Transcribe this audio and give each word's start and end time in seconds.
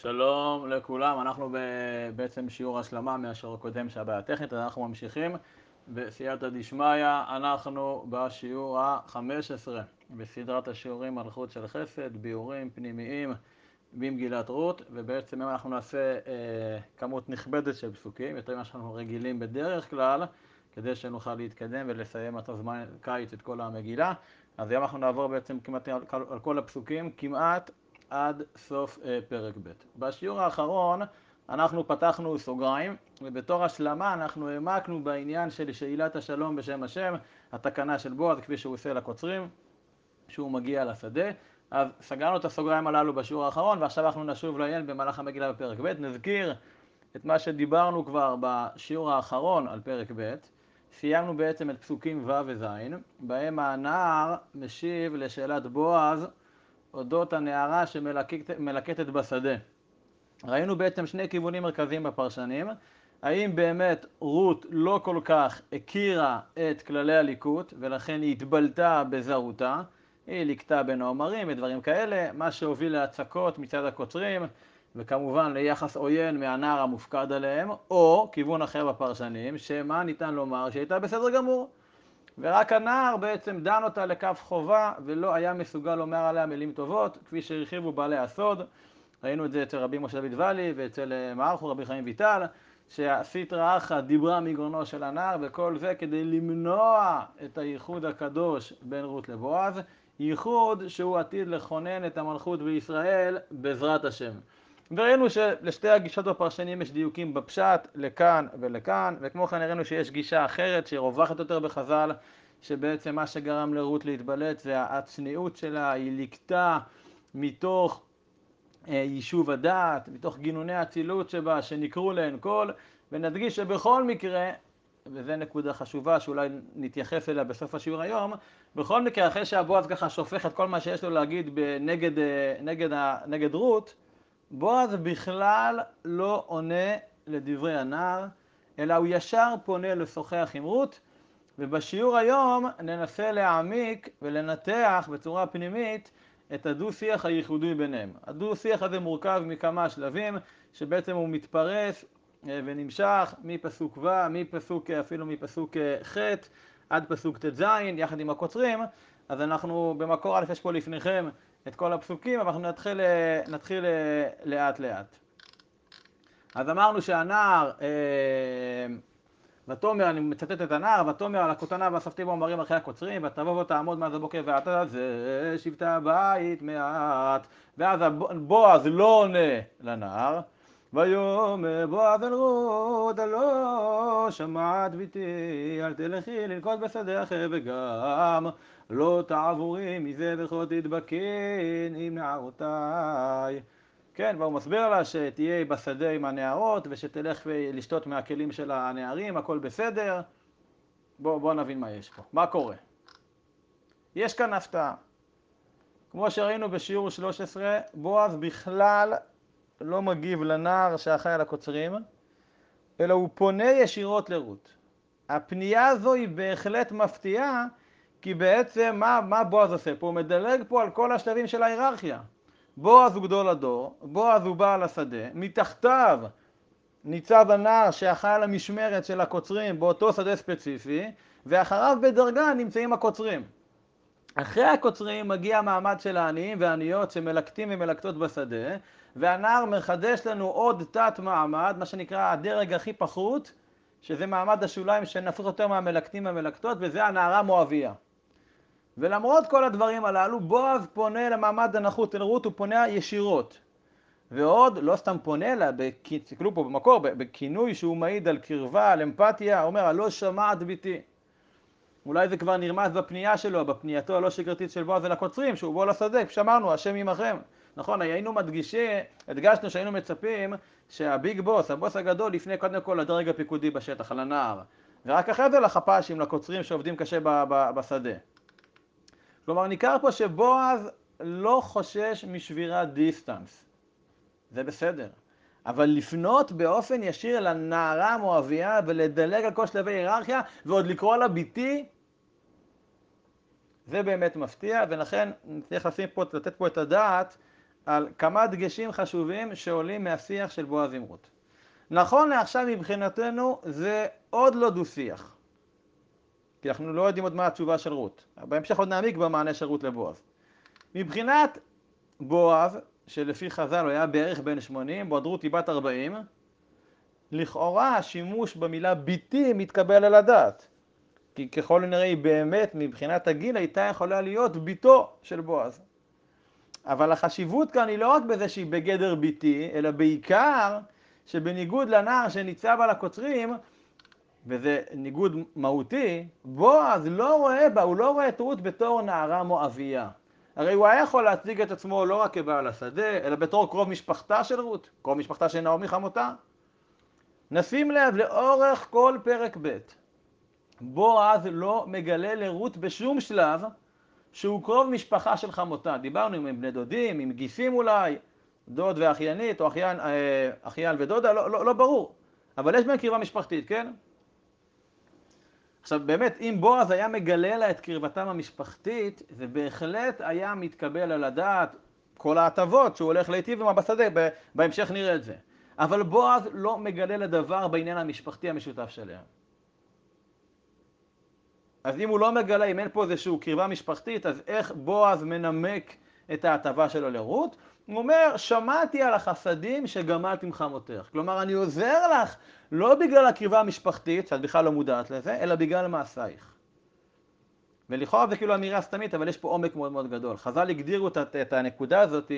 שלום 0.00 0.68
לכולם, 0.68 1.20
אנחנו 1.20 1.50
בעצם 2.16 2.48
שיעור 2.48 2.78
השלמה 2.78 3.16
מהשיעור 3.16 3.54
הקודם 3.54 3.88
שהיה 3.88 4.22
טכנית, 4.22 4.52
אז 4.52 4.58
אנחנו 4.58 4.88
ממשיכים 4.88 5.36
בסייעתא 5.88 6.48
דשמיא, 6.48 7.22
אנחנו 7.28 8.06
בשיעור 8.08 8.78
ה-15 8.78 9.18
בסדרת 10.10 10.68
השיעורים 10.68 11.14
מלכות 11.14 11.50
של 11.50 11.66
חסד, 11.66 12.16
ביאורים 12.16 12.70
פנימיים 12.70 13.32
במגילת 13.92 14.48
רות, 14.48 14.82
ובעצם 14.90 15.40
היום 15.40 15.52
אנחנו 15.52 15.70
נעשה 15.70 16.18
אה, 16.26 16.78
כמות 16.98 17.28
נכבדת 17.28 17.76
של 17.76 17.92
פסוקים, 17.92 18.36
יותר 18.36 18.54
ממה 18.54 18.64
שאנחנו 18.64 18.94
רגילים 18.94 19.38
בדרך 19.38 19.90
כלל, 19.90 20.22
כדי 20.74 20.94
שנוכל 20.94 21.34
להתקדם 21.34 21.86
ולסיים 21.88 22.36
עד 22.36 22.50
הזמן 22.50 22.84
קיץ 23.00 23.32
את 23.32 23.42
כל 23.42 23.60
המגילה. 23.60 24.12
אז 24.58 24.70
היום 24.70 24.82
אנחנו 24.82 24.98
נעבור 24.98 25.26
בעצם 25.26 25.60
כמעט 25.60 25.88
על, 25.88 26.02
על 26.30 26.38
כל 26.38 26.58
הפסוקים, 26.58 27.10
כמעט 27.16 27.70
עד 28.10 28.42
סוף 28.56 28.98
אה, 29.04 29.18
פרק 29.28 29.54
ב'. 29.62 29.70
בשיעור 29.96 30.40
האחרון 30.40 31.00
אנחנו 31.48 31.88
פתחנו 31.88 32.38
סוגריים, 32.38 32.96
ובתור 33.22 33.64
השלמה 33.64 34.14
אנחנו 34.14 34.48
העמקנו 34.48 35.04
בעניין 35.04 35.50
של 35.50 35.72
שאילת 35.72 36.16
השלום 36.16 36.56
בשם 36.56 36.82
השם, 36.82 37.14
התקנה 37.52 37.98
של 37.98 38.12
בועז 38.12 38.38
כפי 38.40 38.56
שהוא 38.56 38.74
עושה 38.74 38.92
לקוצרים, 38.92 39.48
שהוא 40.28 40.50
מגיע 40.50 40.84
לשדה. 40.84 41.30
אז 41.70 41.88
סגרנו 42.00 42.36
את 42.36 42.44
הסוגריים 42.44 42.86
הללו 42.86 43.12
בשיעור 43.12 43.44
האחרון, 43.44 43.82
ועכשיו 43.82 44.06
אנחנו 44.06 44.24
נשוב 44.24 44.58
לעיין 44.58 44.86
במהלך 44.86 45.18
המגילה 45.18 45.52
בפרק 45.52 45.78
ב'. 45.80 45.86
נזכיר 45.86 46.54
את 47.16 47.24
מה 47.24 47.38
שדיברנו 47.38 48.04
כבר 48.04 48.36
בשיעור 48.40 49.12
האחרון 49.12 49.68
על 49.68 49.80
פרק 49.80 50.12
ב'. 50.16 50.34
סיימנו 50.92 51.36
בעצם 51.36 51.70
את 51.70 51.78
פסוקים 51.78 52.28
ו' 52.28 52.32
וז', 52.46 52.64
בהם 53.20 53.58
הנער 53.58 54.36
משיב 54.54 55.14
לשאלת 55.14 55.66
בועז 55.66 56.26
אודות 56.96 57.32
הנערה 57.32 57.86
שמלקטת 57.86 59.06
בשדה. 59.06 59.54
ראינו 60.44 60.76
בעצם 60.76 61.06
שני 61.06 61.28
כיוונים 61.28 61.62
מרכזיים 61.62 62.02
בפרשנים, 62.02 62.68
האם 63.22 63.56
באמת 63.56 64.06
רות 64.20 64.66
לא 64.70 65.00
כל 65.04 65.20
כך 65.24 65.62
הכירה 65.72 66.40
את 66.54 66.82
כללי 66.82 67.16
הליקוט 67.16 67.74
ולכן 67.78 68.22
היא 68.22 68.32
התבלטה 68.32 69.04
בזרותה, 69.10 69.82
היא 70.26 70.44
ליקטה 70.44 70.82
בין 70.82 71.02
העומרים 71.02 71.48
ודברים 71.50 71.80
כאלה, 71.80 72.32
מה 72.32 72.50
שהוביל 72.50 72.92
להצקות 72.92 73.58
מצד 73.58 73.84
הקוצרים 73.84 74.42
וכמובן 74.96 75.52
ליחס 75.52 75.96
עוין 75.96 76.40
מהנער 76.40 76.80
המופקד 76.80 77.32
עליהם, 77.32 77.70
או 77.90 78.28
כיוון 78.32 78.62
אחר 78.62 78.92
בפרשנים, 78.92 79.58
שמה 79.58 80.02
ניתן 80.02 80.34
לומר 80.34 80.70
שהייתה 80.70 80.98
בסדר 80.98 81.30
גמור. 81.30 81.70
ורק 82.38 82.72
הנער 82.72 83.16
בעצם 83.16 83.60
דן 83.60 83.82
אותה 83.84 84.06
לכף 84.06 84.40
חובה 84.44 84.92
ולא 85.04 85.34
היה 85.34 85.54
מסוגל 85.54 85.94
לומר 85.94 86.18
עליה 86.18 86.46
מילים 86.46 86.72
טובות, 86.72 87.18
כפי 87.24 87.42
שהרחיבו 87.42 87.92
בעלי 87.92 88.18
הסוד. 88.18 88.62
ראינו 89.24 89.44
את 89.44 89.52
זה 89.52 89.62
אצל 89.62 89.76
רבי 89.76 89.98
משה 89.98 90.20
דוד 90.20 90.34
ואלי 90.36 90.72
ואצל 90.76 91.12
אה, 91.12 91.34
מערכו 91.34 91.68
רבי 91.68 91.86
חיים 91.86 92.04
ויטל, 92.04 92.42
שהסיטרא 92.88 93.76
אחא 93.76 94.00
דיברה 94.00 94.40
מגרונו 94.40 94.86
של 94.86 95.02
הנער, 95.02 95.36
וכל 95.40 95.78
זה 95.78 95.94
כדי 95.94 96.24
למנוע 96.24 97.20
את 97.44 97.58
הייחוד 97.58 98.04
הקדוש 98.04 98.72
בין 98.82 99.04
רות 99.04 99.28
לבועז, 99.28 99.80
ייחוד 100.20 100.88
שהוא 100.88 101.18
עתיד 101.18 101.48
לכונן 101.48 102.06
את 102.06 102.18
המלכות 102.18 102.62
בישראל 102.62 103.38
בעזרת 103.50 104.04
השם. 104.04 104.32
וראינו 104.90 105.30
שלשתי 105.30 105.88
הגישות 105.88 106.24
בפרשנים 106.24 106.82
יש 106.82 106.90
דיוקים 106.92 107.34
בפשט, 107.34 107.88
לכאן 107.94 108.46
ולכאן, 108.60 109.16
וכמו 109.20 109.46
כן 109.46 109.62
הראינו 109.62 109.84
שיש 109.84 110.10
גישה 110.10 110.44
אחרת 110.44 110.86
שהיא 110.86 111.00
רווחת 111.00 111.38
יותר 111.38 111.58
בחז"ל, 111.58 112.12
שבעצם 112.62 113.14
מה 113.14 113.26
שגרם 113.26 113.74
לרות 113.74 114.04
להתבלט 114.04 114.58
זה 114.58 114.82
הצניעות 114.82 115.56
שלה, 115.56 115.92
היא 115.92 116.12
ליקטה 116.12 116.78
מתוך 117.34 118.02
אה, 118.88 118.94
יישוב 118.94 119.50
הדעת, 119.50 120.08
מתוך 120.08 120.38
גינוני 120.38 120.72
האצילות 120.72 121.30
שבה, 121.30 121.62
שנקראו 121.62 122.12
להן 122.12 122.38
קול, 122.38 122.72
ונדגיש 123.12 123.56
שבכל 123.56 124.04
מקרה, 124.04 124.50
וזו 125.06 125.36
נקודה 125.36 125.72
חשובה 125.72 126.20
שאולי 126.20 126.48
נתייחס 126.76 127.28
אליה 127.28 127.44
בסוף 127.44 127.74
השיעור 127.74 128.02
היום, 128.02 128.32
בכל 128.76 129.02
מקרה 129.02 129.28
אחרי 129.28 129.44
שהבועז 129.44 129.86
ככה 129.86 130.10
שופך 130.10 130.46
את 130.46 130.54
כל 130.54 130.68
מה 130.68 130.80
שיש 130.80 131.04
לו 131.04 131.10
להגיד 131.10 131.58
נגד, 131.80 132.18
אה, 132.18 132.56
נגד, 132.62 132.88
נגד 133.26 133.54
רות, 133.54 133.94
בועז 134.50 134.94
בכלל 134.94 135.80
לא 136.04 136.44
עונה 136.46 136.96
לדברי 137.26 137.78
הנער, 137.78 138.26
אלא 138.78 138.94
הוא 138.94 139.06
ישר 139.10 139.54
פונה 139.64 139.94
לשוחח 139.94 140.50
עם 140.54 140.64
רות, 140.64 141.00
ובשיעור 141.58 142.16
היום 142.16 142.66
ננסה 142.80 143.32
להעמיק 143.32 144.08
ולנתח 144.22 145.08
בצורה 145.12 145.46
פנימית 145.46 146.10
את 146.54 146.66
הדו-שיח 146.66 147.24
הייחודי 147.24 147.74
ביניהם. 147.74 148.12
הדו-שיח 148.26 148.82
הזה 148.82 149.00
מורכב 149.00 149.42
מכמה 149.46 149.88
שלבים, 149.90 150.38
שבעצם 150.72 151.16
הוא 151.16 151.28
מתפרס 151.28 152.04
אה, 152.48 152.60
ונמשך 152.64 153.34
מפסוק 153.44 153.98
ו', 153.98 154.28
מפסוק, 154.30 154.90
אפילו 154.90 155.26
מפסוק 155.26 155.76
אה, 155.76 155.96
ח' 156.02 156.18
עד 156.90 157.04
פסוק 157.08 157.38
ט"ז, 157.38 157.62
יחד 157.96 158.20
עם 158.20 158.30
הקוצרים, 158.30 158.80
אז 159.28 159.40
אנחנו 159.40 159.94
במקור 159.98 160.38
א' 160.38 160.44
יש 160.50 160.60
פה 160.60 160.72
לפניכם 160.72 161.28
את 161.68 161.76
כל 161.76 161.92
הפסוקים, 161.92 162.40
אבל 162.40 162.48
אנחנו 162.48 162.62
נתחיל, 162.62 163.00
אה, 163.00 163.40
נתחיל 163.48 163.84
אה, 163.84 164.28
לאט 164.44 164.78
לאט. 164.78 165.16
אז 166.54 166.70
אמרנו 166.70 167.02
שהנער, 167.02 167.70
אה, 167.80 168.86
ותאמר, 169.68 170.10
אני 170.10 170.20
מצטט 170.20 170.62
את 170.62 170.72
הנער, 170.72 171.08
ותאמר 171.08 171.38
על 171.38 171.50
הכותנה 171.50 171.88
ואספתי 171.92 172.24
בו 172.24 172.36
מרים 172.36 172.60
אחרי 172.60 172.76
הקוצרים, 172.76 173.24
ותבוא 173.24 173.60
ותעמוד 173.60 173.98
מאז 173.98 174.14
הבוקר 174.14 174.42
ועתה 174.44 174.84
זה 174.86 175.54
שבטי 175.58 175.84
הבית 175.84 176.62
מעט, 176.62 177.46
ואז 177.78 178.00
בועז 178.36 178.86
לא 178.86 179.04
עונה 179.04 179.60
לנער, 179.80 180.40
ויאמר 180.92 181.86
בועז 181.86 182.22
אל 182.22 182.32
רות, 182.34 183.18
הלא 183.18 184.28
שמעת 184.30 184.94
ביתי, 184.94 185.80
אל 185.82 185.94
תלכי 185.94 186.48
לנקוט 186.48 186.80
בשדה 186.80 187.22
אחר 187.22 187.48
וגם 187.50 188.46
לא 188.90 189.24
תעבורי 189.28 189.98
מזה 189.98 190.34
וכל 190.38 190.66
תדבקין 190.66 191.94
עם 191.96 192.14
נערותיי. 192.14 193.60
כן, 194.14 194.36
והוא 194.38 194.52
מסביר 194.52 194.88
לה 194.88 195.04
שתהיה 195.04 195.64
בשדה 195.64 196.10
עם 196.10 196.24
הנערות 196.24 196.86
ושתלך 196.90 197.46
לשתות 197.50 198.06
מהכלים 198.06 198.52
של 198.52 198.70
הנערים, 198.70 199.36
הכל 199.36 199.58
בסדר. 199.58 200.20
בואו 201.18 201.40
בוא 201.40 201.54
נבין 201.54 201.80
מה 201.80 201.90
יש 201.90 202.10
פה. 202.10 202.22
מה 202.32 202.46
קורה? 202.46 202.76
יש 204.14 204.34
כאן 204.34 204.52
הפתעה. 204.52 204.94
כמו 206.10 206.30
שראינו 206.30 206.70
בשיעור 206.70 207.10
13, 207.10 207.78
בועז 207.94 208.36
בכלל 208.36 209.12
לא 209.80 210.02
מגיב 210.02 210.42
לנער 210.42 210.96
שאחראי 210.96 211.34
על 211.34 211.40
הקוצרים, 211.40 211.92
אלא 213.00 213.14
הוא 213.14 213.28
פונה 213.34 213.70
ישירות 213.70 214.30
לרות. 214.30 214.68
הפנייה 215.28 215.86
הזו 215.86 216.14
היא 216.14 216.28
בהחלט 216.28 216.92
מפתיעה, 216.92 217.66
כי 218.22 218.34
בעצם 218.34 218.96
מה, 218.98 219.20
מה 219.28 219.44
בועז 219.44 219.72
עושה 219.72 219.94
פה? 219.94 220.06
הוא 220.06 220.14
מדלג 220.14 220.62
פה 220.68 220.82
על 220.82 220.90
כל 220.90 221.12
השלבים 221.12 221.46
של 221.46 221.62
ההיררכיה. 221.62 222.18
בועז 222.76 223.16
הוא 223.16 223.22
גדול 223.22 223.48
הדור, 223.48 223.96
בועז 224.02 224.46
הוא 224.46 224.56
בעל 224.56 224.82
השדה, 224.82 225.26
מתחתיו 225.34 226.20
ניצב 227.04 227.50
הנער 227.50 227.90
שאחראי 227.90 228.34
על 228.34 228.42
המשמרת 228.42 229.04
של 229.04 229.20
הקוצרים 229.20 229.80
באותו 229.80 230.12
שדה 230.12 230.36
ספציפי, 230.36 231.10
ואחריו 231.46 231.98
בדרגה 232.02 232.54
נמצאים 232.54 232.92
הקוצרים. 232.92 233.42
אחרי 234.34 234.64
הקוצרים 234.64 235.28
מגיע 235.28 235.58
המעמד 235.58 236.00
של 236.00 236.16
העניים 236.16 236.60
והעניות 236.60 237.10
שמלקטים 237.10 237.68
ומלקטות 237.72 238.18
בשדה, 238.18 238.76
והנער 239.16 239.64
מחדש 239.64 240.26
לנו 240.26 240.46
עוד 240.46 240.84
תת 240.90 241.20
מעמד, 241.22 241.74
מה 241.78 241.86
שנקרא 241.86 242.32
הדרג 242.32 242.72
הכי 242.72 242.92
פחות, 242.92 243.52
שזה 244.02 244.26
מעמד 244.26 244.64
השוליים 244.64 245.04
שנפוץ 245.04 245.46
יותר 245.46 245.68
מהמלקטים 245.68 246.26
והמלקטות, 246.26 246.78
וזה 246.80 247.04
הנערה 247.04 247.42
מואביה. 247.42 247.92
ולמרות 248.98 249.46
כל 249.46 249.64
הדברים 249.64 250.04
הללו, 250.04 250.40
בועז 250.40 250.86
פונה 250.92 251.28
למעמד 251.28 251.76
הנחות 251.76 252.14
אל 252.14 252.22
רות, 252.22 252.44
הוא 252.44 252.52
פונה 252.56 252.88
ישירות. 252.88 253.58
ועוד, 254.30 254.78
לא 254.78 254.96
סתם 254.96 255.16
פונה 255.22 255.54
לה, 255.54 255.70
תסתכלו 256.02 256.54
פה 256.54 256.64
במקור, 256.64 256.98
בכינוי 256.98 257.74
שהוא 257.74 257.96
מעיד 257.96 258.28
על 258.28 258.38
קרבה, 258.38 258.92
על 258.92 259.02
אמפתיה, 259.02 259.62
אומר, 259.62 259.84
הלא 259.84 260.10
שמעת 260.10 260.62
ביתי. 260.62 261.00
אולי 262.06 262.28
זה 262.28 262.36
כבר 262.36 262.56
נרמז 262.56 262.92
בפנייה 262.92 263.36
שלו, 263.36 263.64
בפנייתו 263.64 264.16
הלא 264.16 264.30
שגרתית 264.30 264.70
של 264.70 264.82
בועז 264.82 265.04
אל 265.04 265.12
הקוצרים, 265.12 265.56
שהוא 265.56 265.74
בוא 265.74 265.86
לשדה, 265.86 266.24
כפי 266.24 266.34
שאמרנו, 266.34 266.72
השם 266.72 266.94
עמכם. 266.94 267.36
נכון, 267.76 268.02
היינו 268.02 268.32
מדגישים, 268.32 268.90
הדגשנו 269.28 269.70
שהיינו 269.70 269.92
מצפים 269.92 270.54
שהביג 270.88 271.40
בוס, 271.40 271.70
הבוס 271.70 271.96
הגדול, 271.96 272.34
יפנה 272.34 272.56
קודם 272.56 272.80
כל 272.80 272.98
לדרג 273.00 273.28
הפיקודי 273.28 273.70
בשטח, 273.70 274.12
על 274.12 274.20
הנער. 274.20 274.60
ורק 275.06 275.28
אחרי 275.28 275.50
זה 275.50 275.60
לחפ"שים, 275.60 276.20
לקוצרים 276.20 276.62
שעובדים 276.62 276.96
קשה 276.96 277.18
בשדה. 277.48 278.14
כלומר, 279.46 279.66
ניכר 279.66 279.96
פה 280.00 280.12
שבועז 280.12 280.90
לא 281.20 281.60
חושש 281.64 282.24
משבירת 282.28 282.92
דיסטנס. 282.92 283.64
זה 284.50 284.64
בסדר. 284.64 285.08
אבל 285.66 285.84
לפנות 285.84 286.52
באופן 286.52 287.02
ישיר 287.02 287.40
לנערה 287.40 288.14
המואביה 288.14 288.80
ולדלג 288.86 289.44
על 289.44 289.54
כל 289.54 289.66
שלבי 289.66 289.92
היררכיה 289.92 290.40
ועוד 290.66 290.86
לקרוא 290.86 291.16
לה 291.16 291.28
ביתי, 291.28 291.86
זה 293.86 294.02
באמת 294.02 294.36
מפתיע, 294.36 294.84
ולכן 294.88 295.28
צריך 295.68 295.86
לשים 295.86 296.08
פה, 296.14 296.24
לתת 296.32 296.56
פה 296.56 296.66
את 296.66 296.78
הדעת 296.78 297.36
על 297.86 298.08
כמה 298.18 298.46
דגשים 298.46 298.92
חשובים 298.92 299.54
שעולים 299.54 300.04
מהשיח 300.04 300.50
של 300.50 300.64
בועז 300.64 300.92
עם 300.92 301.02
רות. 301.02 301.30
נכון 301.90 302.28
לעכשיו 302.28 302.66
מבחינתנו 302.66 303.60
זה 303.64 304.06
עוד 304.30 304.54
לא 304.54 304.70
דו-שיח, 304.70 305.35
כי 306.66 306.70
אנחנו 306.70 306.92
לא 306.92 307.02
יודעים 307.02 307.24
עוד 307.24 307.34
מה 307.34 307.46
התשובה 307.46 307.78
של 307.78 307.92
רות. 307.92 308.24
בהמשך 308.36 308.78
עוד 308.78 308.88
נעמיק 308.88 309.16
במענה 309.16 309.54
של 309.54 309.66
רות 309.66 309.82
לבועז. 309.82 310.22
מבחינת 310.94 311.58
בועז, 312.20 312.78
שלפי 313.06 313.50
חז"ל 313.50 313.80
הוא 313.84 313.90
היה 313.90 314.06
בערך 314.06 314.40
בן 314.40 314.60
80, 314.60 315.08
בעוד 315.08 315.26
רות 315.26 315.42
היא 315.42 315.50
בת 315.50 315.68
40, 315.68 316.16
לכאורה 317.32 317.96
השימוש 317.96 318.56
במילה 318.56 318.94
ביתי 318.94 319.52
מתקבל 319.52 320.04
על 320.04 320.14
הדעת. 320.14 320.66
כי 321.34 321.48
ככל 321.48 321.84
הנראה 321.84 322.02
היא 322.02 322.16
באמת 322.16 322.70
מבחינת 322.74 323.28
הגיל 323.28 323.56
הייתה 323.56 323.80
יכולה 323.80 324.20
להיות 324.20 324.56
ביתו 324.56 325.12
של 325.22 325.40
בועז. 325.40 325.80
אבל 326.86 327.12
החשיבות 327.12 327.70
כאן 327.70 327.88
היא 327.88 327.98
לא 327.98 328.08
רק 328.08 328.22
בזה 328.22 328.48
שהיא 328.48 328.66
בגדר 328.66 329.14
ביתי, 329.14 329.70
אלא 329.72 329.90
בעיקר 329.90 330.78
שבניגוד 331.26 331.88
לנער 331.88 332.28
שניצב 332.28 332.78
על 332.80 332.90
הקוצרים, 332.90 333.54
וזה 334.46 334.82
ניגוד 334.94 335.36
מהותי, 335.56 336.26
בועז 336.44 337.06
לא 337.06 337.36
רואה 337.36 337.70
בה, 337.70 337.82
הוא 337.82 337.96
לא 337.96 338.10
רואה 338.10 338.28
את 338.28 338.40
רות 338.40 338.60
בתור 338.60 339.02
נערה 339.02 339.42
מואבייה. 339.42 340.08
הרי 340.56 340.72
הוא 340.72 340.86
היה 340.86 341.02
יכול 341.02 341.24
להציג 341.24 341.60
את 341.60 341.70
עצמו 341.70 342.06
לא 342.06 342.16
רק 342.16 342.34
כבעל 342.34 342.66
השדה, 342.66 343.08
אלא 343.08 343.36
בתור 343.36 343.70
קרוב 343.70 343.88
משפחתה 343.88 344.44
של 344.44 344.60
רות, 344.60 344.90
קרוב 345.02 345.18
משפחתה 345.18 345.48
של 345.48 345.60
נעמי 345.60 345.88
חמותה. 345.88 346.30
נשים 347.50 347.90
לב 347.90 348.16
לאורך 348.16 348.86
כל 348.90 349.18
פרק 349.24 349.56
ב', 349.62 349.78
בועז 350.80 351.40
לא 351.52 351.84
מגלה 351.88 352.34
לרות 352.34 352.76
בשום 352.76 353.20
שלב 353.20 353.60
שהוא 354.32 354.64
קרוב 354.64 354.90
משפחה 354.90 355.36
של 355.36 355.52
חמותה. 355.52 355.98
דיברנו 355.98 356.36
עם 356.36 356.60
בני 356.60 356.70
דודים, 356.70 357.18
עם 357.18 357.32
גיסים 357.32 357.74
אולי, 357.74 358.18
דוד 358.68 358.98
ואחיינית, 358.98 359.60
או 359.60 359.68
אחיין, 359.68 360.00
אה, 360.00 360.50
אחיין 360.62 360.96
ודודה, 360.98 361.32
לא, 361.32 361.50
לא, 361.50 361.64
לא 361.64 361.72
ברור. 361.72 362.14
אבל 362.58 362.74
יש 362.74 362.84
בהם 362.84 362.96
קרבה 362.96 363.18
משפחתית, 363.18 363.68
כן? 363.68 363.92
עכשיו 365.86 366.00
באמת, 366.06 366.36
אם 366.40 366.56
בועז 366.60 366.90
היה 366.90 367.08
מגלה 367.08 367.56
לה 367.56 367.70
את 367.70 367.80
קרבתם 367.80 368.28
המשפחתית, 368.28 369.22
זה 369.30 369.46
בהחלט 369.46 370.20
היה 370.20 370.54
מתקבל 370.54 371.12
על 371.12 371.24
הדעת 371.24 371.76
כל 372.18 372.38
ההטבות 372.38 372.96
שהוא 372.96 373.06
הולך 373.06 373.28
להיטיב 373.28 373.60
עמה 373.60 373.72
בשדה, 373.72 374.04
בהמשך 374.54 374.90
נראה 374.90 375.14
את 375.14 375.24
זה. 375.24 375.34
אבל 375.78 376.02
בועז 376.02 376.42
לא 376.52 376.78
מגלה 376.78 377.16
לדבר 377.16 377.68
בעניין 377.68 377.98
המשפחתי 377.98 378.50
המשותף 378.50 378.88
שלהם. 378.88 379.22
אז 381.84 382.00
אם 382.00 382.08
הוא 382.08 382.20
לא 382.20 382.32
מגלה, 382.32 382.64
אם 382.64 382.78
אין 382.78 382.88
פה 382.92 383.04
איזושהי 383.04 383.32
קרבה 383.40 383.66
משפחתית, 383.66 384.26
אז 384.26 384.42
איך 384.46 384.72
בועז 384.72 385.22
מנמק 385.22 385.96
את 386.32 386.44
ההטבה 386.44 386.88
שלו 386.88 387.10
לרות? 387.10 387.56
הוא 387.86 387.98
אומר, 387.98 388.36
שמעתי 388.36 389.02
על 389.02 389.14
החסדים 389.14 389.86
שגמלת 389.86 390.42
עם 390.42 390.52
חמותך. 390.52 391.08
כלומר, 391.12 391.42
אני 391.42 391.52
עוזר 391.52 392.08
לך 392.12 392.36
לא 392.72 392.94
בגלל 392.94 393.26
הקרבה 393.26 393.60
המשפחתית, 393.60 394.28
שאת 394.28 394.40
בכלל 394.40 394.64
לא 394.64 394.72
מודעת 394.72 395.10
לזה, 395.10 395.36
אלא 395.36 395.54
בגלל 395.54 395.86
מעשייך. 395.86 396.54
ולכאורה 397.90 398.26
זה 398.26 398.36
כאילו 398.36 398.54
אמירה 398.54 398.80
סתמית, 398.80 399.14
אבל 399.14 399.28
יש 399.28 399.36
פה 399.36 399.48
עומק 399.48 399.76
מאוד 399.76 399.92
מאוד 399.92 400.10
גדול. 400.10 400.36
חז"ל 400.36 400.70
הגדירו 400.70 401.08
את 401.42 401.52
הנקודה 401.52 402.00
הזאת 402.00 402.32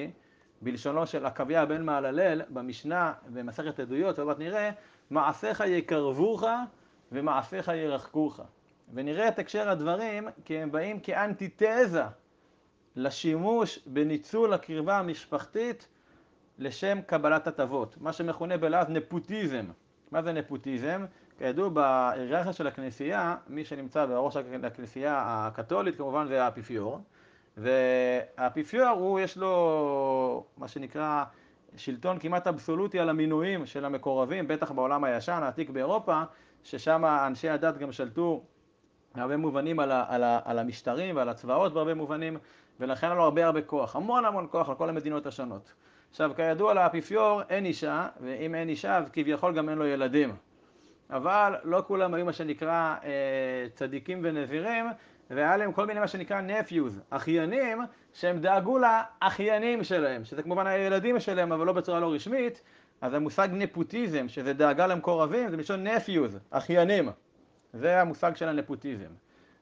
בלשונו 0.63 1.07
של 1.07 1.27
עקביה 1.27 1.67
בן 1.67 1.85
מעללל 1.85 2.43
במשנה 2.49 3.13
במסכת 3.27 3.81
עדויות, 3.81 4.19
מעט 4.19 4.39
נראה, 4.39 4.71
מעשיך 5.11 5.63
יקרבוך 5.67 6.45
ומעשיך 7.13 7.69
ירחקוך. 7.69 8.41
ונראה 8.95 9.29
את 9.29 9.39
הקשר 9.39 9.69
הדברים 9.69 10.29
כי 10.45 10.59
הם 10.59 10.73
באים 10.73 11.01
כאנטיתזה 11.01 12.05
לשימוש 12.97 13.79
בניצול 13.87 14.53
הקרבה 14.53 14.99
המשפחתית 14.99 15.89
לשם 16.59 16.99
קבלת 17.07 17.47
הטבות, 17.47 17.97
מה 18.01 18.13
שמכונה 18.13 18.57
בלעז 18.57 18.89
נפוטיזם. 18.89 19.65
מה 20.13 20.23
זה 20.23 20.33
נפוטיזם? 20.33 21.05
כידוע 21.39 21.69
בהיררכיה 21.69 22.53
של 22.53 22.67
הכנסייה, 22.67 23.37
מי 23.49 23.65
שנמצא 23.65 24.07
בראש 24.07 24.37
הכנסייה 24.37 25.23
הקתולית 25.27 25.97
כמובן 25.97 26.27
זה 26.27 26.45
האפיפיור, 26.45 27.01
והאפיפיור 27.57 28.89
הוא 28.89 29.21
יש 29.21 29.37
לו 29.37 30.45
מה 30.57 30.69
שנקרא 30.69 31.25
שלטון 31.77 32.19
כמעט 32.19 32.47
אבסולוטי 32.47 32.99
על 32.99 33.09
המינויים 33.09 33.67
של 33.67 33.85
המקורבים, 33.85 34.49
בטח 34.49 34.71
בעולם 34.71 35.05
הישן, 35.05 35.41
העתיק 35.43 35.71
באירופה, 35.71 36.23
ששם 36.65 37.05
אנשי 37.05 37.49
הדת 37.49 37.79
גם 37.79 37.93
שלטו 37.93 38.43
בהרבה 39.15 39.37
מובנים 39.37 39.81
על, 39.81 39.93
ה, 39.93 40.05
על, 40.09 40.25
ה, 40.25 40.41
על 40.45 40.59
המשטרים 40.59 41.17
ועל 41.17 41.29
הצבאות 41.29 41.75
בהרבה 41.75 41.95
מובנים, 41.95 42.37
ולכן 42.81 43.07
היה 43.07 43.15
לו 43.15 43.23
הרבה 43.23 43.47
הרבה 43.47 43.63
כוח, 43.63 43.97
המון 43.97 44.25
המון 44.25 44.47
כוח 44.51 44.69
על 44.69 44.75
כל 44.75 44.89
המדינות 44.89 45.27
השונות. 45.27 45.73
עכשיו, 46.11 46.31
כידוע 46.37 46.75
לאפיפיור 46.75 47.43
אין 47.49 47.65
אישה, 47.65 48.09
ואם 48.21 48.55
אין 48.55 48.69
אישה 48.69 48.97
אז 48.97 49.11
כביכול 49.13 49.55
גם 49.55 49.69
אין 49.69 49.79
לו 49.79 49.87
ילדים. 49.87 50.37
אבל 51.11 51.55
לא 51.65 51.83
כולם 51.87 52.15
היו 52.15 52.25
מה 52.25 52.33
שנקרא 52.33 52.97
אה, 53.05 53.67
צדיקים 53.75 54.21
ונזירים, 54.23 54.87
והיה 55.31 55.57
להם 55.57 55.73
כל 55.73 55.87
מיני 55.87 56.01
מה 56.01 56.09
שנקרא 56.09 56.41
נפיוז, 56.41 57.01
אחיינים, 57.11 57.79
שהם 58.15 58.39
דאגו 58.39 58.79
לאחיינים 58.79 59.85
שלהם, 59.85 60.25
שזה 60.25 60.43
כמובן 60.43 60.67
הילדים 60.67 61.21
שלהם, 61.21 61.53
אבל 61.53 61.67
לא 61.67 61.73
בצורה 61.73 62.01
לא 62.01 62.13
רשמית, 62.13 62.63
אז 63.01 63.15
המושג 63.15 63.49
נפוטיזם, 63.53 64.29
שזה 64.29 64.53
דאגה 64.53 64.87
למקורבים, 64.87 65.51
זה 65.51 65.57
מלשון 65.57 65.87
נפיוז, 65.87 66.39
אחיינים. 66.51 67.11
זה 67.73 68.01
המושג 68.01 68.37
של 68.37 68.49
הנפוטיזם. 68.49 69.11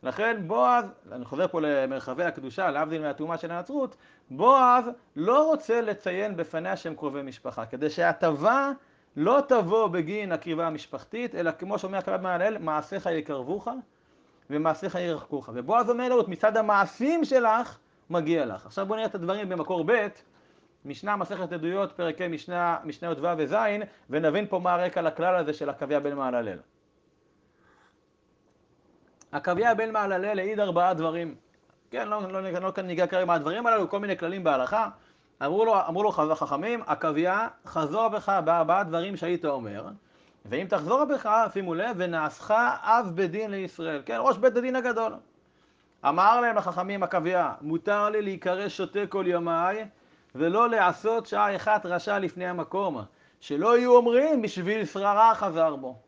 לכן 0.07 0.37
בועז, 0.47 0.85
אני 1.13 1.25
חוזר 1.25 1.49
פה 1.49 1.61
למרחבי 1.61 2.25
הקדושה, 2.25 2.71
להבדיל 2.71 3.03
מהתאומה 3.03 3.39
של 3.39 3.51
הנצרות, 3.51 3.97
בועז 4.31 4.85
לא 5.17 5.47
רוצה 5.47 5.81
לציין 5.81 6.37
בפניה 6.37 6.77
שהם 6.77 6.95
קרובי 6.95 7.23
משפחה, 7.23 7.67
כדי 7.67 7.91
שההטבה 7.91 8.71
לא 9.17 9.41
תבוא 9.49 9.87
בגין 9.87 10.33
הקריבה 10.33 10.67
המשפחתית, 10.67 11.35
אלא 11.35 11.51
כמו 11.51 11.79
שאומר 11.79 11.99
הקרב 11.99 12.21
מהלל, 12.21 12.59
מעשיך 12.59 13.07
יקרבוך 13.07 13.69
ומעשיך 14.51 14.95
ירחקוך. 14.95 15.51
ובועז 15.55 15.91
אומר 15.91 16.09
לו, 16.09 16.25
מצד 16.29 16.57
המעשים 16.57 17.25
שלך, 17.25 17.79
מגיע 18.11 18.47
לך. 18.47 18.67
עכשיו 18.67 18.87
בואו 18.87 18.97
נראה 18.97 19.09
את 19.09 19.15
הדברים 19.15 19.49
במקור 19.49 19.85
ב', 19.87 20.07
משנה 20.85 21.17
מסכת 21.17 21.53
עדויות, 21.53 21.93
פרקי 21.93 22.29
משנה, 22.29 22.77
משנה 22.85 23.11
י"ו 23.11 23.27
וז', 23.39 23.55
ונבין 24.11 24.47
פה 24.47 24.59
מה 24.59 24.75
הרקע 24.75 25.03
לכלל 25.03 25.37
הזה 25.37 25.53
של 25.53 25.71
עקביה 25.71 26.01
בן 26.01 26.15
מהללל. 26.15 26.59
עקביה 29.33 29.75
בן 29.75 29.93
מעללל 29.93 30.39
העיד 30.39 30.61
ארבעה 30.61 30.95
דברים. 30.95 31.35
כן, 31.91 32.09
לא, 32.09 32.23
לא, 32.23 32.43
לא, 32.43 32.61
לא 32.61 32.83
ניגע 32.83 33.07
כרגע 33.07 33.25
מהדברים 33.25 33.67
הללו, 33.67 33.89
כל 33.91 33.99
מיני 33.99 34.17
כללים 34.17 34.45
בהלכה. 34.45 34.89
אמרו 35.45 35.65
לו, 35.65 35.87
אמרו 35.89 36.03
לו 36.03 36.11
חכמים, 36.11 36.83
עקביה, 36.87 37.49
חזור 37.67 38.09
בך 38.09 38.41
בארבעה 38.45 38.85
דברים 38.85 39.17
שהיית 39.17 39.45
אומר, 39.45 39.87
ואם 40.45 40.67
תחזור 40.69 41.05
בך, 41.05 41.31
שימו 41.53 41.75
לב, 41.75 41.97
ונעשך 41.97 42.51
אב 42.83 43.11
בית 43.15 43.31
דין 43.31 43.51
לישראל. 43.51 44.03
כן, 44.07 44.17
ראש 44.21 44.37
בית 44.37 44.57
הדין 44.57 44.77
הגדול. 44.77 45.13
אמר 46.09 46.41
להם 46.41 46.59
החכמים 46.59 47.03
עקביה, 47.03 47.53
מותר 47.61 48.09
לי 48.09 48.23
להיקרא 48.23 48.69
שותה 48.69 49.07
כל 49.09 49.25
ימיי, 49.29 49.87
ולא 50.35 50.69
לעשות 50.71 51.27
שעה 51.27 51.57
אחת 51.57 51.87
רשע 51.87 52.19
לפני 52.19 52.47
המקום, 52.47 53.03
שלא 53.41 53.79
יהיו 53.79 53.97
אומרים 53.97 54.43
בשביל 54.43 54.85
שררה 54.85 55.35
חזר 55.35 55.77
בו. 55.77 55.99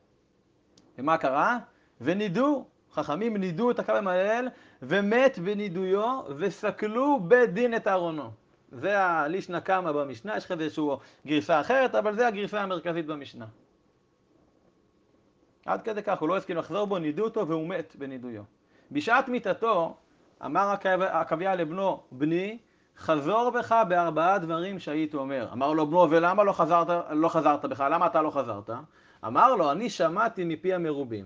ומה 0.98 1.16
קרה? 1.16 1.58
ונידו 2.00 2.64
חכמים 2.92 3.36
נידו 3.36 3.70
את 3.70 3.78
הקו 3.78 3.92
המהלל 3.92 4.48
ומת 4.82 5.38
בנידויו 5.38 6.20
וסקלו 6.36 7.20
בית 7.20 7.52
דין 7.52 7.76
את 7.76 7.88
ארונו. 7.88 8.30
זה 8.72 9.00
הלישנא 9.00 9.60
קמא 9.60 9.92
במשנה, 9.92 10.36
יש 10.36 10.44
לך 10.44 10.52
איזושהי 10.52 10.84
גרסה 11.26 11.60
אחרת, 11.60 11.94
אבל 11.94 12.14
זה 12.14 12.26
הגרסה 12.26 12.60
המרכזית 12.60 13.06
במשנה. 13.06 13.46
עד 15.66 15.82
כדי 15.82 16.02
כך, 16.02 16.20
הוא 16.20 16.28
לא 16.28 16.36
הסכים 16.36 16.56
לחזור 16.56 16.86
בו, 16.86 16.98
נידו 16.98 17.24
אותו 17.24 17.48
והוא 17.48 17.68
מת 17.68 17.96
בנידויו. 17.98 18.42
בשעת 18.92 19.28
מיתתו 19.28 19.96
אמר 20.44 20.74
עקביה 21.00 21.54
לבנו, 21.54 22.02
בני, 22.12 22.58
חזור 22.98 23.50
בך 23.50 23.82
בארבעה 23.88 24.38
דברים 24.38 24.78
שהיית 24.78 25.14
אומר. 25.14 25.48
אמר 25.52 25.72
לו 25.72 25.86
בנו, 25.86 26.10
ולמה 26.10 26.44
לא 26.44 26.52
חזרת, 26.52 27.06
לא 27.10 27.28
חזרת 27.28 27.64
בך? 27.64 27.80
למה 27.90 28.06
אתה 28.06 28.22
לא 28.22 28.30
חזרת? 28.30 28.70
אמר 29.26 29.54
לו, 29.54 29.72
אני 29.72 29.90
שמעתי 29.90 30.44
מפי 30.44 30.74
המרובים. 30.74 31.24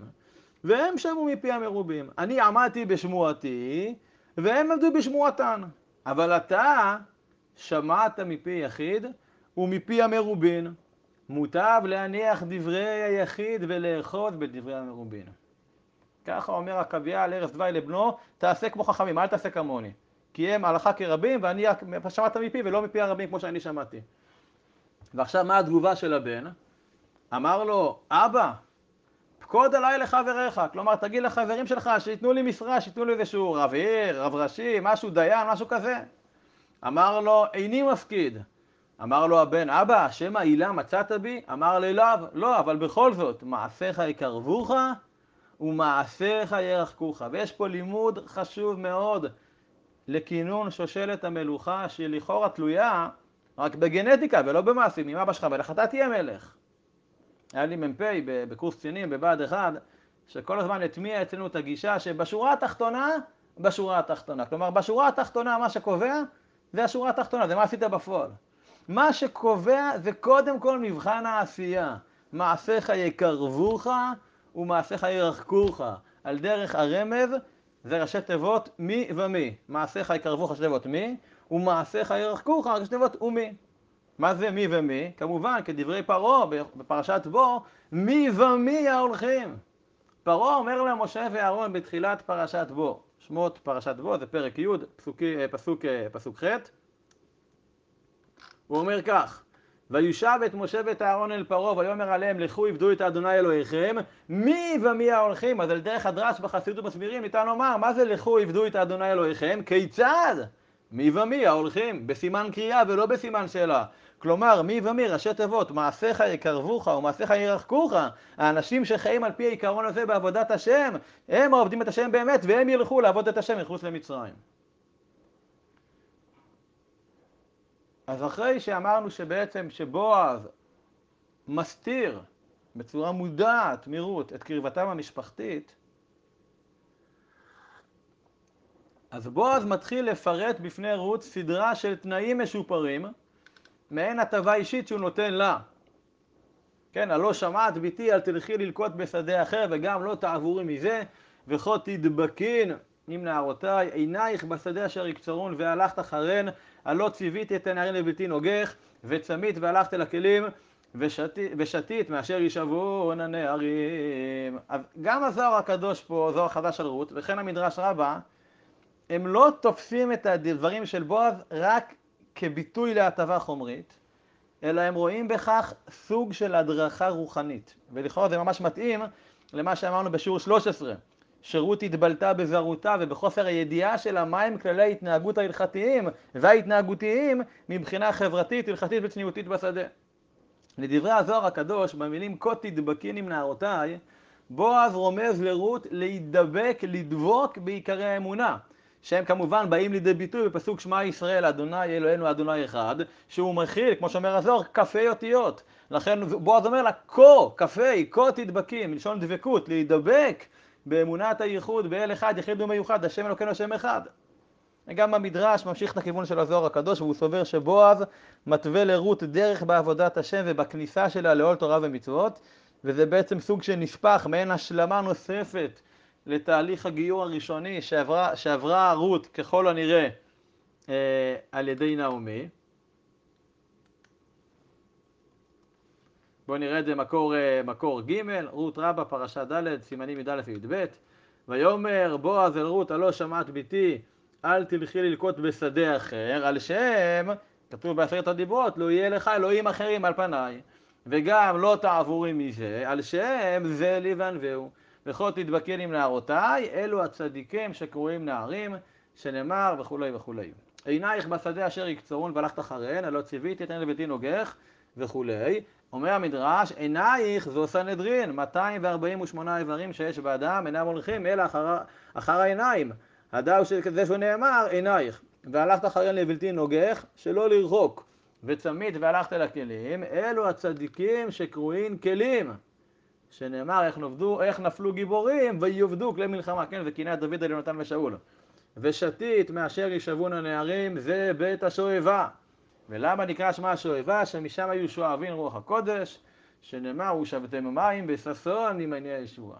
והם 0.63 0.97
שמעו 0.97 1.25
מפי 1.25 1.51
המרובים. 1.51 2.09
אני 2.17 2.39
עמדתי 2.39 2.85
בשמועתי, 2.85 3.95
והם 4.37 4.71
עמדו 4.71 4.93
בשמועתן. 4.93 5.61
אבל 6.05 6.31
אתה 6.31 6.97
שמעת 7.55 8.19
מפי 8.19 8.51
יחיד 8.51 9.05
ומפי 9.57 10.01
המרובין. 10.01 10.73
מוטב 11.29 11.81
להניח 11.85 12.43
דברי 12.47 12.85
היחיד 12.85 13.63
ולאחוז 13.67 14.35
בדברי 14.35 14.75
המרובין. 14.75 15.25
ככה 16.25 16.51
אומר 16.51 16.77
עקביה 16.77 17.23
על 17.23 17.33
ערש 17.33 17.51
דווי 17.51 17.71
לבנו, 17.71 18.17
תעשה 18.37 18.69
כמו 18.69 18.83
חכמים, 18.83 19.19
אל 19.19 19.27
תעשה 19.27 19.49
כמוני. 19.49 19.91
כי 20.33 20.51
הם 20.51 20.65
הלכה 20.65 20.93
כרבים, 20.93 21.39
ואני 21.43 21.65
שמעת 22.09 22.37
מפי 22.37 22.61
ולא 22.65 22.81
מפי 22.81 23.01
הרבים 23.01 23.29
כמו 23.29 23.39
שאני 23.39 23.59
שמעתי. 23.59 24.01
ועכשיו 25.13 25.45
מה 25.45 25.57
התגובה 25.57 25.95
של 25.95 26.13
הבן? 26.13 26.43
אמר 27.35 27.63
לו, 27.63 27.99
אבא, 28.11 28.53
פקוד 29.43 29.75
עליי 29.75 29.97
לחבריך, 29.97 30.61
כלומר 30.71 30.95
תגיד 30.95 31.23
לחברים 31.23 31.67
שלך 31.67 31.89
שייתנו 31.99 32.33
לי 32.33 32.41
משרה, 32.41 32.81
שייתנו 32.81 33.05
לי 33.05 33.13
איזשהו 33.13 33.53
רב 33.53 33.73
עיר, 33.73 34.23
רב 34.23 34.35
ראשי, 34.35 34.77
משהו 34.81 35.09
דיין, 35.09 35.47
משהו 35.47 35.67
כזה. 35.67 35.95
אמר 36.87 37.19
לו, 37.19 37.45
איני 37.53 37.83
מפקיד. 37.83 38.37
אמר 39.03 39.27
לו 39.27 39.39
הבן, 39.39 39.69
אבא, 39.69 40.11
שמא 40.11 40.39
הילה 40.39 40.71
מצאת 40.71 41.11
בי? 41.11 41.41
אמר 41.53 41.79
לאליו, 41.79 42.19
לא, 42.33 42.59
אבל 42.59 42.77
בכל 42.77 43.13
זאת, 43.13 43.43
מעשיך 43.43 44.01
יקרבוך 44.07 44.71
ומעשיך 45.61 46.55
ירחקוך. 46.61 47.21
ויש 47.31 47.51
פה 47.51 47.67
לימוד 47.67 48.27
חשוב 48.27 48.79
מאוד 48.79 49.25
לכינון 50.07 50.71
שושלת 50.71 51.23
המלוכה, 51.23 51.89
שלכאורה 51.89 52.49
תלויה 52.49 53.09
רק 53.57 53.75
בגנטיקה 53.75 54.41
ולא 54.45 54.61
במעשים. 54.61 55.09
אם 55.09 55.17
אבא 55.17 55.33
שלך 55.33 55.43
מלך, 55.43 55.71
אתה 55.71 55.87
תהיה 55.87 56.07
מלך. 56.07 56.55
היה 57.53 57.65
לי 57.65 57.75
מ"פ 57.75 58.01
בקורס 58.25 58.75
קצינים 58.75 59.09
בבה"ד 59.09 59.41
1, 59.41 59.73
שכל 60.27 60.59
הזמן 60.59 60.81
הטמיע 60.81 61.21
אצלנו 61.21 61.47
את 61.47 61.55
הגישה 61.55 61.99
שבשורה 61.99 62.53
התחתונה, 62.53 63.09
בשורה 63.59 63.99
התחתונה. 63.99 64.45
כלומר, 64.45 64.69
בשורה 64.69 65.07
התחתונה 65.07 65.57
מה 65.57 65.69
שקובע 65.69 66.21
זה 66.73 66.83
השורה 66.83 67.09
התחתונה, 67.09 67.47
זה 67.47 67.55
מה 67.55 67.63
עשית 67.63 67.79
בפועל. 67.79 68.29
מה 68.87 69.13
שקובע 69.13 69.91
זה 69.97 70.13
קודם 70.13 70.59
כל 70.59 70.79
מבחן 70.79 71.25
העשייה. 71.25 71.95
מעשיך 72.31 72.91
יקרבוך 72.95 73.87
ומעשיך 74.55 75.03
ירחקוך. 75.03 75.81
על 76.23 76.39
דרך 76.39 76.75
הרמז 76.75 77.29
זה 77.83 78.01
ראשי 78.01 78.21
תיבות 78.21 78.69
מי 78.79 79.09
ומי. 79.15 79.55
מעשיך 79.69 80.09
יקרבוך 80.09 80.51
ראשי 80.51 80.61
תיבות 80.61 80.85
מי, 80.85 81.17
ומעשיך 81.51 82.13
ירחקוך 82.17 82.67
ראשי 82.67 82.89
תיבות 82.89 83.21
ומי. 83.21 83.53
מה 84.23 84.35
זה 84.35 84.51
מי 84.51 84.67
ומי? 84.69 85.11
כמובן, 85.17 85.59
כדברי 85.65 86.03
פרעה 86.03 86.45
בפרשת 86.75 87.27
בו, 87.31 87.63
מי 87.91 88.29
ומי 88.35 88.87
ההולכים. 88.87 89.57
פרעה 90.23 90.55
אומר 90.55 90.81
למשה 90.81 91.27
ואהרון 91.33 91.73
בתחילת 91.73 92.21
פרשת 92.21 92.67
בו, 92.69 93.03
שמות 93.17 93.59
פרשת 93.63 93.95
בו, 93.95 94.17
זה 94.17 94.25
פרק 94.25 94.59
י', 94.59 94.65
פסוק, 95.51 95.85
פסוק 96.11 96.43
ח', 96.43 96.47
הוא 98.67 98.77
אומר 98.77 99.01
כך: 99.01 99.43
וישב 99.91 100.39
את 100.45 100.53
משה 100.53 100.81
ואת 100.85 101.01
אהרון 101.01 101.31
אל 101.31 101.43
פרעה 101.43 101.77
ויאמר 101.77 102.11
עליהם 102.11 102.39
לכו 102.39 102.65
עבדו 102.65 102.91
את 102.91 103.01
אדוני 103.01 103.33
אלוהיכם 103.33 103.95
מי 104.29 104.77
ומי 104.83 105.11
ההולכים? 105.11 105.61
אז 105.61 105.69
על 105.69 105.81
דרך 105.81 106.05
הדרש 106.05 106.39
בחסידות 106.39 106.85
מסבירים 106.85 107.21
ניתן 107.21 107.45
לומר 107.45 107.77
מה 107.77 107.93
זה 107.93 108.05
לכו 108.05 108.37
עבדו 108.37 108.67
את 108.67 108.75
אדוני 108.75 109.11
אלוהיכם? 109.11 109.59
כיצד? 109.65 110.35
מי 110.91 111.11
ומי 111.13 111.47
ההולכים? 111.47 112.07
בסימן 112.07 112.47
קריאה 112.51 112.81
ולא 112.87 113.05
בסימן 113.05 113.47
שאלה 113.47 113.85
כלומר 114.23 114.61
מי 114.61 114.81
ומי 114.83 115.07
ראשי 115.07 115.33
תיבות 115.33 115.71
מעשיך 115.71 116.23
יקרבוך 116.27 116.87
ומעשיך 116.87 117.29
ירחקוך 117.29 117.93
האנשים 118.37 118.85
שחיים 118.85 119.23
על 119.23 119.31
פי 119.31 119.45
העיקרון 119.45 119.85
הזה 119.85 120.05
בעבודת 120.05 120.51
השם 120.51 120.93
הם 121.27 121.53
העובדים 121.53 121.81
את 121.81 121.87
השם 121.87 122.11
באמת 122.11 122.39
והם 122.43 122.69
ילכו 122.69 123.01
לעבוד 123.01 123.27
את 123.27 123.37
השם 123.37 123.59
מחוץ 123.59 123.83
למצרים. 123.83 124.33
אז 128.07 128.23
אחרי 128.23 128.59
שאמרנו 128.59 129.11
שבעצם 129.11 129.69
שבועז 129.69 130.49
מסתיר 131.47 132.21
בצורה 132.75 133.11
מודעת 133.11 133.87
מרות 133.87 134.33
את 134.33 134.43
קרבתם 134.43 134.87
המשפחתית, 134.87 135.75
אז 139.11 139.27
בועז 139.27 139.65
מתחיל 139.65 140.05
לפרט 140.05 140.59
בפני 140.59 140.93
רות 140.93 141.23
סדרה 141.23 141.75
של 141.75 141.95
תנאים 141.95 142.41
משופרים, 142.41 143.05
מעין 143.93 144.19
הטבה 144.19 144.53
אישית 144.53 144.87
שהוא 144.87 144.99
נותן 144.99 145.33
לה. 145.33 145.57
כן, 146.93 147.11
הלא 147.11 147.33
שמעת 147.33 147.77
ביתי 147.77 148.13
אל 148.13 148.19
תלכי 148.19 148.57
ללקוט 148.57 148.91
בשדה 148.91 149.41
אחר 149.41 149.65
וגם 149.69 150.03
לא 150.03 150.15
תעבורי 150.15 150.63
מזה 150.63 151.03
וכה 151.47 151.71
תדבקין 151.83 152.73
עם 153.07 153.23
נערותיי 153.23 153.89
עינייך 153.93 154.43
בשדה 154.43 154.85
אשר 154.85 155.07
יקצרון 155.07 155.55
והלכת 155.57 155.99
אחריהן 155.99 156.49
הלא 156.85 157.09
ציוויתי 157.09 157.55
את 157.55 157.67
הנערים 157.67 157.95
לבלתי 157.95 158.27
נוגך, 158.27 158.75
וצמית 159.03 159.55
והלכת 159.61 159.93
לכלים, 159.93 160.43
ושתית, 160.95 161.51
ושתית 161.57 162.09
מאשר 162.09 162.41
יישבון 162.41 163.21
הנערים. 163.21 164.59
גם 165.01 165.23
הזוהר 165.23 165.53
הקדוש 165.53 166.01
פה, 166.01 166.31
זוהר 166.33 166.47
חדש 166.47 166.79
על 166.79 166.85
רות, 166.85 167.11
וכן 167.15 167.39
המדרש 167.39 167.79
רבה, 167.79 168.19
הם 169.09 169.27
לא 169.27 169.51
תופסים 169.61 170.13
את 170.13 170.25
הדברים 170.25 170.85
של 170.85 171.03
בועז 171.03 171.33
רק 171.51 171.93
כביטוי 172.35 172.93
להטבה 172.93 173.39
חומרית, 173.39 173.93
אלא 174.63 174.81
הם 174.81 174.95
רואים 174.95 175.27
בכך 175.27 175.73
סוג 175.89 176.33
של 176.33 176.55
הדרכה 176.55 177.07
רוחנית. 177.09 177.75
ולכאורה 177.93 178.29
זה 178.29 178.37
ממש 178.37 178.61
מתאים 178.61 179.01
למה 179.53 179.75
שאמרנו 179.75 180.11
בשיעור 180.11 180.39
13. 180.39 180.93
שרות 181.41 181.83
התבלטה 181.83 182.33
בזרותה 182.33 182.95
ובחוסר 182.99 183.45
הידיעה 183.45 183.97
שלה 183.97 184.25
מהם 184.25 184.57
כללי 184.57 184.81
ההתנהגות 184.81 185.37
ההלכתיים 185.37 186.07
וההתנהגותיים 186.35 187.41
מבחינה 187.69 188.11
חברתית, 188.11 188.67
הלכתית 188.67 189.03
וצניעותית 189.03 189.47
בשדה. 189.47 189.83
לדברי 190.77 191.11
הזוהר 191.11 191.45
הקדוש, 191.45 191.93
במילים 191.93 192.37
כה 192.39 192.55
תדבקין 192.55 193.17
עם 193.17 193.29
נערותיי, 193.29 193.97
בועז 194.49 194.95
רומז 194.95 195.41
לרות 195.41 195.87
להידבק, 195.91 196.79
לדבוק 196.83 197.57
בעיקרי 197.57 198.05
האמונה, 198.05 198.57
שהם 199.03 199.25
כמובן 199.25 199.69
באים 199.69 199.93
לידי 199.93 200.13
ביטוי 200.13 200.49
בפסוק 200.49 200.79
שמע 200.79 201.03
ישראל, 201.03 201.45
אדוני 201.45 201.85
אלוהינו 201.85 202.29
אדוני 202.29 202.65
אחד, 202.65 202.95
שהוא 203.29 203.55
מכיל, 203.55 203.95
כמו 203.95 204.09
שאומר 204.09 204.35
הזוהר, 204.35 204.61
כ"ה 204.73 205.09
אותיות. 205.09 205.63
לכן 205.91 206.19
בועז 206.25 206.65
אומר 206.65 206.81
לה, 206.81 206.91
כה, 207.07 207.49
כ"ה, 207.57 207.91
כה 208.11 208.31
תדבקים, 208.35 208.91
מלשון 208.91 209.19
דבקות, 209.19 209.69
להידבק 209.69 210.45
באמונת 210.85 211.41
הייחוד, 211.41 211.89
באל 211.89 212.13
אחד, 212.13 212.33
יחיד 212.37 212.61
ומיוחד, 212.61 213.05
השם 213.05 213.25
אלוקינו 213.25 213.51
השם 213.51 213.73
אחד. 213.73 214.01
וגם 214.87 215.13
המדרש 215.13 215.65
ממשיך 215.65 215.91
את 215.91 215.97
הכיוון 215.97 216.25
של 216.25 216.39
הזוהר 216.39 216.65
הקדוש, 216.65 217.01
והוא 217.01 217.13
סובר 217.13 217.43
שבועז 217.43 218.03
מתווה 218.47 218.83
לרות 218.83 219.23
דרך 219.23 219.63
בעבודת 219.63 220.17
השם 220.17 220.43
ובכניסה 220.45 221.09
שלה 221.09 221.33
לעול 221.33 221.55
תורה 221.55 221.79
ומצוות, 221.81 222.39
וזה 222.83 223.05
בעצם 223.05 223.39
סוג 223.39 223.63
של 223.63 223.75
נספח, 223.75 224.27
מעין 224.29 224.51
השלמה 224.51 225.01
נוספת 225.01 225.79
לתהליך 226.25 226.85
הגיור 226.85 227.23
הראשוני 227.23 227.81
שעברה, 227.81 228.35
שעברה 228.35 228.93
רות 228.93 229.27
ככל 229.27 229.67
הנראה 229.67 230.09
אה, 230.89 231.35
על 231.51 231.67
ידי 231.67 231.95
נעמי. 231.95 232.47
בואו 236.47 236.57
נראה 236.57 236.79
את 236.79 236.85
זה 236.85 236.95
מקור, 236.95 237.35
אה, 237.35 237.61
מקור 237.65 238.01
ג', 238.01 238.21
רות 238.51 238.77
רבה, 238.77 239.05
פרשה 239.05 239.45
ד', 239.45 239.81
סימנים 239.81 240.19
י"א 240.19 240.41
וי"ב. 240.45 240.85
ויאמר 241.47 242.17
בועז 242.17 242.57
אל 242.57 242.65
רות, 242.65 242.91
הלא 242.91 243.11
שמעת 243.11 243.49
ביתי, 243.49 244.01
אל 244.45 244.65
תלכי 244.65 245.01
ללקוט 245.01 245.39
בשדה 245.39 245.95
אחר, 245.95 246.41
על 246.45 246.59
שם, 246.59 247.27
כתוב 247.71 247.97
בעשרת 247.97 248.27
הדיברות, 248.27 248.77
לא 248.77 248.91
יהיה 248.91 249.09
לך 249.09 249.27
אלוהים 249.27 249.67
אחרים 249.67 250.05
על 250.05 250.13
פניי, 250.13 250.61
וגם 251.07 251.57
לא 251.57 251.77
תעבורי 251.81 252.33
מזה, 252.33 252.83
על 252.85 253.01
שם 253.01 253.63
זה 253.65 253.99
לי 254.01 254.13
וענווהו. 254.13 254.71
וכל 255.05 255.31
תדבקן 255.31 255.79
עם 255.79 255.91
נערותיי, 255.91 256.69
אלו 256.73 257.03
הצדיקים 257.03 257.73
שקרויים 257.73 258.25
נערים, 258.25 258.75
שנאמר 259.15 259.75
וכולי 259.79 260.11
וכולי. 260.11 260.51
עינייך 260.85 261.27
בשדה 261.27 261.67
אשר 261.67 261.87
יקצרון 261.87 262.31
והלכת 262.35 262.59
אחריהן, 262.59 263.05
הלא 263.05 263.21
ציוויתי 263.21 263.63
אתן 263.63 263.81
לביתי 263.81 264.05
נוגך 264.05 264.55
וכולי. 264.97 265.61
אומר 265.93 266.13
המדרש, 266.13 266.71
עינייך 266.71 267.49
זו 267.49 267.67
סנהדרין, 267.67 268.31
248 268.31 269.57
איברים 269.57 269.93
שיש 269.93 270.19
באדם, 270.19 270.67
אינם 270.67 270.85
הולכים 270.85 271.25
אלא 271.25 271.45
אחר, 271.45 271.77
אחר 272.13 272.41
העיניים. 272.41 272.91
הדאו 273.33 273.65
שזה 273.65 274.05
שהוא 274.05 274.17
נאמר, 274.17 274.67
עינייך. 274.69 275.21
והלכת 275.43 275.85
אחריהן 275.85 276.15
לבלתי 276.15 276.51
נוגך, 276.51 277.05
שלא 277.15 277.49
לרחוק. 277.49 278.05
וצמית 278.43 278.95
והלכת 278.99 279.33
לכלים, 279.33 280.03
אלו 280.03 280.49
הצדיקים 280.49 281.31
שקרויים 281.31 281.97
כלים. 281.97 282.53
שנאמר 283.37 283.83
איך, 283.83 283.97
נובדו, 283.97 284.41
איך 284.41 284.59
נפלו 284.59 284.93
גיבורים 284.93 285.57
ויובדו 285.61 286.13
כלי 286.13 286.27
מלחמה, 286.27 286.65
כן, 286.65 286.83
זה 286.83 286.91
קינה 286.91 287.15
דוד 287.15 287.43
על 287.43 287.51
יונתן 287.51 287.75
ושאול. 287.79 288.17
ושתית 288.77 289.51
מאשר 289.51 289.91
יישבון 289.91 290.33
הנערים 290.33 290.99
זה 290.99 291.31
בית 291.37 291.63
השואבה. 291.63 292.27
ולמה 292.89 293.25
נקרא 293.25 293.51
שמה 293.51 293.71
השואבה? 293.71 294.25
שמשם 294.25 294.69
היו 294.69 294.89
שואבים 294.89 295.33
רוח 295.33 295.55
הקודש, 295.55 296.19
שנאמר 296.61 297.17
ושבתם 297.21 297.75
מים 297.75 298.07
בששון 298.07 298.81
ימני 298.81 299.09
הישועה. 299.09 299.59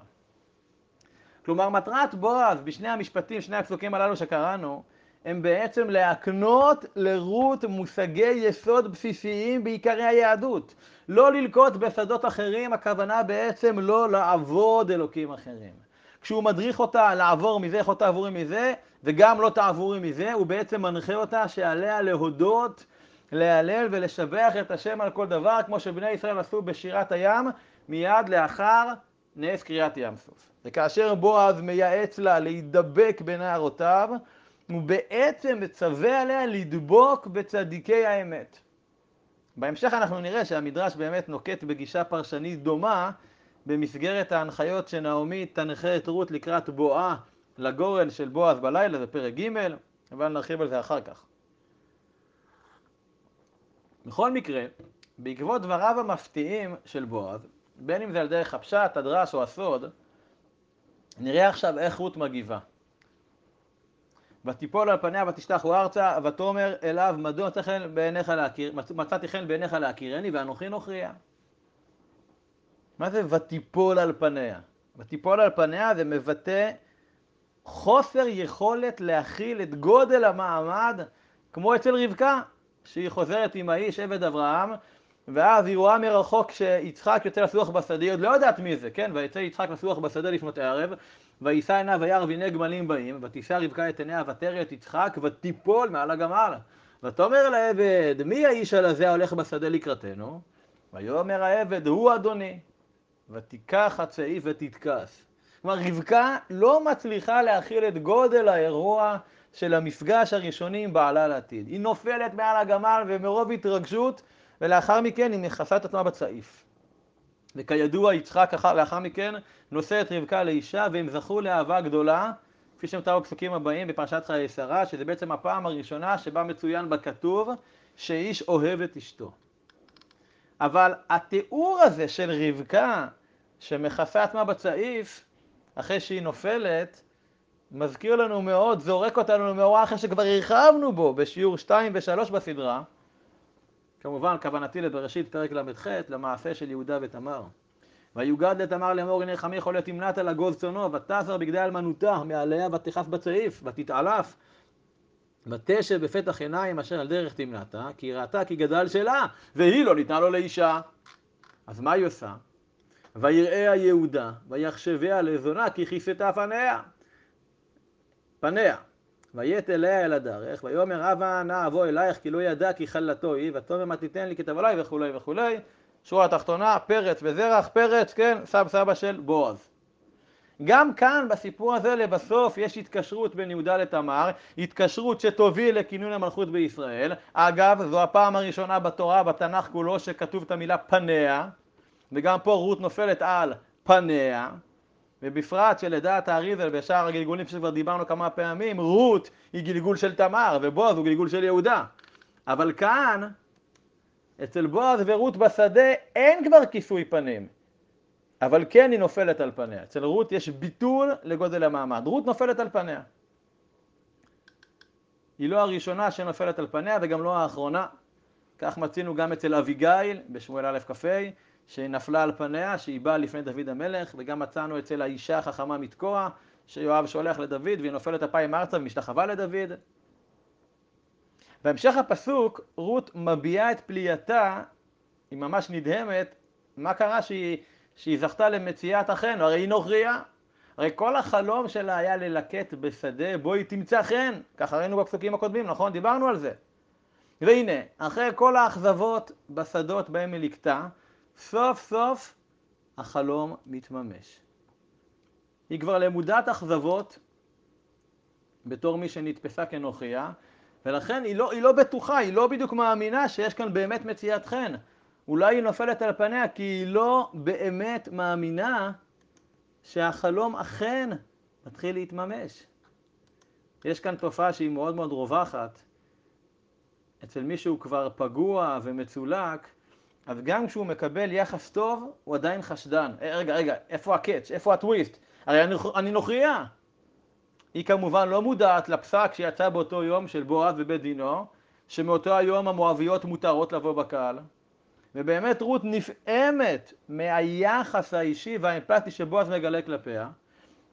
כלומר 1.46 1.70
מטרת 1.70 2.16
בועז 2.16 2.62
בשני 2.62 2.88
המשפטים, 2.88 3.42
שני 3.42 3.56
הפסוקים 3.56 3.94
הללו 3.94 4.16
שקראנו, 4.16 4.84
הם 5.26 5.42
בעצם 5.42 5.90
להקנות 5.90 6.86
לרות 6.96 7.66
מושגי 7.66 8.34
יסוד 8.36 8.92
בסיסיים 8.92 9.64
בעיקרי 9.64 10.04
היהדות. 10.04 10.76
לא 11.10 11.32
ללקוט 11.32 11.74
בשדות 11.74 12.26
אחרים, 12.26 12.74
הכוונה 12.74 13.24
בעצם 13.24 13.80
לא 13.80 14.12
לעבוד 14.12 14.92
אלוקים 14.92 15.32
אחרים. 15.32 15.74
כשהוא 16.22 16.44
מדריך 16.44 16.80
אותה 16.80 17.16
לעבור 17.16 17.60
מזה, 17.60 17.78
איך 17.78 17.90
לא 17.90 17.94
תעבורי 17.94 18.32
מזה, 18.32 18.74
וגם 19.04 19.42
לא 19.42 19.50
תעבורי 19.50 20.00
מזה, 20.00 20.34
הוא 20.34 20.46
בעצם 20.46 20.82
מנחה 20.82 21.16
אותה 21.16 21.48
שעליה 21.48 22.02
להודות 22.02 22.86
להלל 23.32 23.88
ולשבח 23.92 24.54
את 24.62 24.72
השם 24.72 25.02
על 25.02 25.10
כל 25.10 25.28
דבר, 25.28 25.60
כמו 25.66 25.80
שבני 25.80 26.10
ישראל 26.10 26.40
עשו 26.40 26.62
בשירת 26.62 27.12
הים, 27.12 27.50
מיד 27.90 28.30
לאחר 28.30 28.88
נס 29.36 29.64
קריאת 29.64 29.98
ים 29.98 30.18
סוף. 30.18 30.50
וכאשר 30.66 31.16
בועז 31.16 31.62
מייעץ 31.62 32.20
לה 32.20 32.40
להידבק 32.40 33.22
בנערותיו, 33.26 34.10
הוא 34.70 34.82
בעצם 34.82 35.60
מצווה 35.60 36.22
עליה 36.22 36.46
לדבוק 36.46 37.28
בצדיקי 37.28 38.06
האמת. 38.06 38.60
בהמשך 39.56 39.94
אנחנו 39.94 40.20
נראה 40.20 40.46
שהמדרש 40.46 40.96
באמת 40.96 41.30
נוקט 41.30 41.64
בגישה 41.64 42.04
פרשנית 42.04 42.64
דומה 42.64 43.12
במסגרת 43.66 44.32
ההנחיות 44.32 44.88
שנעמי 44.88 45.46
תנחה 45.46 45.98
את 45.98 46.08
רות 46.08 46.32
לקראת 46.32 46.70
בואה 46.70 47.16
לגורן 47.58 48.10
של 48.10 48.30
בועז 48.30 48.60
בלילה, 48.60 49.00
זה 49.00 49.08
פרק 49.08 49.34
ג', 49.34 49.50
אבל 50.12 50.28
נרחיב 50.28 50.62
על 50.62 50.70
זה 50.70 50.80
אחר 50.80 51.02
כך. 51.02 51.26
בכל 54.06 54.32
מקרה, 54.32 54.66
בעקבות 55.18 55.62
דבריו 55.62 56.00
המפתיעים 56.00 56.76
של 56.86 57.06
בועז, 57.06 57.48
בין 57.76 58.02
אם 58.02 58.12
זה 58.12 58.22
על 58.22 58.28
דרך 58.28 58.54
הפשט, 58.54 58.98
הדרש 58.98 59.34
או 59.34 59.44
הסוד, 59.44 59.86
נראה 61.20 61.50
עכשיו 61.50 61.80
איך 61.80 61.98
רות 61.98 62.18
מגיבה. 62.18 62.60
ותיפול 64.46 64.90
על 64.90 64.98
פניה 64.98 65.24
ותשתחו 65.28 65.76
ארצה, 65.76 66.18
ותאמר 66.24 66.76
אליו 66.84 67.16
מדוע 67.18 67.48
מצאתי 67.48 67.64
חן 67.64 67.96
בעיניך 67.96 68.30
להכיר, 68.30 68.74
מצאתי 68.96 69.28
חן 69.28 69.48
בעיניך 69.48 69.74
להכירני 69.74 70.30
ואנוכי 70.32 70.70
נוכריה. 70.70 71.12
מה 73.00 73.10
זה 73.10 73.22
ותיפול 73.30 74.00
על 74.00 74.14
פניה? 74.14 74.60
ותיפול 74.98 75.42
על 75.42 75.50
פניה 75.50 75.96
זה 75.96 76.04
מבטא 76.04 76.72
חוסר 77.66 78.26
יכולת 78.28 79.02
להכיל 79.02 79.62
את 79.62 79.76
גודל 79.76 80.24
המעמד 80.24 81.00
כמו 81.54 81.76
אצל 81.76 81.96
רבקה, 81.96 82.42
שהיא 82.86 83.10
חוזרת 83.10 83.56
עם 83.56 83.70
האיש 83.70 84.00
עבד 84.00 84.24
אברהם, 84.24 84.70
ואז 85.28 85.66
היא 85.66 85.78
רואה 85.78 85.98
מרחוק 85.98 86.52
שיצחק 86.52 87.22
יוצא 87.26 87.42
לסוח 87.42 87.70
בשדה, 87.70 88.04
היא 88.06 88.12
עוד 88.12 88.20
לא 88.20 88.30
יודעת 88.30 88.60
מי 88.60 88.78
זה, 88.78 88.90
כן? 88.90 89.12
ויצא 89.14 89.40
יצחק 89.40 89.70
לסוח 89.70 89.98
בשדה 89.98 90.30
לפנות 90.30 90.58
ערב, 90.58 90.94
ויישא 91.42 91.74
עיניו 91.74 91.98
וירא 92.02 92.26
והנה 92.26 92.50
גמלים 92.50 92.88
באים, 92.88 93.20
ותישא 93.22 93.54
רבקה 93.54 93.90
את 93.90 94.00
עיניה 94.00 94.24
ותרא 94.28 94.62
את 94.62 94.72
יצחק 94.72 95.18
ותיפול 95.24 95.90
מעל 95.90 96.12
הגמל. 96.12 96.54
ותאמר 97.04 97.50
לעבד, 97.50 98.16
מי 98.26 98.46
האיש 98.46 98.74
על 98.74 98.86
הזה 98.86 99.10
ההולך 99.10 99.34
בשדה 99.34 99.70
לקראתנו? 99.70 100.42
ויאמר 100.94 101.44
העבד, 101.44 101.88
הוא 101.88 102.16
אדוני. 102.16 102.60
ותיקח 103.30 104.00
הצעיף 104.00 104.44
ותתכס. 104.46 105.24
כלומר, 105.62 105.78
רבקה 105.88 106.38
לא 106.50 106.86
מצליחה 106.86 107.42
להכיל 107.42 107.88
את 107.88 107.98
גודל 107.98 108.48
האירוע 108.48 109.18
של 109.54 109.74
המפגש 109.74 110.34
הראשוני 110.34 110.84
עם 110.84 110.94
בעלה 110.94 111.28
לעתיד. 111.28 111.68
היא 111.68 111.80
נופלת 111.80 112.34
מעל 112.34 112.58
הגמל 112.58 113.04
ומרוב 113.08 113.52
התרגשות, 113.52 114.22
ולאחר 114.64 115.02
מכן 115.02 115.32
היא 115.32 115.40
מכסה 115.40 115.78
את 115.78 115.86
עצמה 115.86 116.04
בצעיף. 116.04 116.64
וכידוע, 117.56 118.14
יצחק 118.14 118.54
לאחר 118.76 119.00
מכן 119.00 119.34
נושא 119.72 120.02
את 120.02 120.12
רבקה 120.12 120.44
לאישה, 120.44 120.88
והם 120.92 121.10
זכו 121.10 121.42
לאהבה 121.42 121.82
גדולה, 121.82 122.32
כפי 122.78 122.88
שמתאר 122.88 123.20
בפסוקים 123.20 123.54
הבאים 123.54 123.88
בפרשת 123.88 124.24
חיי 124.26 124.50
שרה, 124.50 124.86
שזה 124.86 125.06
בעצם 125.06 125.32
הפעם 125.32 125.66
הראשונה 125.66 126.18
שבה 126.18 126.44
מצוין 126.44 126.90
בכתוב 126.90 127.50
שאיש 127.96 128.42
אוהב 128.42 128.82
את 128.82 128.98
אשתו. 128.98 129.32
אבל 130.62 130.94
התיאור 131.10 131.80
הזה 131.82 132.08
של 132.08 132.32
רבקה 132.32 133.08
שמכסה 133.60 134.24
עצמה 134.24 134.44
בצעיף, 134.44 135.26
אחרי 135.76 136.00
שהיא 136.00 136.22
נופלת, 136.22 137.02
מזכיר 137.72 138.16
לנו 138.16 138.42
מאוד, 138.42 138.80
זורק 138.80 139.18
אותנו 139.18 139.48
למאורע 139.48 139.84
אחר 139.84 139.98
שכבר 139.98 140.24
הרחבנו 140.24 140.92
בו 140.92 141.14
בשיעור 141.14 141.58
2 141.58 141.92
ו-3 141.96 142.32
בסדרה. 142.32 142.82
כמובן, 144.04 144.36
כוונתי 144.42 144.82
לבראשית 144.82 145.32
פרק 145.32 145.52
ל"ח, 145.52 145.88
למעשה 146.10 146.56
של 146.56 146.70
יהודה 146.70 147.00
ותמר. 147.02 147.44
ויוגד 148.16 148.56
לתמר 148.60 148.94
לאמור 148.94 149.22
הנה 149.24 149.38
חמי 149.38 149.62
חולה 149.62 149.82
תמנת 149.82 150.18
על 150.18 150.28
הגוז 150.28 150.56
צונו, 150.56 150.92
ותזר 150.92 151.38
בגדי 151.38 151.60
אלמנותה 151.60 152.24
מעליה 152.24 152.68
ותכף 152.74 153.08
בצעיף, 153.08 153.62
ותתעלף. 153.64 154.36
ותשב 155.48 156.02
בפתח 156.04 156.42
עיניים 156.42 156.80
אשר 156.80 157.00
על 157.00 157.08
דרך 157.08 157.34
תמנתה, 157.34 157.90
כי 157.98 158.14
ראתה 158.14 158.46
כי 158.46 158.56
גדל 158.56 158.88
שלה, 158.88 159.26
והיא 159.56 159.86
לא 159.86 159.96
ניתנה 159.96 160.20
לו 160.20 160.30
לאישה. 160.30 160.82
אז 161.68 161.80
מה 161.80 161.92
היא 161.92 162.06
עושה? 162.06 162.36
ויראה 163.16 163.72
היהודה, 163.72 164.32
ויחשביה 164.50 165.22
לזונה, 165.22 165.70
כי 165.70 165.86
כיסתה 165.86 166.34
פניה. 166.34 166.82
פניה. 168.40 168.78
ויית 169.36 169.70
אליה 169.70 170.06
אל 170.06 170.14
הדרך, 170.14 170.64
ויאמר 170.64 171.04
הבה 171.04 171.44
נא 171.44 171.68
אבוא 171.68 171.86
אלייך 171.86 172.18
כי 172.18 172.30
לא 172.30 172.44
ידע 172.44 172.74
כי 172.74 172.88
חלתו 172.88 173.34
היא, 173.34 173.52
ותאמר 173.54 173.86
מה 173.86 173.98
תיתן 173.98 174.28
לי 174.28 174.36
כתב 174.36 174.58
עלי 174.58 174.82
וכולי 174.82 175.12
וכולי. 175.16 175.58
שורה 176.04 176.26
התחתונה, 176.26 176.80
פרץ 176.80 177.20
וזרח, 177.24 177.68
פרץ, 177.68 178.14
כן, 178.14 178.38
סב 178.46 178.66
סבא 178.68 178.94
של 178.94 179.20
בועז. 179.26 179.70
גם 180.64 180.94
כאן 180.94 181.28
בסיפור 181.30 181.74
הזה 181.74 181.96
לבסוף 181.96 182.58
יש 182.58 182.78
התקשרות 182.78 183.36
בין 183.36 183.52
יהודה 183.52 183.78
לתמר, 183.78 184.30
התקשרות 184.58 185.22
שתוביל 185.22 185.80
לכינון 185.80 186.14
המלכות 186.14 186.52
בישראל. 186.52 187.14
אגב, 187.34 187.84
זו 187.90 188.04
הפעם 188.04 188.36
הראשונה 188.36 188.80
בתורה, 188.80 189.24
בתנ"ך 189.24 189.68
כולו, 189.72 190.00
שכתוב 190.00 190.44
את 190.44 190.52
המילה 190.52 190.78
פניה, 190.78 191.48
וגם 192.12 192.40
פה 192.44 192.54
רות 192.54 192.82
נופלת 192.82 193.22
על 193.22 193.54
פניה. 193.84 194.50
ובפרט 195.24 195.80
שלדעת 195.80 196.28
האריזל 196.28 196.70
בשאר 196.70 197.08
הגלגולים 197.08 197.48
שכבר 197.48 197.70
דיברנו 197.70 198.08
כמה 198.08 198.30
פעמים, 198.30 198.78
רות 198.78 199.30
היא 199.54 199.64
גלגול 199.66 199.98
של 199.98 200.16
תמר 200.16 200.58
ובועז 200.62 200.98
הוא 200.98 201.06
גלגול 201.06 201.30
של 201.30 201.44
יהודה. 201.44 201.84
אבל 202.48 202.74
כאן, 202.74 203.30
אצל 204.44 204.66
בועז 204.68 205.00
ורות 205.06 205.38
בשדה 205.38 205.92
אין 206.16 206.46
כבר 206.46 206.66
כיסוי 206.66 207.06
פנים, 207.06 207.48
אבל 208.42 208.66
כן 208.70 208.92
היא 208.92 209.00
נופלת 209.00 209.42
על 209.42 209.52
פניה. 209.52 209.84
אצל 209.84 210.04
רות 210.04 210.32
יש 210.32 210.50
ביטול 210.50 211.12
לגודל 211.24 211.64
המעמד. 211.64 212.08
רות 212.08 212.26
נופלת 212.26 212.60
על 212.60 212.70
פניה. 212.70 213.02
היא 215.40 215.50
לא 215.50 215.60
הראשונה 215.60 216.12
שנופלת 216.12 216.60
על 216.60 216.68
פניה 216.68 216.98
וגם 217.02 217.24
לא 217.24 217.38
האחרונה. 217.38 217.86
כך 218.58 218.78
מצינו 218.78 219.16
גם 219.16 219.32
אצל 219.32 219.56
אביגיל 219.56 220.22
בשמואל 220.30 220.66
א' 220.66 220.80
כ"ה, 220.80 221.08
שנפלה 221.68 222.24
על 222.24 222.32
פניה, 222.32 222.78
שהיא 222.78 223.02
באה 223.02 223.18
לפני 223.18 223.42
דוד 223.42 223.70
המלך, 223.70 224.16
וגם 224.18 224.40
מצאנו 224.40 224.80
אצל 224.80 225.02
האישה 225.02 225.38
החכמה 225.38 225.78
מתקוע, 225.78 226.30
שיואב 226.68 227.06
שולח 227.06 227.40
לדוד 227.40 227.80
והיא 227.80 227.92
נופלת 227.92 228.24
אפיים 228.24 228.56
ארצה 228.56 228.78
ומשתחווה 228.78 229.26
לדוד. 229.26 229.72
בהמשך 231.64 231.98
הפסוק, 231.98 232.62
רות 232.78 233.12
מביעה 233.16 233.72
את 233.72 233.80
פליאתה, 233.80 234.64
היא 235.32 235.40
ממש 235.40 235.70
נדהמת, 235.70 236.36
מה 236.78 236.94
קרה 236.94 237.22
שהיא, 237.22 237.58
שהיא 237.96 238.20
זכתה 238.20 238.50
למציאת 238.50 239.10
אחינו, 239.10 239.44
הרי 239.44 239.60
היא 239.60 239.70
נוכריה. 239.70 240.20
הרי 240.78 240.90
כל 240.96 241.16
החלום 241.16 241.70
שלה 241.70 241.98
היה 241.98 242.18
ללקט 242.18 242.74
בשדה 242.74 243.38
בו 243.38 243.54
היא 243.54 243.66
תמצא 243.66 244.04
חן, 244.04 244.34
ככה 244.58 244.78
ראינו 244.78 244.98
בפסוקים 244.98 245.34
הקודמים, 245.34 245.68
נכון? 245.68 245.92
דיברנו 245.92 246.28
על 246.28 246.38
זה. 246.38 246.52
והנה, 247.42 247.82
אחרי 247.98 248.30
כל 248.36 248.56
האכזבות 248.56 249.32
בשדות 249.50 250.10
בהם 250.10 250.34
היא 250.34 250.42
לקטה, 250.42 250.88
סוף 251.38 251.82
סוף 251.82 252.36
החלום 252.98 253.56
מתממש. 253.66 254.40
היא 255.70 255.80
כבר 255.80 255.98
למודת 255.98 256.50
אכזבות 256.50 257.20
בתור 258.66 258.98
מי 258.98 259.10
שנתפסה 259.10 259.66
כנוכריה, 259.66 260.32
ולכן 260.86 261.24
היא 261.24 261.36
לא, 261.36 261.52
היא 261.52 261.62
לא 261.62 261.72
בטוחה, 261.72 262.18
היא 262.18 262.34
לא 262.34 262.48
בדיוק 262.48 262.74
מאמינה 262.74 263.30
שיש 263.30 263.54
כאן 263.54 263.74
באמת 263.74 264.06
מציאת 264.06 264.46
חן. 264.46 264.74
אולי 265.28 265.56
היא 265.56 265.64
נופלת 265.64 266.02
על 266.02 266.14
פניה 266.14 266.48
כי 266.48 266.64
היא 266.64 266.88
לא 266.88 267.32
באמת 267.34 268.10
מאמינה 268.12 268.92
שהחלום 269.84 270.56
אכן 270.56 271.10
מתחיל 271.66 271.96
להתממש. 271.96 272.64
יש 273.86 274.00
כאן 274.00 274.16
תופעה 274.16 274.54
שהיא 274.54 274.70
מאוד 274.70 274.96
מאוד 274.96 275.12
רווחת. 275.12 275.82
אצל 277.24 277.44
מישהו 277.44 277.80
כבר 277.80 278.10
פגוע 278.16 278.80
ומצולק, 278.84 279.68
אז 280.26 280.42
גם 280.44 280.68
כשהוא 280.68 280.86
מקבל 280.86 281.32
יחס 281.32 281.70
טוב, 281.70 282.12
הוא 282.24 282.36
עדיין 282.36 282.62
חשדן. 282.62 283.12
אה, 283.22 283.38
רגע, 283.38 283.56
רגע, 283.56 283.76
איפה 283.90 284.16
הקאץ'? 284.16 284.52
איפה 284.52 284.74
הטוויסט? 284.74 285.18
הרי 285.46 285.64
אני, 285.64 285.76
אני 285.96 286.12
נוכריה. 286.12 286.66
היא 287.74 287.86
כמובן 287.86 288.30
לא 288.30 288.42
מודעת 288.42 288.90
לפסק 288.90 289.32
שיצא 289.34 289.70
באותו 289.70 290.04
יום 290.04 290.28
של 290.28 290.44
בועז 290.44 290.76
ובית 290.78 291.02
דינו, 291.02 291.46
שמאותו 291.88 292.38
היום 292.38 292.68
המואביות 292.68 293.26
מותרות 293.26 293.74
לבוא 293.74 293.94
בקהל. 293.94 294.40
ובאמת 295.16 295.62
רות 295.62 295.82
נפעמת 295.84 296.94
מהיחס 297.10 298.14
האישי 298.14 298.58
והאמפתי 298.62 299.12
שבועז 299.12 299.50
מגלה 299.50 299.82
כלפיה, 299.82 300.30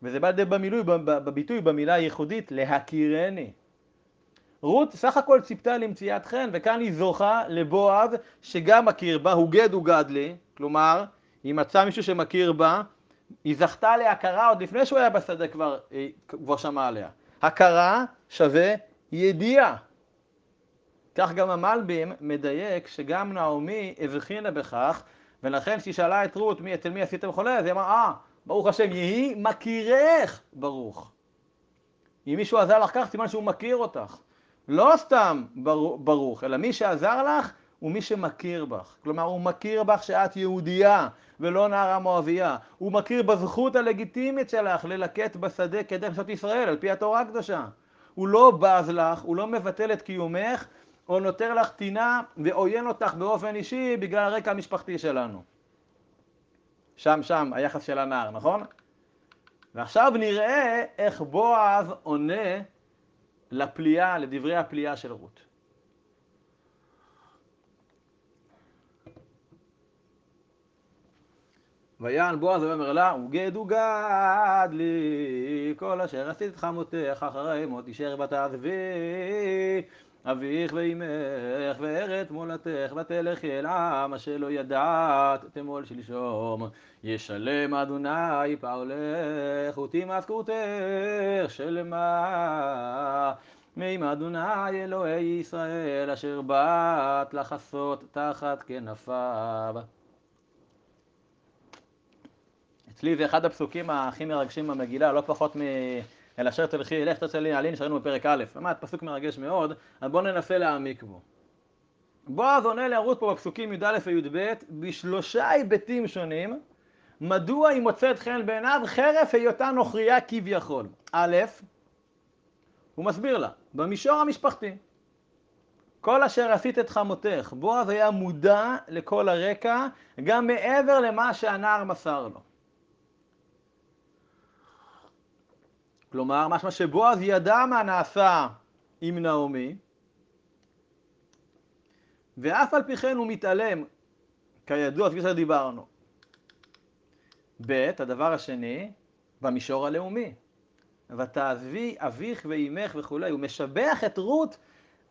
וזה 0.02 0.20
בא 0.20 0.28
לידי 0.30 0.44
במילוי, 0.44 0.82
בביטוי, 1.04 1.60
במילה 1.60 1.94
הייחודית, 1.94 2.52
להכירני. 2.52 3.50
רות 4.62 4.94
סך 4.94 5.16
הכל 5.16 5.40
ציפתה 5.40 5.78
למציאת 5.78 6.26
חן, 6.26 6.50
וכאן 6.52 6.80
היא 6.80 6.92
זוכה 6.92 7.42
לבועז 7.48 8.10
שגם 8.42 8.84
מכיר 8.84 9.18
בה, 9.18 9.32
הוא 9.32 9.50
גד 9.50 9.72
הוא 9.72 9.84
גד 9.84 10.04
לי, 10.08 10.36
כלומר, 10.56 11.04
היא 11.44 11.54
מצאה 11.54 11.84
מישהו 11.84 12.02
שמכיר 12.02 12.52
בה, 12.52 12.82
היא 13.44 13.56
זכתה 13.56 13.96
להכרה 13.96 14.48
עוד 14.48 14.62
לפני 14.62 14.86
שהוא 14.86 14.98
היה 14.98 15.10
בשדה 15.10 15.48
כבר, 15.48 15.78
אה, 15.92 16.08
כבר 16.28 16.56
שמע 16.56 16.86
עליה. 16.86 17.08
הכרה 17.42 18.04
שווה 18.28 18.74
ידיעה. 19.12 19.76
כך 21.14 21.32
גם 21.32 21.50
המלבים 21.50 22.12
מדייק 22.20 22.88
שגם 22.88 23.32
נעמי 23.32 23.94
הבחינה 23.98 24.50
בכך, 24.50 25.02
ולכן 25.42 25.78
כשהיא 25.78 25.94
שאלה 25.94 26.24
את 26.24 26.36
רות, 26.36 26.60
מי, 26.60 26.74
אצל 26.74 26.90
מי 26.90 27.02
עשיתם 27.02 27.32
חולה, 27.32 27.58
אז 27.58 27.64
היא 27.64 27.72
אמרה, 27.72 27.84
אה, 27.86 28.12
ברוך 28.46 28.66
השם, 28.66 28.92
יהי 28.92 29.34
מכירך 29.36 30.40
ברוך. 30.52 31.12
אם 32.26 32.34
מישהו 32.36 32.58
עזר 32.58 32.78
לך 32.78 32.90
כך, 32.94 33.08
סימן 33.10 33.28
שהוא 33.28 33.42
מכיר 33.42 33.76
אותך. 33.76 34.16
לא 34.70 34.92
סתם 34.96 35.44
ברוך, 35.98 36.44
אלא 36.44 36.56
מי 36.56 36.72
שעזר 36.72 37.22
לך 37.22 37.52
הוא 37.78 37.92
מי 37.92 38.02
שמכיר 38.02 38.64
בך. 38.64 38.94
כלומר, 39.04 39.22
הוא 39.22 39.40
מכיר 39.40 39.82
בך 39.82 40.02
שאת 40.02 40.36
יהודייה 40.36 41.08
ולא 41.40 41.68
נערה 41.68 41.98
מואביה. 41.98 42.56
הוא 42.78 42.92
מכיר 42.92 43.22
בזכות 43.22 43.76
הלגיטימית 43.76 44.50
שלך 44.50 44.84
ללקט 44.84 45.36
בשדה 45.36 45.82
כדי 45.82 46.08
לעשות 46.08 46.28
ישראל, 46.28 46.68
על 46.68 46.76
פי 46.76 46.90
התורה 46.90 47.20
הקדושה. 47.20 47.66
הוא 48.14 48.28
לא 48.28 48.50
בז 48.50 48.90
לך, 48.90 49.20
הוא 49.20 49.36
לא 49.36 49.46
מבטל 49.46 49.92
את 49.92 50.02
קיומך, 50.02 50.66
או 51.08 51.20
נותר 51.20 51.54
לך 51.54 51.70
טינה 51.70 52.22
ועוין 52.36 52.86
אותך 52.86 53.14
באופן 53.14 53.54
אישי 53.54 53.96
בגלל 53.96 54.32
הרקע 54.32 54.50
המשפחתי 54.50 54.98
שלנו. 54.98 55.42
שם 56.96 57.22
שם 57.22 57.52
היחס 57.54 57.82
של 57.82 57.98
הנער, 57.98 58.30
נכון? 58.30 58.64
ועכשיו 59.74 60.12
נראה 60.18 60.84
איך 60.98 61.20
בועז 61.20 61.86
עונה 62.02 62.60
לפליאה, 63.50 64.18
לדברי 64.18 64.56
הפליאה 64.56 64.96
של 64.96 65.12
רות. 65.12 65.40
ויען 72.00 72.40
בועז 72.40 72.62
ואומר 72.62 72.92
לה, 72.92 73.14
וגד 73.26 73.56
וגד 73.56 74.68
לי, 74.72 75.74
כל 75.76 76.00
אשר 76.00 76.30
עשית 76.30 76.56
חמותך 76.56 77.26
אחרי 77.28 77.66
מות 77.66 77.88
אישר 77.88 78.16
ותעזבי, 78.24 78.68
אביך 80.24 80.72
ואימך 80.72 81.76
וארץ 81.80 82.30
מולדתך 82.30 82.92
ותלכי 82.96 83.58
אל 83.58 83.66
עם 83.66 84.14
אשר 84.14 84.36
לא 84.36 84.50
ידעת 84.50 85.44
תמול 85.52 85.84
שלשום. 85.84 86.68
ישלם 87.04 87.74
אדוני 87.74 88.56
פעולך 88.60 89.78
ותימס 89.78 90.24
כרותך 90.24 90.52
שלמה 91.48 93.32
מעם 93.76 94.02
אדוני 94.02 94.84
אלוהי 94.84 95.24
ישראל 95.24 96.10
אשר 96.10 96.40
באת 96.42 97.34
לחסות 97.34 98.04
תחת 98.10 98.62
כנפיו. 98.62 99.74
אצלי 102.90 103.16
זה 103.16 103.24
אחד 103.24 103.44
הפסוקים 103.44 103.90
הכי 103.90 104.24
מרגשים 104.24 104.66
במגילה, 104.66 105.12
לא 105.12 105.20
פחות 105.20 105.56
מ... 105.56 105.60
אל 106.38 106.48
אשר 106.48 106.66
תלכי, 106.66 107.04
לך 107.04 107.18
תצא 107.18 107.38
לי 107.38 107.52
עלין, 107.52 107.76
שראינו 107.76 108.00
בפרק 108.00 108.26
א', 108.26 108.44
באמת 108.54 108.76
פסוק 108.80 109.02
מרגש 109.02 109.38
מאוד, 109.38 109.72
אז 110.00 110.10
בואו 110.10 110.22
ננסה 110.22 110.58
להעמיק 110.58 111.02
בו. 111.02 111.20
בועז 112.26 112.64
עונה 112.64 112.88
לערוץ 112.88 113.18
פה 113.18 113.32
בפסוקים 113.32 113.72
י"א 113.72 113.98
וי"ב 114.04 114.52
בשלושה 114.70 115.48
היבטים 115.48 116.08
שונים, 116.08 116.60
מדוע 117.20 117.68
היא 117.68 117.82
מוצאת 117.82 118.18
חן 118.18 118.46
בעיניו 118.46 118.80
חרף 118.86 119.34
היותה 119.34 119.70
נוכריה 119.70 120.20
כביכול. 120.20 120.86
א', 121.12 121.36
הוא 122.94 123.04
מסביר 123.04 123.38
לה, 123.38 123.48
במישור 123.74 124.16
המשפחתי, 124.16 124.76
כל 126.00 126.22
אשר 126.22 126.52
עשית 126.52 126.78
את 126.78 126.90
חמותך, 126.90 127.54
בועז 127.58 127.88
היה 127.88 128.10
מודע 128.10 128.76
לכל 128.88 129.28
הרקע, 129.28 129.86
גם 130.24 130.46
מעבר 130.46 131.00
למה 131.00 131.34
שהנער 131.34 131.84
מסר 131.84 132.28
לו. 132.28 132.40
כלומר, 136.12 136.48
משמע 136.48 136.70
שבועז 136.70 137.18
ידע 137.22 137.64
מה 137.70 137.82
נעשה 137.82 138.48
עם 139.00 139.18
נעמי, 139.18 139.76
ואף 142.38 142.74
על 142.74 142.82
פי 142.82 142.96
כן 142.96 143.16
הוא 143.16 143.26
מתעלם, 143.26 143.84
כידוע, 144.66 145.10
כפי 145.10 145.22
שדיברנו. 145.22 145.86
ב', 147.66 147.90
הדבר 147.98 148.32
השני, 148.32 148.92
במישור 149.40 149.86
הלאומי. 149.86 150.34
ותעזבי 151.18 151.96
אביך 151.98 152.46
ואימך 152.48 152.96
וכולי. 152.98 153.30
הוא 153.30 153.40
משבח 153.40 154.04
את 154.06 154.18
רות 154.18 154.56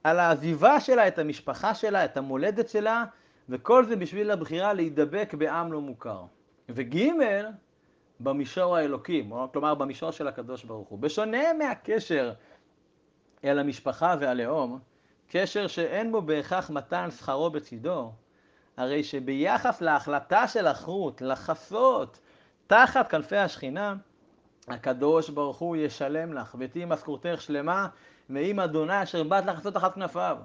על 0.03 0.19
העזיבה 0.19 0.79
שלה, 0.79 1.07
את 1.07 1.19
המשפחה 1.19 1.75
שלה, 1.75 2.05
את 2.05 2.17
המולדת 2.17 2.69
שלה, 2.69 3.05
וכל 3.49 3.85
זה 3.85 3.95
בשביל 3.95 4.31
הבחירה 4.31 4.73
להידבק 4.73 5.33
בעם 5.37 5.71
לא 5.71 5.81
מוכר. 5.81 6.23
וג', 6.69 6.97
במישור 8.19 8.75
האלוקי, 8.75 9.29
כלומר 9.53 9.75
במישור 9.75 10.11
של 10.11 10.27
הקדוש 10.27 10.63
ברוך 10.63 10.89
הוא. 10.89 10.99
בשונה 10.99 11.53
מהקשר 11.53 12.33
אל 13.43 13.59
המשפחה 13.59 14.15
והלאום, 14.19 14.79
קשר 15.29 15.67
שאין 15.67 16.11
בו 16.11 16.21
בהכרח 16.21 16.69
מתן 16.69 17.11
שכרו 17.11 17.49
בצידו, 17.49 18.11
הרי 18.77 19.03
שביחס 19.03 19.81
להחלטה 19.81 20.47
של 20.47 20.67
החרות 20.67 21.21
לחסות 21.21 22.19
תחת 22.67 23.09
כנפי 23.09 23.37
השכינה, 23.37 23.95
הקדוש 24.67 25.29
ברוך 25.29 25.57
הוא 25.57 25.75
ישלם 25.75 26.33
לך, 26.33 26.55
ותהי 26.59 26.85
משכורתך 26.85 27.41
שלמה, 27.41 27.87
מעם 28.29 28.59
אדוני 28.59 29.03
אשר 29.03 29.23
באת 29.23 29.45
לחסות 29.45 29.73
תחת 29.73 29.93
כנפיו. 29.93 30.37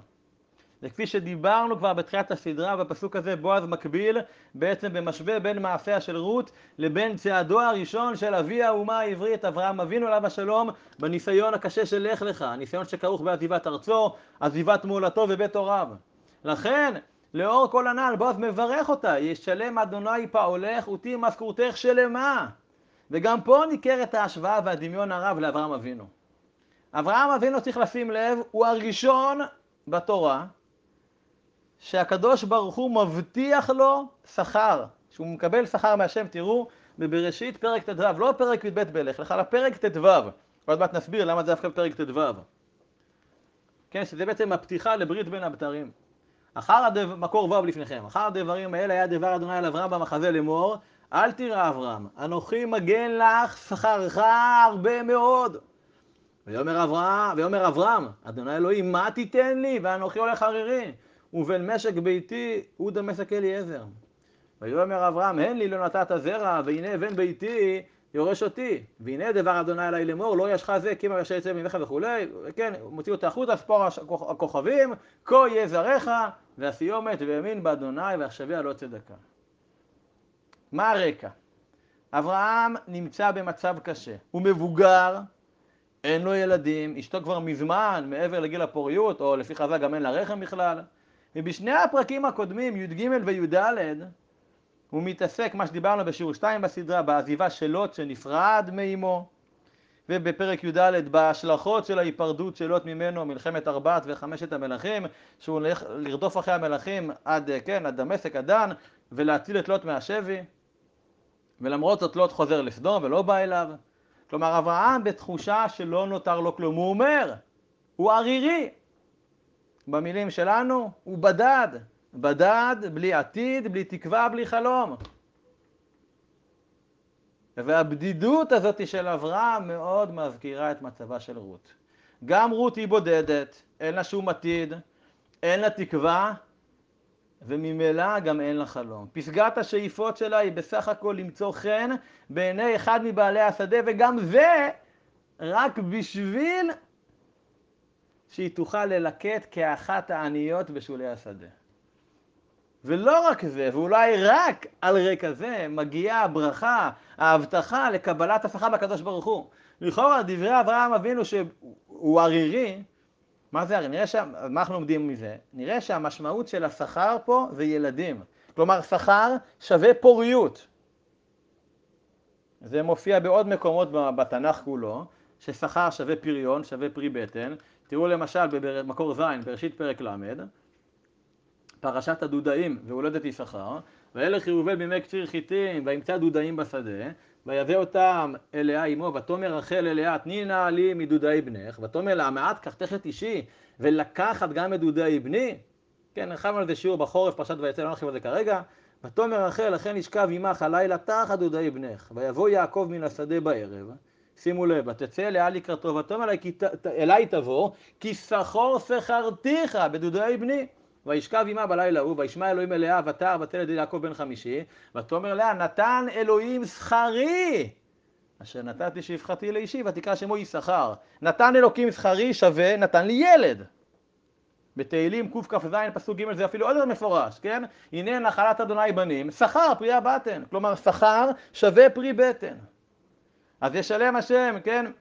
וכפי 0.83 1.07
שדיברנו 1.07 1.77
כבר 1.77 1.93
בתחילת 1.93 2.31
הסדרה, 2.31 2.75
בפסוק 2.75 3.15
הזה 3.15 3.35
בועז 3.35 3.63
מקביל 3.63 4.17
בעצם 4.55 4.93
במשווה 4.93 5.39
בין 5.39 5.61
מעשיה 5.61 6.01
של 6.01 6.17
רות 6.17 6.51
לבין 6.77 7.15
צעדו 7.15 7.61
הראשון 7.61 8.15
של 8.15 8.35
אבי 8.35 8.63
האומה 8.63 8.99
העברית, 8.99 9.45
אברהם 9.45 9.81
אבינו 9.81 10.07
עליו 10.07 10.25
השלום, 10.25 10.69
בניסיון 10.99 11.53
הקשה 11.53 11.85
של 11.85 12.07
לך 12.11 12.21
לך, 12.21 12.41
הניסיון 12.41 12.85
שכרוך 12.85 13.21
בעזיבת 13.21 13.67
ארצו, 13.67 14.13
עזיבת 14.39 14.85
מולדתו 14.85 15.25
ובית 15.29 15.55
הוריו. 15.55 15.87
לכן, 16.45 16.93
לאור 17.33 17.67
כל 17.71 17.87
הנ"ל, 17.87 18.15
בועז 18.17 18.37
מברך 18.37 18.89
אותה, 18.89 19.19
ישלם 19.19 19.79
אדוני 19.79 20.27
פעולך 20.31 20.87
ותהי 20.87 21.15
משכורתך 21.17 21.77
שלמה. 21.77 22.47
וגם 23.11 23.41
פה 23.41 23.63
ניכרת 23.69 24.13
ההשוואה 24.13 24.59
והדמיון 24.65 25.11
הרב 25.11 25.39
לאברהם 25.39 25.71
אבינו. 25.71 26.07
אברהם 26.93 27.29
אבינו 27.29 27.61
צריך 27.61 27.77
לשים 27.77 28.11
לב, 28.11 28.39
הוא 28.51 28.65
הראשון 28.65 29.39
בתורה 29.87 30.45
שהקדוש 31.85 32.43
ברוך 32.43 32.75
הוא 32.75 32.91
מבטיח 32.91 33.69
לו 33.69 34.07
שכר, 34.33 34.85
שהוא 35.09 35.27
מקבל 35.27 35.65
שכר 35.65 35.95
מהשם, 35.95 36.27
תראו, 36.29 36.67
בבראשית 36.99 37.57
פרק 37.57 37.83
ט"ו, 37.83 38.19
לא 38.19 38.33
פרק 38.37 38.65
י"ב 38.65 38.83
בלך 38.83 39.19
לך, 39.19 39.31
אלא 39.31 39.69
ט"ו. 39.69 40.07
עוד 40.65 40.79
מעט 40.79 40.93
נסביר 40.93 41.25
למה 41.25 41.43
זה 41.43 41.51
דווקא 41.51 41.69
פרק 41.69 41.93
ט"ו. 41.93 42.21
כן, 43.91 44.05
שזה 44.05 44.25
בעצם 44.25 44.51
הפתיחה 44.51 44.95
לברית 44.95 45.27
בין 45.27 45.43
הבתרים. 45.43 45.91
אחר 46.53 46.85
הדבר, 46.85 47.15
מקור 47.15 47.51
ו' 47.51 47.65
לפניכם, 47.65 48.03
אחר 48.05 48.19
הדברים 48.19 48.73
האלה 48.73 48.93
היה 48.93 49.07
דבר 49.07 49.35
אדוני 49.35 49.57
על 49.57 49.65
אברהם 49.65 49.89
במחזה 49.89 50.31
לאמור, 50.31 50.77
אל 51.13 51.31
תירא 51.31 51.69
אברהם, 51.69 52.07
אנוכי 52.19 52.65
מגן 52.65 53.11
לך 53.11 53.57
שכרך 53.57 54.17
הרבה 54.65 55.03
מאוד. 55.03 55.57
ויאמר 56.47 56.83
אברהם, 56.83 57.37
ויאמר 57.37 57.67
אברהם, 57.67 58.07
אדוני 58.23 58.57
אלוהים, 58.57 58.91
מה 58.91 59.11
תיתן 59.11 59.57
לי? 59.57 59.79
ואנוכי 59.83 60.19
הולך 60.19 60.43
ערירי. 60.43 60.91
ובין 61.35 61.71
משק 61.71 61.93
ביתי 61.93 62.61
הוא 62.77 62.91
דמשק 62.91 63.33
אליעזר. 63.33 63.83
ויאמר 64.61 65.07
אברהם, 65.07 65.39
הן 65.39 65.57
לי 65.57 65.67
לא 65.67 65.85
נתת 65.85 66.07
זרע, 66.17 66.61
והנה 66.65 66.97
בן 66.97 67.15
ביתי 67.15 67.81
יורש 68.13 68.43
אותי. 68.43 68.83
והנה 68.99 69.31
דבר 69.31 69.61
אדוני 69.61 69.85
עלי 69.85 70.05
לאמור, 70.05 70.37
לא 70.37 70.53
ישך 70.53 70.77
זה, 70.77 70.95
כי 70.95 71.07
מה 71.07 71.19
ישר 71.19 71.35
יצא 71.35 71.53
ממך 71.53 71.77
וכולי. 71.81 72.27
כן, 72.55 72.73
מוציא 72.91 73.11
אותה 73.11 73.27
החוצה, 73.27 73.57
ספור 73.57 73.83
הכוכבים, 74.31 74.93
כה 75.25 75.35
יהיה 75.49 75.67
זרעך, 75.67 76.09
והסיומת 76.57 77.19
והאמין 77.27 77.63
באדוני, 77.63 78.15
ועכשוויה 78.19 78.61
לא 78.61 78.73
צדקה. 78.73 79.13
מה 80.71 80.91
הרקע? 80.91 81.29
אברהם 82.13 82.75
נמצא 82.87 83.31
במצב 83.31 83.75
קשה. 83.83 84.15
הוא 84.31 84.41
מבוגר, 84.41 85.19
אין 86.03 86.21
לו 86.21 86.35
ילדים, 86.35 86.97
אשתו 86.97 87.21
כבר 87.21 87.39
מזמן 87.39 88.05
מעבר 88.09 88.39
לגיל 88.39 88.61
הפוריות, 88.61 89.21
או 89.21 89.35
לפי 89.35 89.55
חז"ל 89.55 89.77
גם 89.77 89.93
אין 89.93 90.03
לה 90.03 90.11
רחם 90.11 90.39
בכלל. 90.39 90.79
ובשני 91.35 91.71
הפרקים 91.71 92.25
הקודמים, 92.25 92.75
י"ג 92.75 93.09
וי"ד, 93.25 93.55
הוא 94.89 95.03
מתעסק, 95.03 95.55
מה 95.55 95.67
שדיברנו 95.67 96.05
בשיעור 96.05 96.33
2 96.33 96.61
בסדרה, 96.61 97.01
בעזיבה 97.01 97.49
של 97.49 97.67
לוט 97.67 97.93
שנפרד 97.93 98.69
מאמו, 98.73 99.29
ובפרק 100.09 100.63
י"ד 100.63 101.09
בהשלכות 101.11 101.85
של 101.85 101.99
ההיפרדות 101.99 102.55
של 102.55 102.67
לוט 102.67 102.85
ממנו, 102.85 103.25
מלחמת 103.25 103.67
ארבעת 103.67 104.03
וחמשת 104.05 104.53
המלכים, 104.53 105.05
שהוא 105.39 105.53
הולך 105.53 105.83
לרדוף 105.89 106.37
אחרי 106.37 106.53
המלכים 106.53 107.11
עד, 107.25 107.49
כן, 107.65 107.85
עד 107.85 108.01
דמשק, 108.01 108.35
עד 108.35 108.45
דן, 108.45 108.69
ולהציל 109.11 109.59
את 109.59 109.69
לוט 109.69 109.85
מהשבי. 109.85 110.39
ולמרות 111.61 111.99
זאת 111.99 112.15
לוט 112.15 112.31
חוזר 112.31 112.61
לסדום 112.61 113.03
ולא 113.03 113.21
בא 113.21 113.37
אליו. 113.37 113.67
כלומר, 114.29 114.57
אברהם 114.57 115.03
בתחושה 115.03 115.69
שלא 115.69 116.07
נותר 116.07 116.39
לו 116.39 116.55
כלום. 116.55 116.75
הוא 116.75 116.89
אומר, 116.89 117.33
הוא 117.95 118.11
ערירי, 118.11 118.69
במילים 119.87 120.29
שלנו, 120.29 120.91
הוא 121.03 121.17
בדד. 121.17 121.67
בדד, 122.13 122.75
בלי 122.93 123.13
עתיד, 123.13 123.73
בלי 123.73 123.83
תקווה, 123.83 124.29
בלי 124.29 124.45
חלום. 124.45 124.95
והבדידות 127.57 128.51
הזאת 128.51 128.87
של 128.87 129.07
אברהם 129.07 129.67
מאוד 129.67 130.13
מזכירה 130.13 130.71
את 130.71 130.81
מצבה 130.81 131.19
של 131.19 131.37
רות. 131.37 131.73
גם 132.25 132.51
רות 132.51 132.75
היא 132.75 132.87
בודדת, 132.87 133.61
אין 133.79 133.95
לה 133.95 134.03
שום 134.03 134.29
עתיד, 134.29 134.73
אין 135.43 135.59
לה 135.59 135.69
תקווה, 135.69 136.33
וממילא 137.41 138.19
גם 138.19 138.41
אין 138.41 138.57
לה 138.57 138.65
חלום. 138.65 139.07
פסגת 139.13 139.57
השאיפות 139.57 140.17
שלה 140.17 140.37
היא 140.37 140.51
בסך 140.51 140.87
הכל 140.87 141.15
למצוא 141.19 141.51
חן 141.51 141.89
בעיני 142.29 142.75
אחד 142.75 142.99
מבעלי 143.03 143.41
השדה, 143.41 143.77
וגם 143.85 144.19
זה 144.19 144.69
רק 145.39 145.77
בשביל 145.77 146.71
שהיא 148.35 148.55
תוכל 148.55 148.85
ללקט 148.85 149.47
כאחת 149.51 150.11
העניות 150.11 150.69
בשולי 150.69 151.07
השדה. 151.07 151.47
ולא 152.85 153.27
רק 153.27 153.45
זה, 153.45 153.69
ואולי 153.73 154.23
רק 154.23 154.65
על 154.81 154.97
רקע 155.07 155.31
זה, 155.31 155.65
מגיעה 155.69 156.21
הברכה, 156.21 156.91
ההבטחה 157.17 157.89
לקבלת 157.89 158.45
השכר 158.45 158.69
בקדוש 158.69 159.01
ברוך 159.01 159.25
הוא. 159.25 159.45
לכאורה, 159.81 160.23
דברי 160.23 160.59
אברהם 160.59 160.93
אבינו 160.93 161.25
שהוא 161.25 162.21
ערירי, 162.21 162.83
מה 163.51 163.65
זה 163.65 163.77
ערירי? 163.77 163.91
נראה 163.91 164.07
שה... 164.07 164.25
מה 164.49 164.59
אנחנו 164.59 164.73
לומדים 164.73 165.07
מזה? 165.07 165.35
נראה 165.53 165.81
שהמשמעות 165.81 166.47
של 166.47 166.63
השכר 166.63 167.17
פה 167.25 167.47
זה 167.51 167.63
ילדים. 167.63 168.21
כלומר, 168.55 168.81
שכר 168.81 169.35
שווה 169.59 169.93
פוריות. 169.93 170.67
זה 172.61 172.83
מופיע 172.83 173.19
בעוד 173.19 173.47
מקומות 173.47 173.89
בתנ"ך 173.91 174.61
כולו, 174.65 175.05
ששכר 175.39 175.89
שווה 175.89 176.15
פריון, 176.15 176.63
שווה 176.63 176.89
פרי 176.89 177.09
בטן. 177.09 177.55
תראו 177.87 178.07
למשל 178.07 178.47
במקור 178.51 179.13
ז', 179.13 179.21
בראשית 179.45 179.73
פרק 179.73 180.01
ל', 180.01 180.09
פרשת 181.79 182.23
הדודאים 182.23 182.77
והולדת 182.87 183.25
יששכר, 183.25 183.79
וילך 184.15 184.47
יובל 184.47 184.75
בימי 184.75 185.01
קציר 185.01 185.25
חיטים, 185.25 185.85
וימצא 185.85 186.17
דודאים 186.17 186.55
בשדה, 186.55 187.09
ויבא 187.45 187.75
אותם 187.75 188.33
אליה 188.53 188.85
אמו, 188.85 189.13
ותאמר 189.13 189.57
רחל 189.57 189.87
אליה, 189.87 190.17
תני 190.17 190.45
נא 190.45 190.69
לי 190.69 190.93
מדודאי 190.93 191.41
בנך, 191.41 191.79
ותאמר 191.83 192.15
לה, 192.15 192.29
מעט 192.29 192.63
קחתך 192.63 192.93
את 192.93 193.05
אישי, 193.05 193.45
ולקחת 193.79 194.49
גם 194.49 194.73
את 194.73 194.79
דודאי 194.79 195.19
בני. 195.19 195.57
כן, 196.13 196.31
הרחבנו 196.31 196.57
על 196.57 196.67
זה 196.67 196.75
שיעור 196.75 196.97
בחורף, 196.97 197.35
פרשת 197.35 197.55
ויצא, 197.59 197.83
לא 197.83 197.89
נרחיב 197.89 198.07
על 198.07 198.13
זה 198.13 198.19
כרגע. 198.19 198.61
ותאמר 199.03 199.45
רחל, 199.45 199.69
לכן 199.69 199.97
ישכב 199.97 200.27
עמך 200.31 200.61
הלילה 200.61 200.97
תחת 200.97 201.39
דודאי 201.39 201.69
בנך, 201.69 202.11
ויבוא 202.15 202.49
יעקב 202.49 202.87
מן 202.89 203.03
השדה 203.03 203.39
בערב, 203.39 203.91
שימו 204.37 204.65
לב, 204.65 204.87
ותצא 204.87 205.27
אליה 205.27 205.49
לקראתו, 205.49 205.95
ותאמר 205.95 206.27
אליי 206.85 207.25
תבוא, 207.25 207.69
כי 207.99 208.13
שכור 208.13 208.79
שכרתיך 208.79 209.77
בדודאי 209.91 210.37
בני. 210.37 210.67
וישכב 211.05 211.45
עמה 211.49 211.67
בלילה 211.67 211.99
ההוא, 211.99 212.15
וישמע 212.17 212.51
אלוהים 212.51 212.73
אליה, 212.73 213.01
ותער 213.05 213.37
ותלד 213.41 213.69
יעקב 213.69 213.97
בן 213.97 214.13
חמישי, 214.13 214.63
ותאמר 214.95 215.33
לה, 215.33 215.53
נתן 215.53 216.05
אלוהים 216.15 216.65
שכרי, 216.65 217.69
אשר 218.41 218.61
נתתי 218.61 219.01
שפחתי 219.01 219.51
לאישי, 219.51 219.83
ותקרא 219.85 220.15
שמו 220.15 220.37
יששכר. 220.37 220.93
נתן 221.21 221.55
אלוקים 221.55 221.91
שכרי 221.91 222.33
שווה, 222.33 222.77
נתן 222.77 223.07
לי 223.07 223.13
ילד. 223.13 223.63
בתהילים 224.77 225.31
קכ"ז 225.31 225.75
פסוק 225.93 226.17
ג' 226.17 226.33
זה 226.33 226.45
אפילו 226.45 226.67
עוד 226.67 226.75
יותר 226.75 226.87
מפורש, 226.87 227.39
כן? 227.39 227.63
הנה 227.93 228.19
נחלת 228.19 228.61
אדוני 228.61 228.91
בנים, 228.91 229.31
שכר 229.31 229.73
פרי 229.79 229.93
הבטן. 229.93 230.43
כלומר, 230.49 230.75
שכר 230.75 231.29
שווה 231.53 231.89
פרי 231.89 232.13
בטן. 232.13 232.55
אז 233.61 233.75
ישלם 233.75 234.15
השם, 234.15 234.55
כן? 234.63 234.91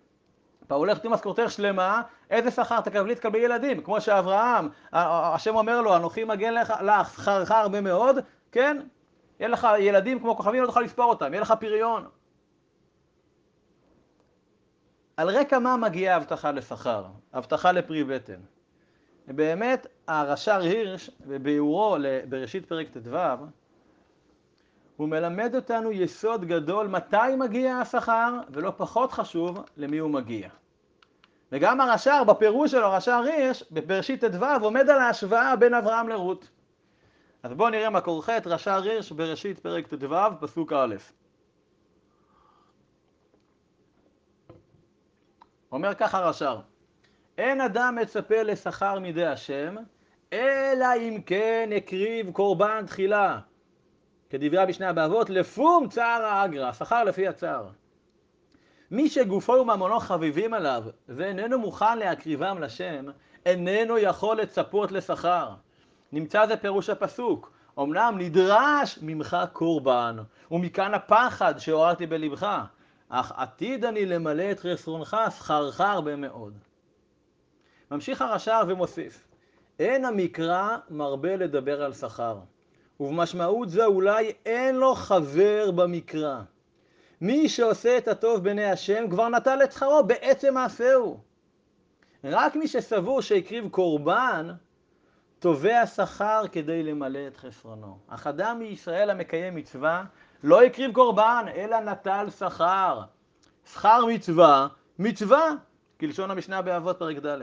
פעולך 0.67 0.99
תהיו 0.99 1.11
משכורתך 1.11 1.51
שלמה, 1.51 2.03
איזה 2.31 2.51
שכר 2.51 2.81
תקבלי? 2.81 3.15
תקבלי 3.15 3.39
ילדים, 3.39 3.81
כמו 3.83 4.01
שאברהם, 4.01 4.69
השם 4.93 5.57
אומר 5.57 5.81
לו, 5.81 5.97
אנוכי 5.97 6.25
מגן 6.25 6.55
לך, 6.55 6.75
לך 6.83 7.15
שכרך 7.15 7.51
הרבה 7.51 7.81
מאוד, 7.81 8.17
כן? 8.53 8.81
יהיה 9.41 9.49
לך 9.49 9.69
ילדים 9.79 10.21
כמו 10.21 10.37
כוכבים, 10.37 10.63
לא 10.63 10.67
תוכל 10.67 10.81
לספור 10.81 11.05
אותם, 11.05 11.33
יהיה 11.33 11.43
לך 11.43 11.55
פריון. 11.61 12.09
על 15.17 15.31
רקע 15.31 15.59
מה 15.59 15.77
מגיעה 15.77 16.17
הבטחה 16.17 16.51
לשכר? 16.51 17.05
הבטחה 17.33 17.73
לפרי 17.73 18.05
בטן. 18.05 18.41
באמת, 19.27 19.87
הרש"ר 20.09 20.61
הירש, 20.61 21.11
בביאורו 21.21 21.97
בראשית 22.29 22.67
פרק 22.67 22.87
ט"ו, 22.89 23.17
הוא 24.97 25.09
מלמד 25.09 25.55
אותנו 25.55 25.93
יסוד 25.93 26.45
גדול 26.45 26.87
מתי 26.87 27.37
מגיע 27.39 27.77
השכר, 27.77 28.41
ולא 28.51 28.73
פחות 28.77 29.13
חשוב, 29.13 29.59
למי 29.77 29.99
הוא 29.99 30.11
מגיע. 30.11 30.49
וגם 31.53 31.81
הרש"ר, 31.81 32.25
בפירוש 32.25 32.71
שלו, 32.71 32.87
הרש"ר 32.87 33.23
הירש, 33.25 33.65
בבראשית 33.71 34.25
ט"ו, 34.25 34.45
עומד 34.61 34.91
על 34.91 34.99
ההשוואה 34.99 35.57
בין 35.57 35.75
אברהם 35.75 36.09
לרות. 36.09 36.49
אז 37.43 37.53
בואו 37.53 37.71
נראה 37.71 37.91
מקור 37.91 38.23
ח', 38.23 38.29
רש"ר 38.47 38.83
הירש, 38.83 39.13
בראשית 39.13 39.59
פרק 39.59 39.87
ט"ו, 39.87 40.15
פסוק 40.41 40.73
א'. 40.73 40.95
אומר 45.73 45.95
ככה 45.95 46.19
הרש"ר: 46.19 46.61
אין 47.39 47.61
אדם 47.61 47.99
מצפה 48.01 48.43
לשכר 48.43 48.99
מידי 48.99 49.27
השם, 49.27 49.77
אלא 50.33 50.87
אם 50.97 51.21
כן 51.27 51.71
הקריב 51.77 52.31
קורבן 52.33 52.87
תחילה. 52.87 53.39
כדברי 54.35 54.59
המשנה 54.59 54.93
באבות, 54.93 55.31
לפום 55.31 55.89
צער 55.89 56.25
האגרא, 56.25 56.73
שכר 56.73 57.05
לפי 57.05 57.29
הצער. 57.29 57.69
מי 58.91 59.09
שגופו 59.09 59.53
וממונו 59.53 60.01
חביבים 60.01 60.55
עליו, 60.55 60.85
ואיננו 61.09 61.59
מוכן 61.59 61.99
להקריבם 61.99 62.59
לשם, 62.63 63.05
איננו 63.47 63.99
יכול 63.99 64.37
לצפות 64.37 64.93
לשכר. 64.93 65.51
נמצא 66.13 66.47
זה 66.47 66.57
פירוש 66.57 66.91
הפסוק, 66.91 67.53
אמנם 67.79 68.15
נדרש 68.19 68.99
ממך 69.03 69.37
קורבן, 69.53 70.17
ומכאן 70.51 70.95
הפחד 70.95 71.59
שעוררתי 71.59 72.07
בלבך, 72.07 72.59
אך 73.09 73.33
עתיד 73.37 73.85
אני 73.85 74.07
למלא 74.07 74.51
את 74.51 74.61
חסרונך, 74.61 75.17
שכרך 75.39 75.81
הרבה 75.81 76.17
מאוד. 76.17 76.55
ממשיך 77.91 78.23
הרש"ר 78.23 78.63
ומוסיף, 78.69 79.27
אין 79.79 80.05
המקרא 80.05 80.77
מרבה 80.91 81.37
לדבר 81.37 81.83
על 81.83 81.93
שכר. 81.93 82.39
ובמשמעות 83.01 83.69
זו 83.71 83.85
אולי 83.85 84.33
אין 84.47 84.77
לו 84.77 84.95
חבר 84.95 85.71
במקרא. 85.71 86.41
מי 87.21 87.49
שעושה 87.49 87.99
את 87.99 88.09
הטוב 88.09 88.45
בעיני 88.45 88.65
השם 88.65 89.05
כבר 89.11 89.29
נטל 89.29 89.59
את 89.65 89.73
שכרו 89.73 90.05
בעצם 90.05 90.55
מעשהו. 90.55 91.21
רק 92.25 92.57
מי 92.57 92.69
שסבור 92.69 93.23
שהקריב 93.23 93.69
קורבן, 93.69 94.51
תובע 95.39 95.87
שכר 95.87 96.45
כדי 96.53 96.83
למלא 96.83 97.27
את 97.27 97.37
חסרונו. 97.37 97.99
אך 98.09 98.27
אדם 98.27 98.59
מישראל 98.59 99.11
המקיים 99.11 99.55
מצווה 99.55 100.05
לא 100.45 100.63
הקריב 100.63 100.93
קורבן, 100.93 101.45
אלא 101.55 101.81
נטל 101.81 102.27
שכר. 102.39 103.01
שכר 103.73 104.05
מצווה, 104.09 104.69
מצווה, 104.99 105.51
כלשון 106.01 106.31
המשנה 106.31 106.63
באבות 106.63 106.99
פרק 106.99 107.17
ד'. 107.17 107.39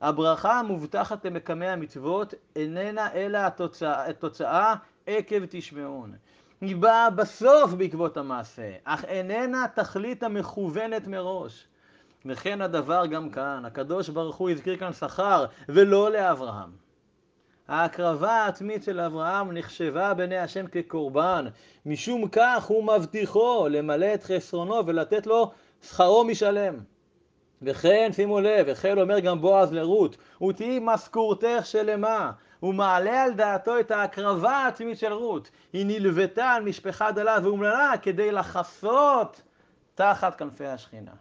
הברכה 0.00 0.58
המובטחת 0.58 1.24
למקמי 1.24 1.66
המצוות 1.66 2.34
איננה 2.56 3.12
אלא 3.14 3.38
התוצאה, 3.38 4.06
התוצאה 4.06 4.74
עקב 5.06 5.42
תשמעון. 5.50 6.12
היא 6.60 6.76
באה 6.76 7.10
בסוף 7.10 7.72
בעקבות 7.72 8.16
המעשה, 8.16 8.72
אך 8.84 9.04
איננה 9.04 9.66
תכלית 9.74 10.22
המכוונת 10.22 11.06
מראש. 11.06 11.66
וכן 12.26 12.60
הדבר 12.60 13.06
גם 13.06 13.30
כאן, 13.30 13.64
הקדוש 13.64 14.08
ברוך 14.08 14.36
הוא 14.36 14.50
הזכיר 14.50 14.76
כאן 14.76 14.92
שכר, 14.92 15.46
ולא 15.68 16.10
לאברהם. 16.10 16.70
ההקרבה 17.68 18.32
העצמית 18.32 18.84
של 18.84 19.00
אברהם 19.00 19.52
נחשבה 19.52 20.14
בעיני 20.14 20.38
השם 20.38 20.66
כקורבן, 20.66 21.46
משום 21.86 22.28
כך 22.28 22.64
הוא 22.64 22.84
מבטיחו 22.84 23.68
למלא 23.70 24.14
את 24.14 24.22
חסרונו 24.22 24.86
ולתת 24.86 25.26
לו 25.26 25.50
שכרו 25.82 26.24
משלם. 26.24 26.74
וכן, 27.62 28.10
שימו 28.12 28.40
לב, 28.40 28.68
החל 28.68 29.00
אומר 29.00 29.18
גם 29.18 29.40
בועז 29.40 29.72
לרות, 29.72 30.16
ותהי 30.48 30.78
משכורתך 30.82 31.60
שלמה. 31.64 32.32
הוא 32.60 32.74
מעלה 32.74 33.22
על 33.22 33.32
דעתו 33.32 33.80
את 33.80 33.90
ההקרבה 33.90 34.50
העצמית 34.50 34.98
של 34.98 35.12
רות. 35.12 35.50
היא 35.72 35.86
נלוותה 35.86 36.50
על 36.50 36.62
משפחה 36.62 37.12
דלה 37.12 37.38
ואומללה 37.42 37.92
כדי 38.02 38.32
לחסות 38.32 39.42
תחת 39.94 40.38
כנפי 40.38 40.66
השכינה. 40.66 41.12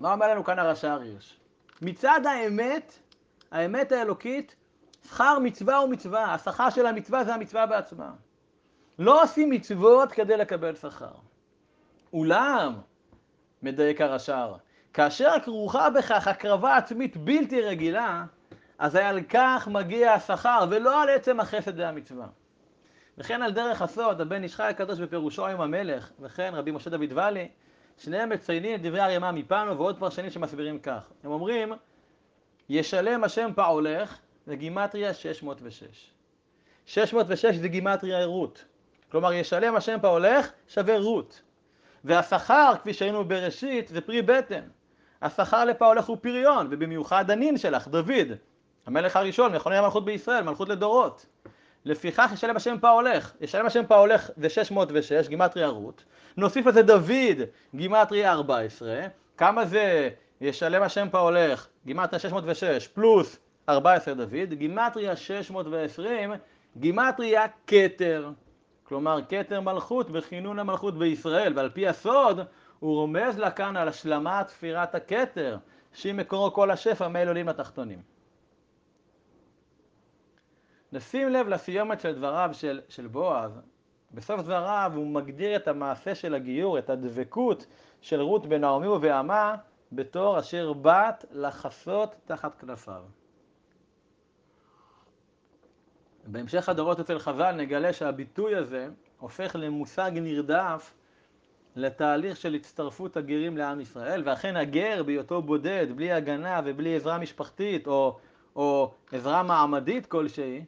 מה 0.00 0.12
אומר 0.12 0.28
לנו 0.28 0.44
כאן 0.44 0.58
הרש"ר 0.58 1.00
הירש? 1.00 1.40
מצד 1.82 2.20
האמת, 2.26 2.98
האמת 3.50 3.92
האלוקית, 3.92 4.54
שכר 5.08 5.38
מצווה 5.38 5.76
הוא 5.76 5.90
מצווה. 5.90 6.34
השכר 6.34 6.70
של 6.70 6.86
המצווה 6.86 7.24
זה 7.24 7.34
המצווה 7.34 7.66
בעצמה. 7.66 8.12
לא 8.98 9.22
עושים 9.22 9.50
מצוות 9.50 10.12
כדי 10.12 10.36
לקבל 10.36 10.74
שכר. 10.74 11.12
אולם, 12.14 12.74
מדייק 13.62 14.00
הרש"ר, 14.00 14.54
כאשר 14.92 15.32
כרוכה 15.44 15.90
בכך 15.90 16.28
הקרבה 16.28 16.76
עצמית 16.76 17.16
בלתי 17.16 17.60
רגילה, 17.60 18.24
אז 18.78 18.96
על 18.96 19.22
כך 19.22 19.68
מגיע 19.72 20.12
השכר, 20.12 20.64
ולא 20.70 21.02
על 21.02 21.08
עצם 21.08 21.40
החסד 21.40 21.78
והמצווה. 21.78 22.26
וכן 23.18 23.42
על 23.42 23.52
דרך 23.52 23.82
הסוד, 23.82 24.20
הבן 24.20 24.42
איש 24.42 24.60
הקדוש 24.60 24.98
בפירושו 24.98 25.46
עם 25.46 25.60
המלך, 25.60 26.10
וכן 26.20 26.52
רבי 26.54 26.70
משה 26.70 26.90
דוד 26.90 27.12
ואלי, 27.14 27.48
שניהם 27.98 28.28
מציינים 28.28 28.74
את 28.74 28.82
דברי 28.82 29.00
הרימה 29.00 29.32
מפנו 29.32 29.78
ועוד 29.78 29.98
פרשנים 29.98 30.30
שמסבירים 30.30 30.78
כך. 30.78 31.10
הם 31.24 31.30
אומרים, 31.30 31.72
ישלם 32.68 33.24
השם 33.24 33.50
פעולך, 33.54 34.18
זה 34.46 34.56
גימטריה 34.56 35.14
606. 35.14 36.10
606 36.86 37.54
זה 37.54 37.68
גימטריה 37.68 38.24
רות. 38.24 38.64
כלומר, 39.10 39.32
ישלם 39.32 39.76
השם 39.76 39.98
פעולך 40.02 40.50
שווה 40.68 40.98
רות. 40.98 41.42
והשכר, 42.04 42.72
כפי 42.80 42.92
שהיינו 42.92 43.24
בראשית, 43.24 43.88
זה 43.88 44.00
פרי 44.00 44.22
בטן. 44.22 44.62
השכר 45.22 45.64
לפעולך 45.64 46.04
הוא 46.04 46.16
פריון, 46.20 46.68
ובמיוחד 46.70 47.30
הנין 47.30 47.58
שלך, 47.58 47.88
דוד, 47.88 48.32
המלך 48.86 49.16
הראשון, 49.16 49.52
מכוני 49.54 49.76
המלכות 49.76 50.04
בישראל, 50.04 50.42
מלכות 50.42 50.68
לדורות. 50.68 51.26
לפיכך 51.84 52.30
ישלם 52.34 52.56
השם 52.56 52.76
פעולך. 52.80 53.32
ישלם 53.40 53.66
השם 53.66 53.86
פעולך 53.88 54.30
זה 54.36 54.48
606, 54.48 55.28
גימטריה 55.28 55.68
רות. 55.68 56.04
נוסיף 56.36 56.66
לזה 56.66 56.82
דוד, 56.82 57.40
גימטריה 57.74 58.32
14. 58.32 59.00
כמה 59.36 59.64
זה 59.64 60.08
ישלם 60.40 60.82
השם 60.82 61.08
פעולך, 61.10 61.68
גימטריה 61.86 62.20
606, 62.20 62.88
פלוס 62.88 63.38
14 63.68 64.14
דוד, 64.14 64.52
גימטריה 64.52 65.16
620, 65.16 66.32
גימטריה 66.76 67.44
כתר. 67.66 68.30
כלומר, 68.84 69.18
כתר 69.28 69.60
מלכות 69.60 70.06
וכינון 70.12 70.58
המלכות 70.58 70.98
בישראל, 70.98 71.52
ועל 71.56 71.70
פי 71.70 71.88
הסוד 71.88 72.40
הוא 72.78 72.94
רומז 72.94 73.38
לה 73.38 73.50
כאן 73.50 73.76
על 73.76 73.88
השלמת 73.88 74.48
ספירת 74.48 74.94
הכתר, 74.94 75.58
שהיא 75.92 76.14
מקורו 76.14 76.52
כל 76.52 76.70
השפע 76.70 77.08
מאלוהים 77.08 77.48
התחתונים. 77.48 78.02
נשים 80.92 81.28
לב 81.28 81.48
לסיומת 81.48 82.00
של 82.00 82.14
דבריו 82.14 82.50
של, 82.52 82.80
של 82.88 83.06
בועז. 83.06 83.60
בסוף 84.12 84.40
דבריו 84.40 84.92
הוא 84.94 85.06
מגדיר 85.06 85.56
את 85.56 85.68
המעשה 85.68 86.14
של 86.14 86.34
הגיור, 86.34 86.78
את 86.78 86.90
הדבקות 86.90 87.66
של 88.00 88.20
רות 88.20 88.46
בנעמי 88.46 88.86
ובעמה, 88.86 89.54
בתור 89.92 90.38
אשר 90.38 90.72
בת 90.72 91.24
לחסות 91.30 92.14
תחת 92.24 92.54
כנפיו. 92.60 93.02
בהמשך 96.26 96.68
הדורות 96.68 97.00
אצל 97.00 97.18
חז"ל 97.18 97.52
נגלה 97.52 97.92
שהביטוי 97.92 98.54
הזה 98.54 98.88
הופך 99.18 99.56
למושג 99.58 100.10
נרדף 100.14 100.94
לתהליך 101.76 102.36
של 102.36 102.54
הצטרפות 102.54 103.16
הגרים 103.16 103.56
לעם 103.56 103.80
ישראל, 103.80 104.22
ואכן 104.24 104.56
הגר 104.56 105.02
בהיותו 105.02 105.42
בודד, 105.42 105.86
בלי 105.96 106.12
הגנה 106.12 106.60
ובלי 106.64 106.96
עזרה 106.96 107.18
משפחתית 107.18 107.86
או, 107.86 108.18
או 108.56 108.92
עזרה 109.12 109.42
מעמדית 109.42 110.06
כלשהי, 110.06 110.64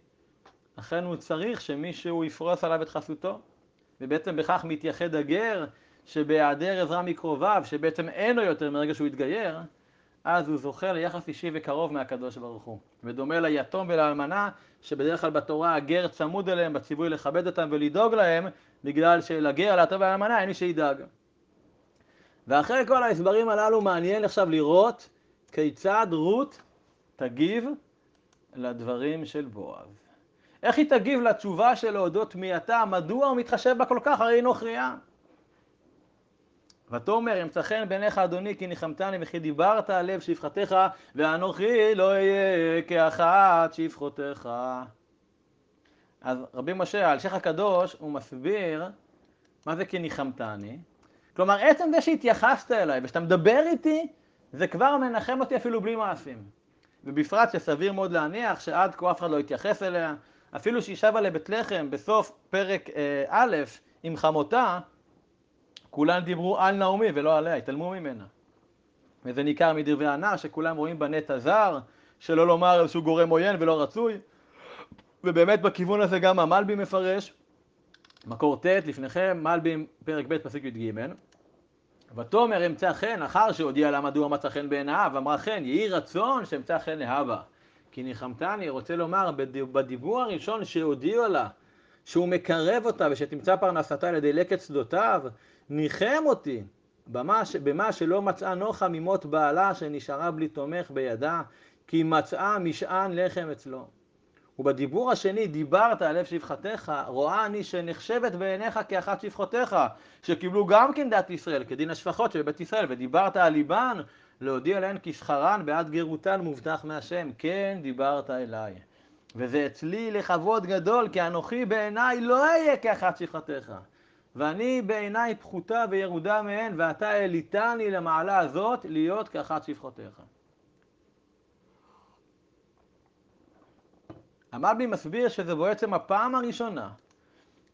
אכן 0.76 1.04
הוא 1.04 1.16
צריך 1.16 1.60
שמישהו 1.60 2.24
יפרוס 2.24 2.64
עליו 2.64 2.82
את 2.82 2.88
חסותו. 2.88 3.40
ובעצם 4.00 4.36
בכך 4.36 4.64
מתייחד 4.64 5.14
הגר 5.14 5.66
שבהיעדר 6.04 6.82
עזרה 6.82 7.02
מקרוביו, 7.02 7.62
שבעצם 7.64 8.08
אין 8.08 8.36
לו 8.36 8.42
יותר 8.42 8.70
מרגע 8.70 8.94
שהוא 8.94 9.06
התגייר, 9.06 9.58
אז 10.28 10.48
הוא 10.48 10.56
זוכה 10.56 10.92
ליחס 10.92 11.28
אישי 11.28 11.50
וקרוב 11.54 11.92
מהקדוש 11.92 12.36
ברוך 12.36 12.62
הוא. 12.62 12.78
ודומה 13.04 13.40
ליתום 13.40 13.86
ולאלמנה, 13.90 14.50
שבדרך 14.82 15.20
כלל 15.20 15.30
בתורה 15.30 15.74
הגר 15.74 16.08
צמוד 16.08 16.48
אליהם 16.48 16.72
בציווי 16.72 17.08
לכבד 17.08 17.46
אותם 17.46 17.68
ולדאוג 17.70 18.14
להם, 18.14 18.46
בגלל 18.84 19.20
שלגר, 19.20 19.76
ליתום 19.76 20.00
ולאלמנה 20.00 20.40
אין 20.40 20.48
מי 20.48 20.54
שידאג. 20.54 20.96
ואחרי 22.46 22.86
כל 22.86 23.02
ההסברים 23.02 23.48
הללו 23.48 23.80
מעניין 23.80 24.24
עכשיו 24.24 24.50
לראות 24.50 25.08
כיצד 25.52 26.06
רות 26.10 26.62
תגיב 27.16 27.64
לדברים 28.56 29.24
של 29.24 29.44
בועז. 29.44 29.98
איך 30.62 30.78
היא 30.78 30.90
תגיב 30.90 31.20
לתשובה 31.20 31.76
של 31.76 31.90
להודות 31.90 32.30
תמיהתה, 32.30 32.84
מדוע 32.84 33.26
הוא 33.26 33.36
מתחשב 33.36 33.74
בה 33.78 33.84
כל 33.84 33.98
כך, 34.02 34.20
הרי 34.20 34.34
היא 34.34 34.42
נוכריה. 34.42 34.94
ותאמר 36.90 37.42
אמצא 37.42 37.62
חן 37.62 37.88
בעיניך 37.88 38.18
אדוני 38.18 38.56
כי 38.56 38.66
ניחמתני 38.66 39.16
וכי 39.20 39.38
דיברת 39.38 39.90
על 39.90 40.06
לב 40.06 40.20
שפחתך 40.20 40.76
ואנוכי 41.14 41.94
לא 41.94 42.10
אהיה 42.10 42.82
כאחת 42.82 43.74
שפחותיך. 43.74 44.48
אז 46.20 46.38
רבי 46.54 46.72
משה, 46.72 47.08
האלשיך 47.08 47.34
הקדוש, 47.34 47.96
הוא 47.98 48.12
מסביר 48.12 48.84
מה 49.66 49.76
זה 49.76 49.84
כי 49.84 49.98
ניחמתני. 49.98 50.78
כלומר, 51.36 51.58
עצם 51.60 51.84
זה 51.90 52.00
שהתייחסת 52.00 52.72
אליי 52.72 53.00
ושאתה 53.02 53.20
מדבר 53.20 53.62
איתי, 53.66 54.06
זה 54.52 54.66
כבר 54.66 54.96
מנחם 54.96 55.40
אותי 55.40 55.56
אפילו 55.56 55.80
בלי 55.80 55.96
מעשים. 55.96 56.44
ובפרט 57.04 57.52
שסביר 57.52 57.92
מאוד 57.92 58.12
להניח 58.12 58.60
שעד 58.60 58.94
כה 58.94 59.10
אף 59.10 59.18
אחד 59.18 59.30
לא 59.30 59.38
התייחס 59.38 59.82
אליה, 59.82 60.14
אפילו 60.56 60.82
שהיא 60.82 60.96
שבה 60.96 61.20
לבית 61.20 61.48
לחם 61.48 61.90
בסוף 61.90 62.32
פרק 62.50 62.90
אה, 62.90 63.24
א' 63.28 63.56
עם 64.02 64.16
חמותה, 64.16 64.78
כולם 65.96 66.20
דיברו 66.20 66.58
על 66.58 66.74
נעמי 66.76 67.06
ולא 67.14 67.36
עליה, 67.36 67.54
התעלמו 67.54 67.90
ממנה. 67.90 68.24
וזה 69.24 69.42
ניכר 69.42 69.72
מדברי 69.72 70.06
הנער 70.06 70.36
שכולם 70.36 70.76
רואים 70.76 70.98
בנט 70.98 71.30
הזר, 71.30 71.78
שלא 72.18 72.46
לומר 72.46 72.80
איזשהו 72.80 73.02
גורם 73.02 73.28
עוין 73.28 73.56
ולא 73.58 73.82
רצוי. 73.82 74.18
ובאמת 75.24 75.62
בכיוון 75.62 76.00
הזה 76.00 76.18
גם 76.18 76.38
המלבי 76.38 76.74
מפרש, 76.74 77.34
מקור 78.26 78.56
ט' 78.56 78.66
לפניכם, 78.66 79.40
מלבי 79.42 79.86
פרק 80.04 80.24
ב' 80.28 80.38
פסוק 80.38 80.64
י"ג. 80.64 80.92
ותאמר 82.16 82.66
אמצא 82.66 82.92
חן, 82.92 83.22
אחר 83.22 83.52
שהודיע 83.52 83.90
לה 83.90 84.00
מדוע 84.00 84.28
מצא 84.28 84.48
חן 84.48 84.68
בעיניו, 84.68 85.12
אמרה 85.16 85.38
חן, 85.38 85.62
יהי 85.64 85.88
רצון 85.88 86.44
שאמצא 86.44 86.78
חן 86.78 86.98
להבא. 86.98 87.36
כי 87.92 88.02
ניחמתני, 88.02 88.68
רוצה 88.68 88.96
לומר, 88.96 89.30
בדיבור 89.72 90.20
הראשון 90.20 90.64
שהודיעו 90.64 91.26
לה, 91.28 91.48
שהוא 92.04 92.28
מקרב 92.28 92.82
אותה 92.86 93.08
ושתמצא 93.10 93.56
פרנסתה 93.56 94.08
על 94.08 94.14
ידי 94.14 94.32
לקט 94.32 94.60
שדותיו, 94.60 95.22
ניחם 95.70 96.22
אותי 96.26 96.62
במה, 97.06 97.42
במה 97.62 97.92
שלא 97.92 98.22
מצאה 98.22 98.54
נוחה 98.54 98.88
ממות 98.88 99.26
בעלה 99.26 99.74
שנשארה 99.74 100.30
בלי 100.30 100.48
תומך 100.48 100.90
בידה, 100.90 101.42
כי 101.86 102.02
מצאה 102.02 102.58
משען 102.58 103.12
לחם 103.14 103.48
אצלו. 103.52 103.86
ובדיבור 104.58 105.12
השני, 105.12 105.46
דיברת 105.46 106.02
על 106.02 106.18
לב 106.18 106.24
שפחתך, 106.24 106.92
רואה 107.06 107.46
אני 107.46 107.64
שנחשבת 107.64 108.32
בעיניך 108.32 108.80
כאחת 108.88 109.20
שפחותיך, 109.20 109.76
שקיבלו 110.22 110.66
גם 110.66 110.92
כן 110.92 111.10
דת 111.10 111.30
ישראל, 111.30 111.64
כדין 111.64 111.90
השפחות 111.90 112.32
של 112.32 112.42
בית 112.42 112.60
ישראל, 112.60 112.86
ודיברת 112.88 113.36
על 113.36 113.52
ליבן, 113.52 114.00
להודיע 114.40 114.80
להן 114.80 114.98
כי 114.98 115.12
שכרן 115.12 115.62
בעד 115.64 115.90
גרותן 115.90 116.40
מובטח 116.40 116.84
מהשם, 116.84 117.30
כן 117.38 117.78
דיברת 117.82 118.30
אליי. 118.30 118.74
וזה 119.36 119.66
אצלי 119.66 120.10
לכבוד 120.10 120.66
גדול, 120.66 121.08
כי 121.08 121.22
אנוכי 121.22 121.64
בעיניי 121.64 122.20
לא 122.20 122.44
אהיה 122.44 122.76
כאחת 122.76 123.16
שפחתך. 123.16 123.72
ואני 124.36 124.82
בעיניי 124.82 125.34
פחותה 125.34 125.84
וירודה 125.90 126.42
מהן, 126.42 126.74
ואתה 126.76 127.08
העליתני 127.08 127.90
למעלה 127.90 128.38
הזאת 128.38 128.86
להיות 128.88 129.28
כאחת 129.28 129.64
שפחותיך. 129.64 130.20
המלבי 134.52 134.86
מסביר 134.86 135.28
שזה 135.28 135.54
בעצם 135.54 135.94
הפעם 135.94 136.34
הראשונה 136.34 136.90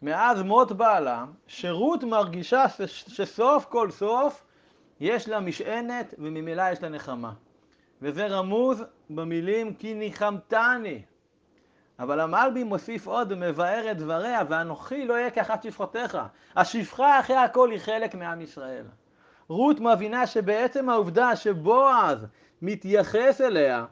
מאז 0.03 0.43
מות 0.43 0.73
בעלה, 0.73 1.25
שרות 1.47 2.05
מרגישה 2.05 2.65
שסוף 2.87 3.65
כל 3.65 3.91
סוף 3.91 4.45
יש 5.01 5.29
לה 5.29 5.41
משענת 5.41 6.15
וממילא 6.19 6.63
יש 6.73 6.83
לה 6.83 6.89
נחמה. 6.89 7.33
וזה 8.03 8.27
רמוז 8.27 8.85
במילים 9.11 9.75
כי 9.75 9.95
ניחמתני. 9.95 11.03
אבל 11.99 12.21
המלבי 12.21 12.65
מוסיף 12.65 13.07
עוד 13.07 13.33
ומבאר 13.33 13.91
את 13.91 13.97
דבריה, 13.99 14.43
ואנוכי 14.49 15.07
לא 15.07 15.15
אהיה 15.15 15.31
כאחת 15.31 15.63
שפחותיך. 15.63 16.19
השפחה 16.57 17.21
אחרי 17.21 17.37
הכל 17.37 17.71
היא 17.71 17.79
חלק 17.79 18.15
מעם 18.15 18.41
ישראל. 18.41 18.85
רות 19.49 19.81
מבינה 19.81 20.27
שבעצם 20.27 20.89
העובדה 20.89 21.37
שבועז 21.37 22.27
מתייחס 22.63 23.41
אליה, 23.41 23.85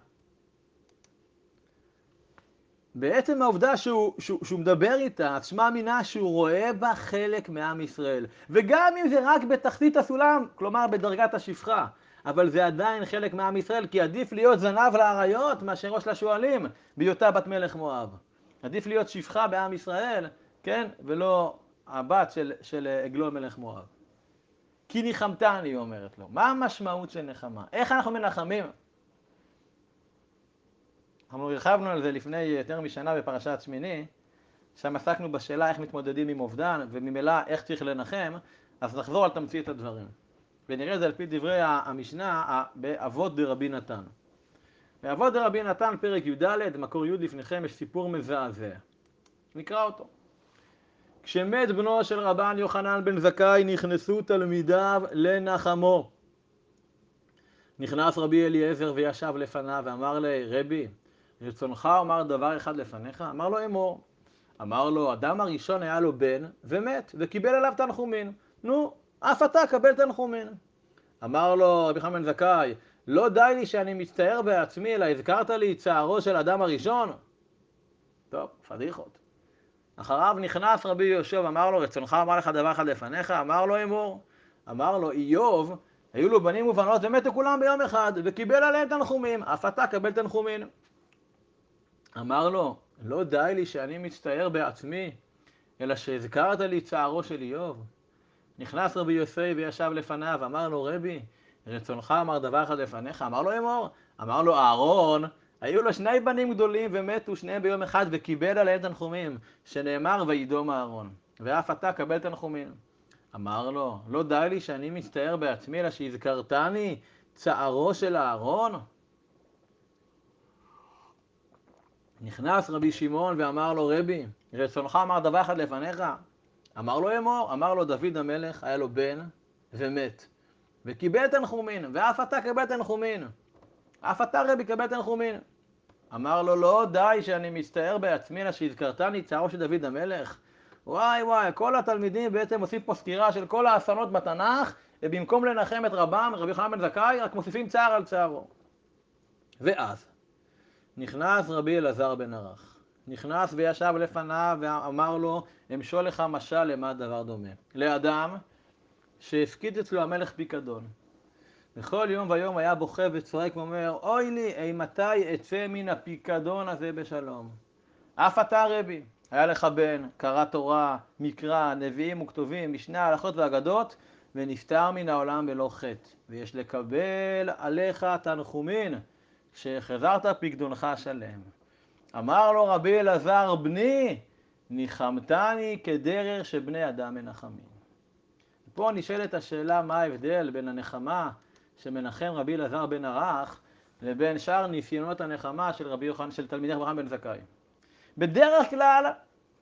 בעצם 2.95 3.43
העובדה 3.43 3.77
שהוא, 3.77 4.13
שהוא, 4.19 4.45
שהוא 4.45 4.61
מדבר 4.61 4.95
איתה, 4.95 5.43
שמע 5.43 5.71
מינה 5.71 6.05
שהוא 6.05 6.31
רואה 6.31 6.73
בה 6.73 6.95
חלק 6.95 7.49
מעם 7.49 7.81
ישראל. 7.81 8.27
וגם 8.51 8.95
אם 9.01 9.09
זה 9.09 9.21
רק 9.25 9.45
בתחתית 9.45 9.97
הסולם, 9.97 10.47
כלומר 10.55 10.87
בדרגת 10.87 11.35
השפחה, 11.35 11.87
אבל 12.26 12.50
זה 12.50 12.66
עדיין 12.66 13.04
חלק 13.04 13.35
מעם 13.35 13.56
ישראל, 13.56 13.87
כי 13.87 14.00
עדיף 14.00 14.33
להיות 14.33 14.61
זנב 14.61 14.96
לאריות 14.96 15.62
מאשר 15.62 15.88
ראש 15.88 16.06
לשועלים, 16.06 16.66
בהיותה 16.96 17.30
בת 17.30 17.46
מלך 17.46 17.76
מואב. 17.76 18.16
עדיף 18.62 18.87
להיות 18.87 19.09
שפחה 19.09 19.48
בעם 19.48 19.72
ישראל, 19.72 20.26
כן? 20.62 20.88
ולא 21.04 21.59
הבת 21.87 22.30
של, 22.30 22.52
של 22.62 23.00
עגלון 23.04 23.35
מלך 23.35 23.59
מואב. 23.59 23.85
כי 24.88 25.02
ניחמתני, 25.02 25.68
היא 25.68 25.76
אומרת 25.76 26.18
לו. 26.18 26.28
מה 26.28 26.50
המשמעות 26.50 27.11
של 27.11 27.22
נחמה? 27.22 27.64
איך 27.72 27.92
אנחנו 27.92 28.11
מנחמים? 28.11 28.64
אנחנו 31.26 31.50
הרחבנו 31.50 31.90
על 31.90 32.02
זה 32.02 32.12
לפני 32.12 32.42
יותר 32.42 32.80
משנה 32.80 33.16
בפרשת 33.16 33.59
שמיני, 33.61 34.06
שם 34.76 34.96
עסקנו 34.96 35.33
בשאלה 35.33 35.68
איך 35.68 35.78
מתמודדים 35.78 36.28
עם 36.28 36.40
אובדן, 36.40 36.87
וממילא 36.90 37.33
איך 37.46 37.62
צריך 37.62 37.83
לנחם, 37.83 38.33
אז 38.81 38.96
נחזור 38.96 39.25
על 39.25 39.31
תמצית 39.31 39.68
הדברים. 39.68 40.06
ונראה 40.71 40.94
את 40.94 41.00
זה 41.00 41.06
על 41.06 41.12
פי 41.12 41.27
דברי 41.27 41.58
המשנה 41.60 42.62
באבות 42.75 43.37
דרבי 43.37 43.68
נתן. 43.68 44.02
באבות 45.02 45.33
דרבי 45.33 45.62
נתן, 45.62 45.94
פרק 46.00 46.27
י"ד, 46.27 46.77
מקור 46.77 47.06
י' 47.06 47.10
לפניכם, 47.10 47.62
יש 47.64 47.75
סיפור 47.75 48.08
מזעזע. 48.08 48.71
נקרא 49.54 49.85
אותו. 49.85 50.06
כשמת 51.23 51.71
בנו 51.71 52.04
של 52.04 52.21
רבן 52.21 52.56
יוחנן 52.58 53.04
בן 53.04 53.18
זכאי, 53.18 53.64
נכנסו 53.64 54.23
תלמידיו 54.23 55.02
לנחמו. 55.12 56.10
נכנס 57.79 58.18
רבי 58.18 58.46
אליעזר 58.46 58.92
וישב 58.94 59.33
לפניו 59.37 59.83
ואמר 59.87 60.18
לי, 60.18 60.44
רבי, 60.46 60.88
רצונך 61.42 61.88
אומר 61.98 62.23
דבר 62.23 62.56
אחד 62.56 62.77
לפניך? 62.77 63.25
אמר 63.31 63.48
לו 63.48 63.64
אמור. 63.64 64.00
אמר 64.62 64.90
לו, 64.90 65.12
אדם 65.12 65.40
הראשון 65.40 65.83
היה 65.83 66.00
לו 66.00 66.12
בן 66.12 66.44
ומת, 66.64 67.14
וקיבל 67.18 67.54
עליו 67.54 67.73
תנחומין. 67.77 68.33
נו, 68.64 68.94
אף 69.21 69.42
אתה 69.42 69.60
קבל 69.71 69.94
תנחומין. 69.94 70.48
אמר 71.25 71.54
לו 71.54 71.87
רבי 71.87 72.00
חנן 72.00 72.25
זכאי, 72.25 72.75
לא 73.06 73.29
די 73.29 73.52
לי 73.54 73.66
שאני 73.66 73.94
מצטער 73.94 74.42
בעצמי, 74.42 74.94
אלא 74.94 75.04
הזכרת 75.04 75.50
לי 75.50 75.75
צערו 75.75 76.21
של 76.21 76.37
אדם 76.37 76.62
הראשון? 76.62 77.12
טוב, 78.29 78.50
פדיחות. 78.68 79.18
אחריו 79.96 80.37
נכנס 80.40 80.87
רבי 80.87 81.04
יהושע 81.04 81.40
ואמר 81.44 81.71
לו, 81.71 81.79
רצונך 81.79 82.16
אמר 82.23 82.38
לך 82.38 82.48
דבר 82.48 82.73
אחד 82.73 82.87
לפניך? 82.87 83.31
אמר 83.31 83.66
לו 83.66 83.83
אמור. 83.83 84.25
אמר 84.71 84.98
לו, 84.98 85.10
איוב, 85.10 85.77
היו 86.12 86.29
לו 86.29 86.40
בנים 86.40 86.66
ובנות 86.66 87.00
ומתו 87.04 87.33
כולם 87.33 87.60
ביום 87.60 87.81
אחד, 87.81 88.12
וקיבל 88.25 88.64
עליהם 88.64 88.88
תנחומים, 88.88 89.42
אף 89.42 89.64
אתה 89.64 89.87
קבל 89.87 90.12
תנחומים. 90.12 90.68
אמר 92.18 92.48
לו, 92.48 92.77
לא 93.02 93.25
די 93.25 93.52
לי 93.54 93.66
שאני 93.66 93.98
מצטער 93.98 94.48
בעצמי, 94.48 95.10
אלא 95.81 95.94
שהזכרת 95.96 96.60
לי 96.60 96.81
צערו 96.81 97.23
של 97.23 97.40
איוב. 97.40 97.85
נכנס 98.61 98.96
רבי 98.96 99.13
יוסי 99.13 99.52
וישב 99.56 99.90
לפניו, 99.94 100.40
אמר 100.44 100.69
לו, 100.69 100.83
רבי, 100.83 101.21
רצונך 101.67 102.15
אמר 102.21 102.38
דבר 102.38 102.63
אחד 102.63 102.79
לפניך? 102.79 103.23
אמר 103.23 103.42
לו 103.42 103.58
אמור. 103.58 103.88
אמר 104.23 104.42
לו, 104.42 104.54
אהרון, 104.54 105.25
היו 105.61 105.83
לו 105.83 105.92
שני 105.92 106.21
בנים 106.21 106.54
גדולים 106.54 106.90
ומתו 106.94 107.37
שניהם 107.37 107.63
ביום 107.63 107.83
אחד 107.83 108.06
וקיבל 108.11 108.58
עליהם 108.58 108.81
תנחומים, 108.81 109.38
שנאמר 109.65 110.25
וידום 110.27 110.71
אהרון, 110.71 111.11
ואף 111.40 111.71
אתה 111.71 111.92
קבל 111.92 112.19
תנחומים. 112.19 112.75
אמר 113.35 113.71
לו, 113.71 113.98
לא 114.08 114.23
די 114.23 114.46
לי 114.50 114.61
שאני 114.61 114.90
מצטער 114.90 115.37
בעצמי, 115.37 115.81
אלא 115.81 115.90
שהזכרתני 115.90 116.98
צערו 117.35 117.94
של 117.94 118.17
אהרון? 118.17 118.73
נכנס 122.21 122.71
רבי 122.71 122.92
שמעון 122.92 123.40
ואמר 123.40 123.73
לו, 123.73 123.87
רבי, 123.87 124.27
רצונך 124.52 124.98
אמר 125.02 125.19
דבר 125.19 125.40
אחד 125.40 125.58
לפניך? 125.58 126.02
אמר 126.79 127.00
לו 127.00 127.18
אמור, 127.18 127.50
אמר 127.52 127.75
לו 127.75 127.85
דוד 127.85 128.16
המלך, 128.16 128.64
היה 128.64 128.77
לו 128.77 128.88
בן 128.88 129.21
ומת, 129.73 130.27
וקיבל 130.85 131.27
תנחומין, 131.27 131.85
ואף 131.92 132.21
אתה 132.21 132.40
קבל 132.40 132.66
תנחומין. 132.66 133.29
אף 134.00 134.21
אתה 134.21 134.42
רבי 134.48 134.64
קבל 134.64 134.87
תנחומין. 134.87 135.40
אמר 136.14 136.42
לו, 136.42 136.56
לא 136.56 136.87
די 136.92 137.18
שאני 137.23 137.50
מצטער 137.50 137.98
בעצמי, 137.98 138.42
אלא 138.42 138.52
שהזכרתני 138.52 139.23
צערו 139.23 139.50
של 139.50 139.58
דוד 139.58 139.85
המלך. 139.85 140.38
וואי 140.87 141.23
וואי, 141.23 141.50
כל 141.54 141.77
התלמידים 141.77 142.33
בעצם 142.33 142.60
עושים 142.60 142.83
פה 142.83 142.94
סקירה 142.94 143.33
של 143.33 143.46
כל 143.46 143.66
האסונות 143.66 144.12
בתנ"ך, 144.12 144.75
ובמקום 145.02 145.44
לנחם 145.44 145.83
את 145.87 145.92
רבם, 145.92 146.33
רבי 146.37 146.54
חנן 146.54 146.71
בן 146.71 146.88
זכאי, 146.88 147.21
רק 147.21 147.35
מוסיפים 147.35 147.68
צער 147.68 147.92
על 147.92 148.04
צערו. 148.04 148.46
ואז, 149.60 150.06
נכנס 150.96 151.50
רבי 151.50 151.79
אלעזר 151.79 152.14
בן 152.14 152.35
ערך. 152.35 152.77
נכנס 153.06 153.54
וישב 153.56 153.94
לפניו 153.98 154.58
ואמר 154.60 155.16
לו, 155.16 155.44
אמשול 155.75 156.04
לך 156.06 156.23
משל 156.29 156.64
למה 156.64 156.94
דבר 156.94 157.23
דומה. 157.23 157.48
לאדם 157.75 158.37
שהפקיד 159.18 159.79
אצלו 159.79 160.00
המלך 160.02 160.33
פיקדון. 160.33 160.85
וכל 161.77 162.06
יום 162.10 162.31
ויום 162.31 162.56
היה 162.56 162.75
בוכה 162.75 163.02
וצועק 163.12 163.56
ואומר, 163.56 163.98
אוי 164.02 164.31
לי, 164.31 164.54
אימתי 164.62 165.35
אצא 165.35 165.66
מן 165.68 165.88
הפיקדון 165.88 166.68
הזה 166.68 166.92
בשלום. 166.92 167.50
אף 168.14 168.38
אתה 168.38 168.64
רבי, 168.68 169.02
היה 169.31 169.46
לך 169.46 169.64
בן, 169.64 170.08
קרא 170.16 170.44
תורה, 170.44 170.98
מקרא, 171.21 171.75
נביאים 171.75 172.21
וכתובים, 172.21 172.73
משנה, 172.73 173.06
הלכות 173.06 173.37
ואגדות, 173.37 173.96
ונפטר 174.35 174.90
מן 174.90 175.08
העולם 175.08 175.46
בלא 175.46 175.68
חטא. 175.73 176.08
ויש 176.29 176.54
לקבל 176.54 177.50
עליך 177.58 178.06
תנחומין, 178.23 178.94
שחזרת 179.54 180.27
פקדונך 180.40 180.87
שלם. 180.96 181.40
אמר 182.18 182.52
לו 182.52 182.66
רבי 182.66 183.00
אלעזר, 183.00 183.54
בני, 183.54 184.18
ניחמתני 184.71 185.79
כדרך 185.85 186.46
שבני 186.46 186.88
אדם 186.88 187.14
מנחמים. 187.14 187.71
פה 188.75 188.90
נשאלת 188.94 189.35
השאלה 189.35 189.83
מה 189.83 190.00
ההבדל 190.00 190.50
בין 190.50 190.68
הנחמה 190.68 191.31
שמנחם 191.77 192.33
רבי 192.35 192.54
אלעזר 192.54 192.87
בן 192.87 193.04
ערך 193.04 193.60
לבין 194.02 194.38
שאר 194.38 194.66
ניסיונות 194.66 195.21
הנחמה 195.21 195.73
של 195.73 195.88
רבי 195.88 196.06
יוחנן, 196.06 196.31
של 196.31 196.46
תלמידי 196.46 196.75
אברהם 196.75 196.96
בן 196.96 197.08
זכאי. 197.08 197.38
בדרך 198.18 198.71
כלל, 198.71 199.04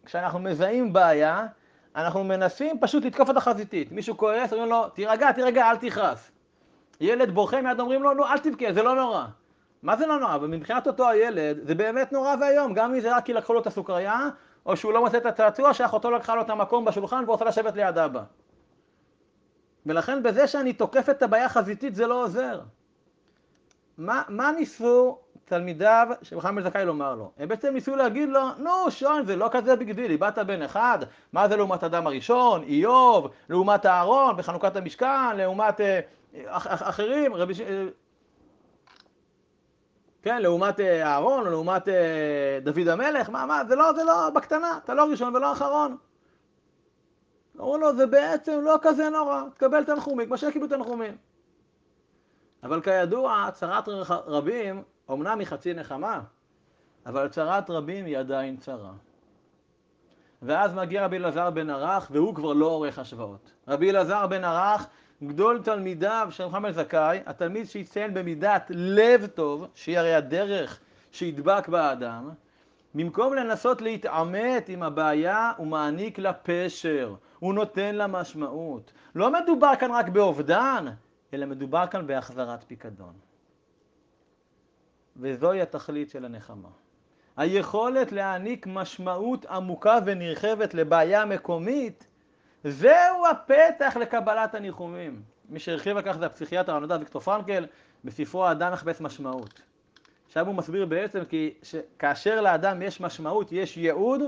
כשאנחנו 0.04 0.38
מזהים 0.38 0.92
בעיה, 0.92 1.46
אנחנו 1.96 2.24
מנסים 2.24 2.80
פשוט 2.80 3.04
לתקוף 3.04 3.28
אותה 3.28 3.40
חזיתית. 3.40 3.92
מישהו 3.92 4.16
כועס, 4.16 4.52
אומרים 4.52 4.70
לו, 4.70 4.88
תירגע, 4.88 5.32
תירגע, 5.32 5.70
אל 5.70 5.76
תכעס. 5.76 6.30
ילד 7.00 7.30
בוכה 7.30 7.62
מיד 7.62 7.80
אומרים 7.80 8.02
לו, 8.02 8.14
נו, 8.14 8.26
אל 8.26 8.38
תבכה, 8.38 8.72
זה 8.72 8.82
לא 8.82 8.94
נורא. 8.94 9.26
מה 9.82 9.96
זה 9.96 10.06
לא 10.06 10.20
נורא? 10.20 10.34
אבל 10.34 10.46
מבחינת 10.46 10.86
אותו 10.86 11.08
הילד, 11.08 11.56
זה 11.66 11.74
באמת 11.74 12.12
נורא 12.12 12.34
ואיום, 12.40 12.74
גם 12.74 12.94
אם 12.94 13.00
זה 13.00 13.16
רק 13.16 13.24
כי 13.24 13.32
לקחו 13.32 13.54
לו 13.54 13.60
את 13.60 13.66
הסוכריה, 13.66 14.28
או 14.68 14.76
שהוא 14.76 14.92
לא 14.92 15.00
מוצא 15.00 15.16
את 15.16 15.26
הצעצוע 15.26 15.74
שאחותו 15.74 16.10
לקחה 16.10 16.34
לו 16.34 16.42
את 16.42 16.50
המקום 16.50 16.84
בשולחן 16.84 17.16
והוא 17.16 17.32
רוצה 17.32 17.44
לשבת 17.44 17.76
ליד 17.76 17.98
אבא. 17.98 18.22
ולכן 19.86 20.22
בזה 20.22 20.46
שאני 20.46 20.72
תוקף 20.72 21.08
את 21.10 21.22
הבעיה 21.22 21.48
חזיתית 21.48 21.94
זה 21.94 22.06
לא 22.06 22.24
עוזר. 22.24 22.60
מה, 23.98 24.22
מה 24.28 24.52
ניסו 24.52 25.18
תלמידיו 25.44 26.08
של 26.22 26.36
מחמד 26.36 26.62
זכאי 26.62 26.84
לומר 26.84 27.14
לו? 27.14 27.30
הם 27.38 27.48
בעצם 27.48 27.74
ניסו 27.74 27.96
להגיד 27.96 28.28
לו, 28.28 28.40
נו 28.58 28.90
שון 28.90 29.26
זה 29.26 29.36
לא 29.36 29.48
כזה 29.52 29.76
בגדיל, 29.76 30.10
איבדת 30.10 30.38
בן 30.38 30.62
אחד, 30.62 30.98
מה 31.32 31.48
זה 31.48 31.56
לעומת 31.56 31.84
אדם 31.84 32.06
הראשון, 32.06 32.62
איוב, 32.62 33.30
לעומת 33.48 33.86
אהרון 33.86 34.36
בחנוכת 34.36 34.76
המשכן, 34.76 35.36
לעומת 35.36 35.80
אה, 35.80 36.00
אח, 36.46 36.66
אח, 36.66 36.82
אחרים, 36.88 37.34
רבי, 37.34 37.52
אה, 37.66 37.86
כן, 40.22 40.42
לעומת 40.42 40.80
אה, 40.80 41.06
אהרון, 41.06 41.46
או 41.46 41.50
לעומת 41.50 41.88
אה, 41.88 42.58
דוד 42.62 42.88
המלך, 42.88 43.30
מה, 43.30 43.46
מה, 43.46 43.64
זה 43.68 43.74
לא, 43.74 43.92
זה 43.92 44.04
לא 44.04 44.30
בקטנה, 44.30 44.78
אתה 44.84 44.94
לא 44.94 45.10
ראשון 45.10 45.36
ולא 45.36 45.52
אחרון. 45.52 45.96
אמרו 47.56 47.78
לו, 47.78 47.96
זה 47.96 48.06
בעצם 48.06 48.60
לא 48.62 48.76
כזה 48.82 49.10
נורא, 49.10 49.42
תקבל 49.54 49.84
תנחומים, 49.84 50.26
כמו 50.26 50.38
שקיבלו 50.38 50.68
תנחומים. 50.68 51.16
אבל 52.62 52.80
כידוע, 52.80 53.48
צרת 53.52 53.88
רבים, 54.08 54.82
אמנם 55.10 55.38
היא 55.38 55.46
חצי 55.46 55.74
נחמה, 55.74 56.20
אבל 57.06 57.28
צרת 57.28 57.70
רבים 57.70 58.04
היא 58.04 58.18
עדיין 58.18 58.56
צרה. 58.56 58.92
ואז 60.42 60.74
מגיע 60.74 61.04
רבי 61.04 61.16
אלעזר 61.16 61.50
בן 61.50 61.70
ערך, 61.70 62.08
והוא 62.10 62.34
כבר 62.34 62.52
לא 62.52 62.66
עורך 62.66 62.98
השוואות. 62.98 63.52
רבי 63.68 63.90
אלעזר 63.90 64.26
בן 64.26 64.44
ערך, 64.44 64.86
גדול 65.24 65.62
תלמידיו 65.64 66.28
של 66.30 66.44
מוחמד 66.44 66.70
זכאי, 66.70 67.20
התלמיד 67.26 67.66
שהציין 67.66 68.14
במידת 68.14 68.66
לב 68.70 69.26
טוב, 69.26 69.66
שהיא 69.74 69.98
הרי 69.98 70.14
הדרך 70.14 70.80
שידבק 71.12 71.68
באדם, 71.68 72.30
במקום 72.94 73.34
לנסות 73.34 73.80
להתעמת 73.82 74.68
עם 74.68 74.82
הבעיה, 74.82 75.52
הוא 75.56 75.66
מעניק 75.66 76.18
לה 76.18 76.32
פשר, 76.32 77.14
הוא 77.38 77.54
נותן 77.54 77.94
לה 77.94 78.06
משמעות. 78.06 78.92
לא 79.14 79.32
מדובר 79.32 79.72
כאן 79.80 79.90
רק 79.90 80.08
באובדן, 80.08 80.86
אלא 81.34 81.46
מדובר 81.46 81.86
כאן 81.86 82.06
בהחזרת 82.06 82.64
פיקדון. 82.64 83.12
וזוהי 85.16 85.62
התכלית 85.62 86.10
של 86.10 86.24
הנחמה. 86.24 86.68
היכולת 87.36 88.12
להעניק 88.12 88.66
משמעות 88.66 89.46
עמוקה 89.46 89.98
ונרחבת 90.06 90.74
לבעיה 90.74 91.24
מקומית, 91.24 92.06
זהו 92.64 93.26
הפתח 93.30 93.96
לקבלת 94.00 94.54
הניחומים. 94.54 95.22
מי 95.48 95.58
שהרחיב 95.58 95.96
על 95.96 96.02
כך 96.02 96.16
זה 96.16 96.26
הפסיכיאטר 96.26 96.74
הנודע 96.74 96.96
ויקטור 97.00 97.20
פרנקל 97.20 97.66
בספרו 98.04 98.46
האדם 98.46 98.72
מחפש 98.72 99.00
משמעות. 99.00 99.62
עכשיו 100.26 100.46
הוא 100.46 100.54
מסביר 100.54 100.86
בעצם 100.86 101.24
כי 101.24 101.54
כאשר 101.98 102.40
לאדם 102.40 102.82
יש 102.82 103.00
משמעות, 103.00 103.52
יש 103.52 103.76
ייעוד, 103.76 104.20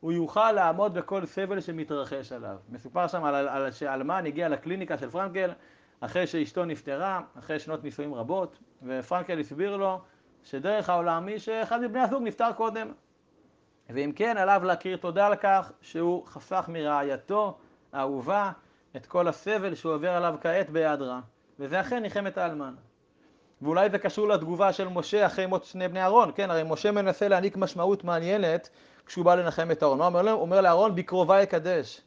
הוא 0.00 0.12
יוכל 0.12 0.52
לעמוד 0.52 0.94
בכל 0.94 1.26
סבל 1.26 1.60
שמתרחש 1.60 2.32
עליו. 2.32 2.56
מסופר 2.68 3.06
שם 3.06 3.24
על, 3.24 3.48
על, 3.48 3.70
שאלמן 3.70 4.26
הגיע 4.26 4.48
לקליניקה 4.48 4.98
של 4.98 5.10
פרנקל 5.10 5.50
אחרי 6.00 6.26
שאשתו 6.26 6.64
נפטרה, 6.64 7.20
אחרי 7.38 7.58
שנות 7.58 7.84
נישואים 7.84 8.14
רבות, 8.14 8.58
ופרנקל 8.82 9.38
הסביר 9.38 9.76
לו 9.76 10.00
שדרך 10.44 10.88
העולם 10.88 11.26
היא 11.26 11.38
שאחד 11.38 11.80
מבני 11.80 12.00
הזוג 12.00 12.22
נפטר 12.22 12.52
קודם. 12.52 12.92
ואם 13.94 14.12
כן, 14.16 14.36
עליו 14.36 14.62
להכיר 14.64 14.96
תודה 14.96 15.26
על 15.26 15.36
כך 15.36 15.72
שהוא 15.80 16.26
חסך 16.26 16.64
מרעייתו 16.68 17.58
האהובה 17.92 18.50
את 18.96 19.06
כל 19.06 19.28
הסבל 19.28 19.74
שהוא 19.74 19.94
עובר 19.94 20.10
עליו 20.10 20.34
כעת 20.40 20.70
בהיעדרה. 20.70 21.20
וזה 21.58 21.80
אכן 21.80 22.02
ניחם 22.02 22.26
את 22.26 22.38
האלמן. 22.38 22.74
ואולי 23.62 23.90
זה 23.90 23.98
קשור 23.98 24.28
לתגובה 24.28 24.72
של 24.72 24.88
משה 24.88 25.26
אחרי 25.26 25.46
מות 25.46 25.64
שני 25.64 25.88
בני 25.88 26.02
אהרון, 26.02 26.30
כן, 26.34 26.50
הרי 26.50 26.62
משה 26.66 26.92
מנסה 26.92 27.28
להעניק 27.28 27.56
משמעות 27.56 28.04
מעניינת 28.04 28.68
כשהוא 29.06 29.24
בא 29.24 29.34
לנחם 29.34 29.70
את 29.70 29.82
אהרון. 29.82 30.00
הוא 30.00 30.32
אומר, 30.32 30.60
לאהרון, 30.60 30.94
בקרובה 30.94 31.42
יקדש. 31.42 32.00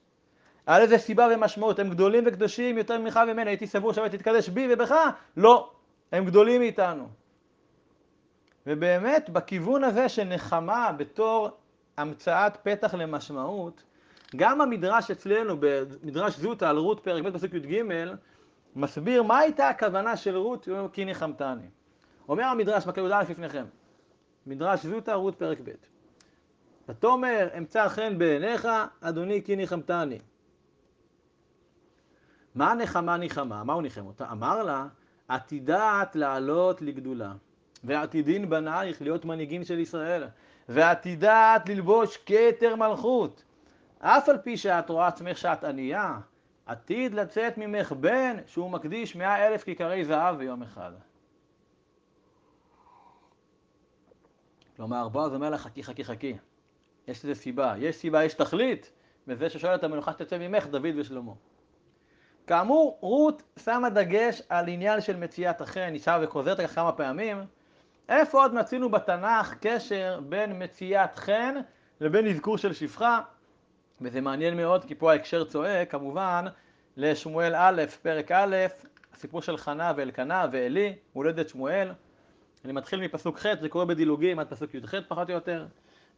היה 0.68 0.80
לזה 0.80 0.98
סיבה 0.98 1.28
ומשמעות, 1.34 1.80
הם 1.80 1.90
גדולים 1.90 2.24
וקדושים 2.28 2.78
יותר 2.78 3.00
ממך 3.00 3.20
וממני, 3.28 3.50
הייתי 3.50 3.68
סבור 3.68 3.94
שווה 3.94 4.10
תתקדש 4.10 4.50
בי 4.50 4.68
ובך? 4.74 4.96
לא, 5.38 5.72
הם 6.12 6.26
גדולים 6.26 6.62
מאיתנו. 6.62 7.08
ובאמת, 8.68 9.30
בכיוון 9.30 9.84
הזה 9.84 10.10
של 10.10 10.24
נחמה 10.24 10.92
בתור 10.98 11.50
המצאת 11.98 12.58
פתח 12.64 12.94
למשמעות, 12.94 13.84
גם 14.36 14.62
המדרש 14.62 15.12
אצלנו, 15.12 15.56
במדרש 15.60 16.38
זוטה 16.38 16.70
על 16.70 16.78
רות 16.78 17.00
פרק 17.00 17.24
ב' 17.24 17.30
פסוק 17.30 17.54
י"ג, 17.54 17.84
מסביר 18.76 19.24
מה 19.24 19.38
הייתה 19.38 19.70
הכוונה 19.70 20.18
של 20.18 20.38
רות, 20.38 20.68
כי 20.94 21.06
ניחמתני. 21.06 21.68
אומר 22.30 22.44
המדרש, 22.44 22.88
מקל 22.88 23.02
י"א 23.02 23.22
לפניכם, 23.22 23.66
מדרש 24.46 24.86
זוטה, 24.86 25.14
רות 25.14 25.36
פרק 25.36 25.58
ב'. 25.64 25.72
ותאמר 26.90 27.48
אמצא 27.58 27.90
חן 27.90 28.18
בעיניך, 28.18 28.68
אדוני 29.02 29.42
כי 29.44 29.56
ניחמתני. 29.56 30.20
מה 32.56 32.74
נחמה 32.74 33.18
ניחמה? 33.18 33.64
מה 33.64 33.74
הוא 33.74 33.82
ניחם 33.82 34.06
אותה? 34.06 34.32
אמר 34.32 34.64
לה, 34.64 34.88
עתידת 35.28 36.16
לעלות 36.16 36.82
לגדולה, 36.82 37.34
ועתידין 37.84 38.50
בנייך 38.50 39.02
להיות 39.02 39.26
מנהיגים 39.26 39.64
של 39.64 39.80
ישראל, 39.80 40.24
ועתידת 40.70 41.70
ללבוש 41.70 42.18
כתר 42.26 42.76
מלכות. 42.76 43.44
אף 44.00 44.30
על 44.30 44.38
פי 44.38 44.58
שאת 44.58 44.90
רואה 44.90 45.08
עצמך 45.08 45.38
שאת 45.38 45.64
ענייה, 45.64 46.20
עתיד 46.66 47.14
לצאת 47.14 47.58
ממך 47.58 47.92
בן 47.92 48.38
שהוא 48.46 48.72
מקדיש 48.72 49.16
מאה 49.16 49.48
אלף 49.48 49.64
כיכרי 49.64 50.06
זהב 50.06 50.38
ביום 50.38 50.64
אחד. 50.64 50.92
כלומר, 54.76 55.08
בועז 55.08 55.34
אומר 55.34 55.50
לך, 55.50 55.62
חכי, 55.62 55.84
חכי, 55.84 56.04
חכי. 56.04 56.38
יש 57.08 57.26
לזה 57.26 57.36
סיבה. 57.36 57.74
יש 57.78 57.96
סיבה, 57.96 58.24
יש 58.24 58.34
תכלית 58.34 58.92
בזה 59.28 59.50
ששואל 59.50 59.76
את 59.76 59.84
המנוחה 59.84 60.12
שתצא 60.12 60.38
ממך, 60.38 60.68
דוד 60.68 60.96
ושלמה. 60.96 61.32
כאמור, 62.48 62.98
רות 63.02 63.44
שמה 63.60 63.90
דגש 63.90 64.42
על 64.50 64.68
עניין 64.68 65.02
של 65.02 65.18
מציאת 65.18 65.62
החן, 65.62 65.90
היא 65.94 66.02
שמה 66.02 66.20
וחוזרת 66.22 66.60
לכך 66.60 66.76
כמה 66.76 66.92
פעמים. 66.92 67.38
איפה 68.10 68.42
עוד 68.42 68.54
מצינו 68.54 68.90
בתנ"ך 68.90 69.54
קשר 69.62 70.20
בין 70.30 70.64
מציאת 70.64 71.20
חן 71.20 71.56
לבין 72.02 72.28
אזכור 72.28 72.58
של 72.58 72.74
שפחה? 72.74 73.22
וזה 74.02 74.22
מעניין 74.22 74.58
מאוד, 74.58 74.86
כי 74.86 74.96
פה 74.96 75.12
ההקשר 75.12 75.44
צועק, 75.44 75.92
כמובן, 75.92 76.46
לשמואל 76.98 77.56
א', 77.56 77.84
פרק 78.02 78.32
א', 78.32 78.56
הסיפור 79.14 79.42
של 79.42 79.58
חנה 79.58 79.94
ואלקנה 79.96 80.46
ועלי, 80.52 80.96
הולדת 81.14 81.50
שמואל. 81.50 81.92
אני 82.66 82.74
מתחיל 82.74 83.02
מפסוק 83.02 83.40
ח', 83.40 83.46
זה 83.62 83.70
קורה 83.70 83.86
בדילוגים 83.86 84.40
עד 84.40 84.48
פסוק 84.50 84.74
י"ח 84.74 84.96
פחות 85.08 85.30
או 85.30 85.34
יותר. 85.34 85.66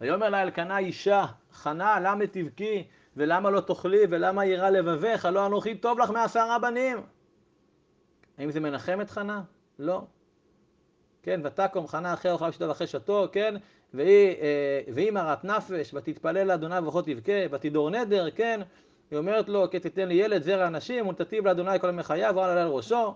ויאמר 0.02 0.30
לה 0.30 0.42
אלקנה 0.42 0.78
אישה, 0.78 1.26
חנה, 1.52 2.00
למה 2.00 2.28
תבכי, 2.28 2.88
ולמה 3.18 3.50
לא 3.50 3.60
תאכלי, 3.60 4.02
ולמה 4.10 4.46
יירא 4.46 4.70
לבבך, 4.70 5.26
הלא 5.26 5.46
אנוכי 5.46 5.76
טוב 5.76 6.00
לך 6.00 6.10
מעשרה 6.10 6.60
בנים. 6.60 7.02
האם 8.38 8.52
זה 8.52 8.60
מנחם 8.60 9.02
את 9.02 9.10
חנה? 9.10 9.42
לא. 9.80 10.06
כן, 11.28 11.42
ותקום 11.44 11.88
חנה 11.88 12.14
אחרי 12.14 12.32
אוכל 12.32 12.52
שתו 12.52 12.72
אחרי 12.72 12.88
שתו, 12.88 13.28
כן, 13.32 13.56
והיא, 13.94 14.36
אה, 14.42 14.82
והיא 14.94 15.12
מרת 15.12 15.44
נפש, 15.44 15.94
ותתפלל 15.94 16.48
לאדוני 16.48 16.80
ובכל 16.80 17.02
תבכה, 17.02 17.34
ותדור 17.52 17.90
נדר, 17.90 18.32
כן, 18.32 18.62
היא 19.12 19.20
אומרת 19.20 19.50
לו, 19.50 19.70
כי 19.72 19.80
תיתן 19.80 20.08
לי 20.08 20.14
ילד 20.14 20.44
זרע 20.44 20.70
נשים, 20.70 21.08
ונתתיו 21.08 21.46
לאדוני 21.46 21.80
כל 21.80 21.90
ימי 21.90 22.04
חייו, 22.04 22.34
ועלה 22.36 22.62
על 22.64 22.68
ראשו. 22.68 23.14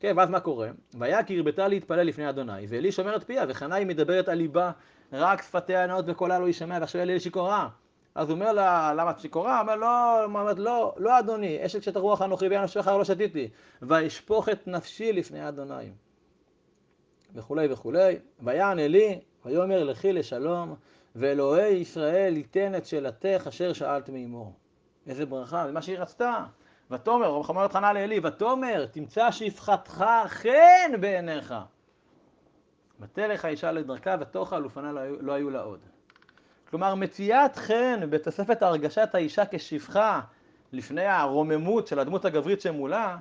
כן, 0.00 0.14
ואז 0.16 0.30
מה 0.30 0.40
קורה? 0.40 0.68
והיה 0.94 1.22
כי 1.22 1.36
הרבתה 1.36 1.68
להתפלל 1.68 2.02
לפני 2.02 2.28
אדוני, 2.28 2.66
ואלי 2.68 2.92
שומרת 2.92 3.24
פיה, 3.24 3.44
וחנה 3.48 3.74
היא 3.74 3.86
מדברת 3.86 4.28
על 4.28 4.38
ליבה, 4.38 4.70
רק 5.12 5.42
שפתיה 5.42 5.86
נאות 5.86 6.04
וקולה 6.08 6.38
לא 6.38 6.46
יישמע, 6.46 6.78
ועכשיו 6.80 7.00
אלי 7.00 7.20
שיכורה. 7.20 7.68
אז 8.14 8.28
הוא 8.28 8.34
אומר 8.34 8.52
לה, 8.52 8.92
למה 8.94 9.10
את 9.10 9.20
שיכורה? 9.20 9.60
אומר, 9.60 9.76
לא, 9.76 10.24
אומרת, 10.24 10.58
לא, 10.58 10.94
לא 10.96 11.18
אדוני, 11.18 11.66
אשת 11.66 11.82
שאת 11.82 11.96
הרוח 11.96 12.22
אנוכי 12.22 12.48
ואין 12.48 12.62
נפשך 12.62 12.86
לא 12.86 13.04
שתיתי, 13.04 13.48
ואשפוך 13.82 14.48
את 14.48 14.66
נפשי 14.66 15.12
לפני 15.12 15.48
אדוני. 15.48 15.90
וכולי 17.34 17.72
וכולי. 17.72 18.18
ויען 18.40 18.78
אלי, 18.78 19.20
ויאמר 19.44 19.84
לכי 19.84 20.12
לשלום, 20.12 20.74
ואלוהי 21.16 21.74
ישראל 21.74 22.36
ייתן 22.36 22.74
את 22.74 22.86
שאלתך 22.86 23.44
אשר 23.48 23.72
שאלת 23.72 24.08
מאמור. 24.08 24.52
איזה 25.06 25.26
ברכה, 25.26 25.66
זה 25.66 25.72
מה 25.72 25.82
שהיא 25.82 25.98
רצתה. 25.98 26.44
ותאמר, 26.90 27.30
רב 27.30 27.42
חמור 27.42 27.68
חנה 27.68 27.92
לעלי, 27.92 28.20
ותאמר, 28.22 28.86
תמצא 28.86 29.30
שפחתך 29.30 30.04
חן 30.26 31.00
בעיניך. 31.00 31.54
ותלך 33.00 33.44
האישה 33.44 33.72
לדרכה, 33.72 34.16
ותאכל 34.20 34.66
ופניה 34.66 34.92
לא, 34.92 35.00
לא 35.20 35.32
היו 35.32 35.50
לה 35.50 35.60
עוד. 35.60 35.80
כלומר, 36.70 36.94
מציאת 36.94 37.56
חן 37.56 38.00
בתוספת 38.10 38.62
הרגשת 38.62 39.08
האישה 39.14 39.42
כשפחה 39.50 40.20
לפני 40.72 41.04
הרוממות 41.04 41.86
של 41.86 41.98
הדמות 41.98 42.24
הגברית 42.24 42.60
שמולה, 42.60 43.16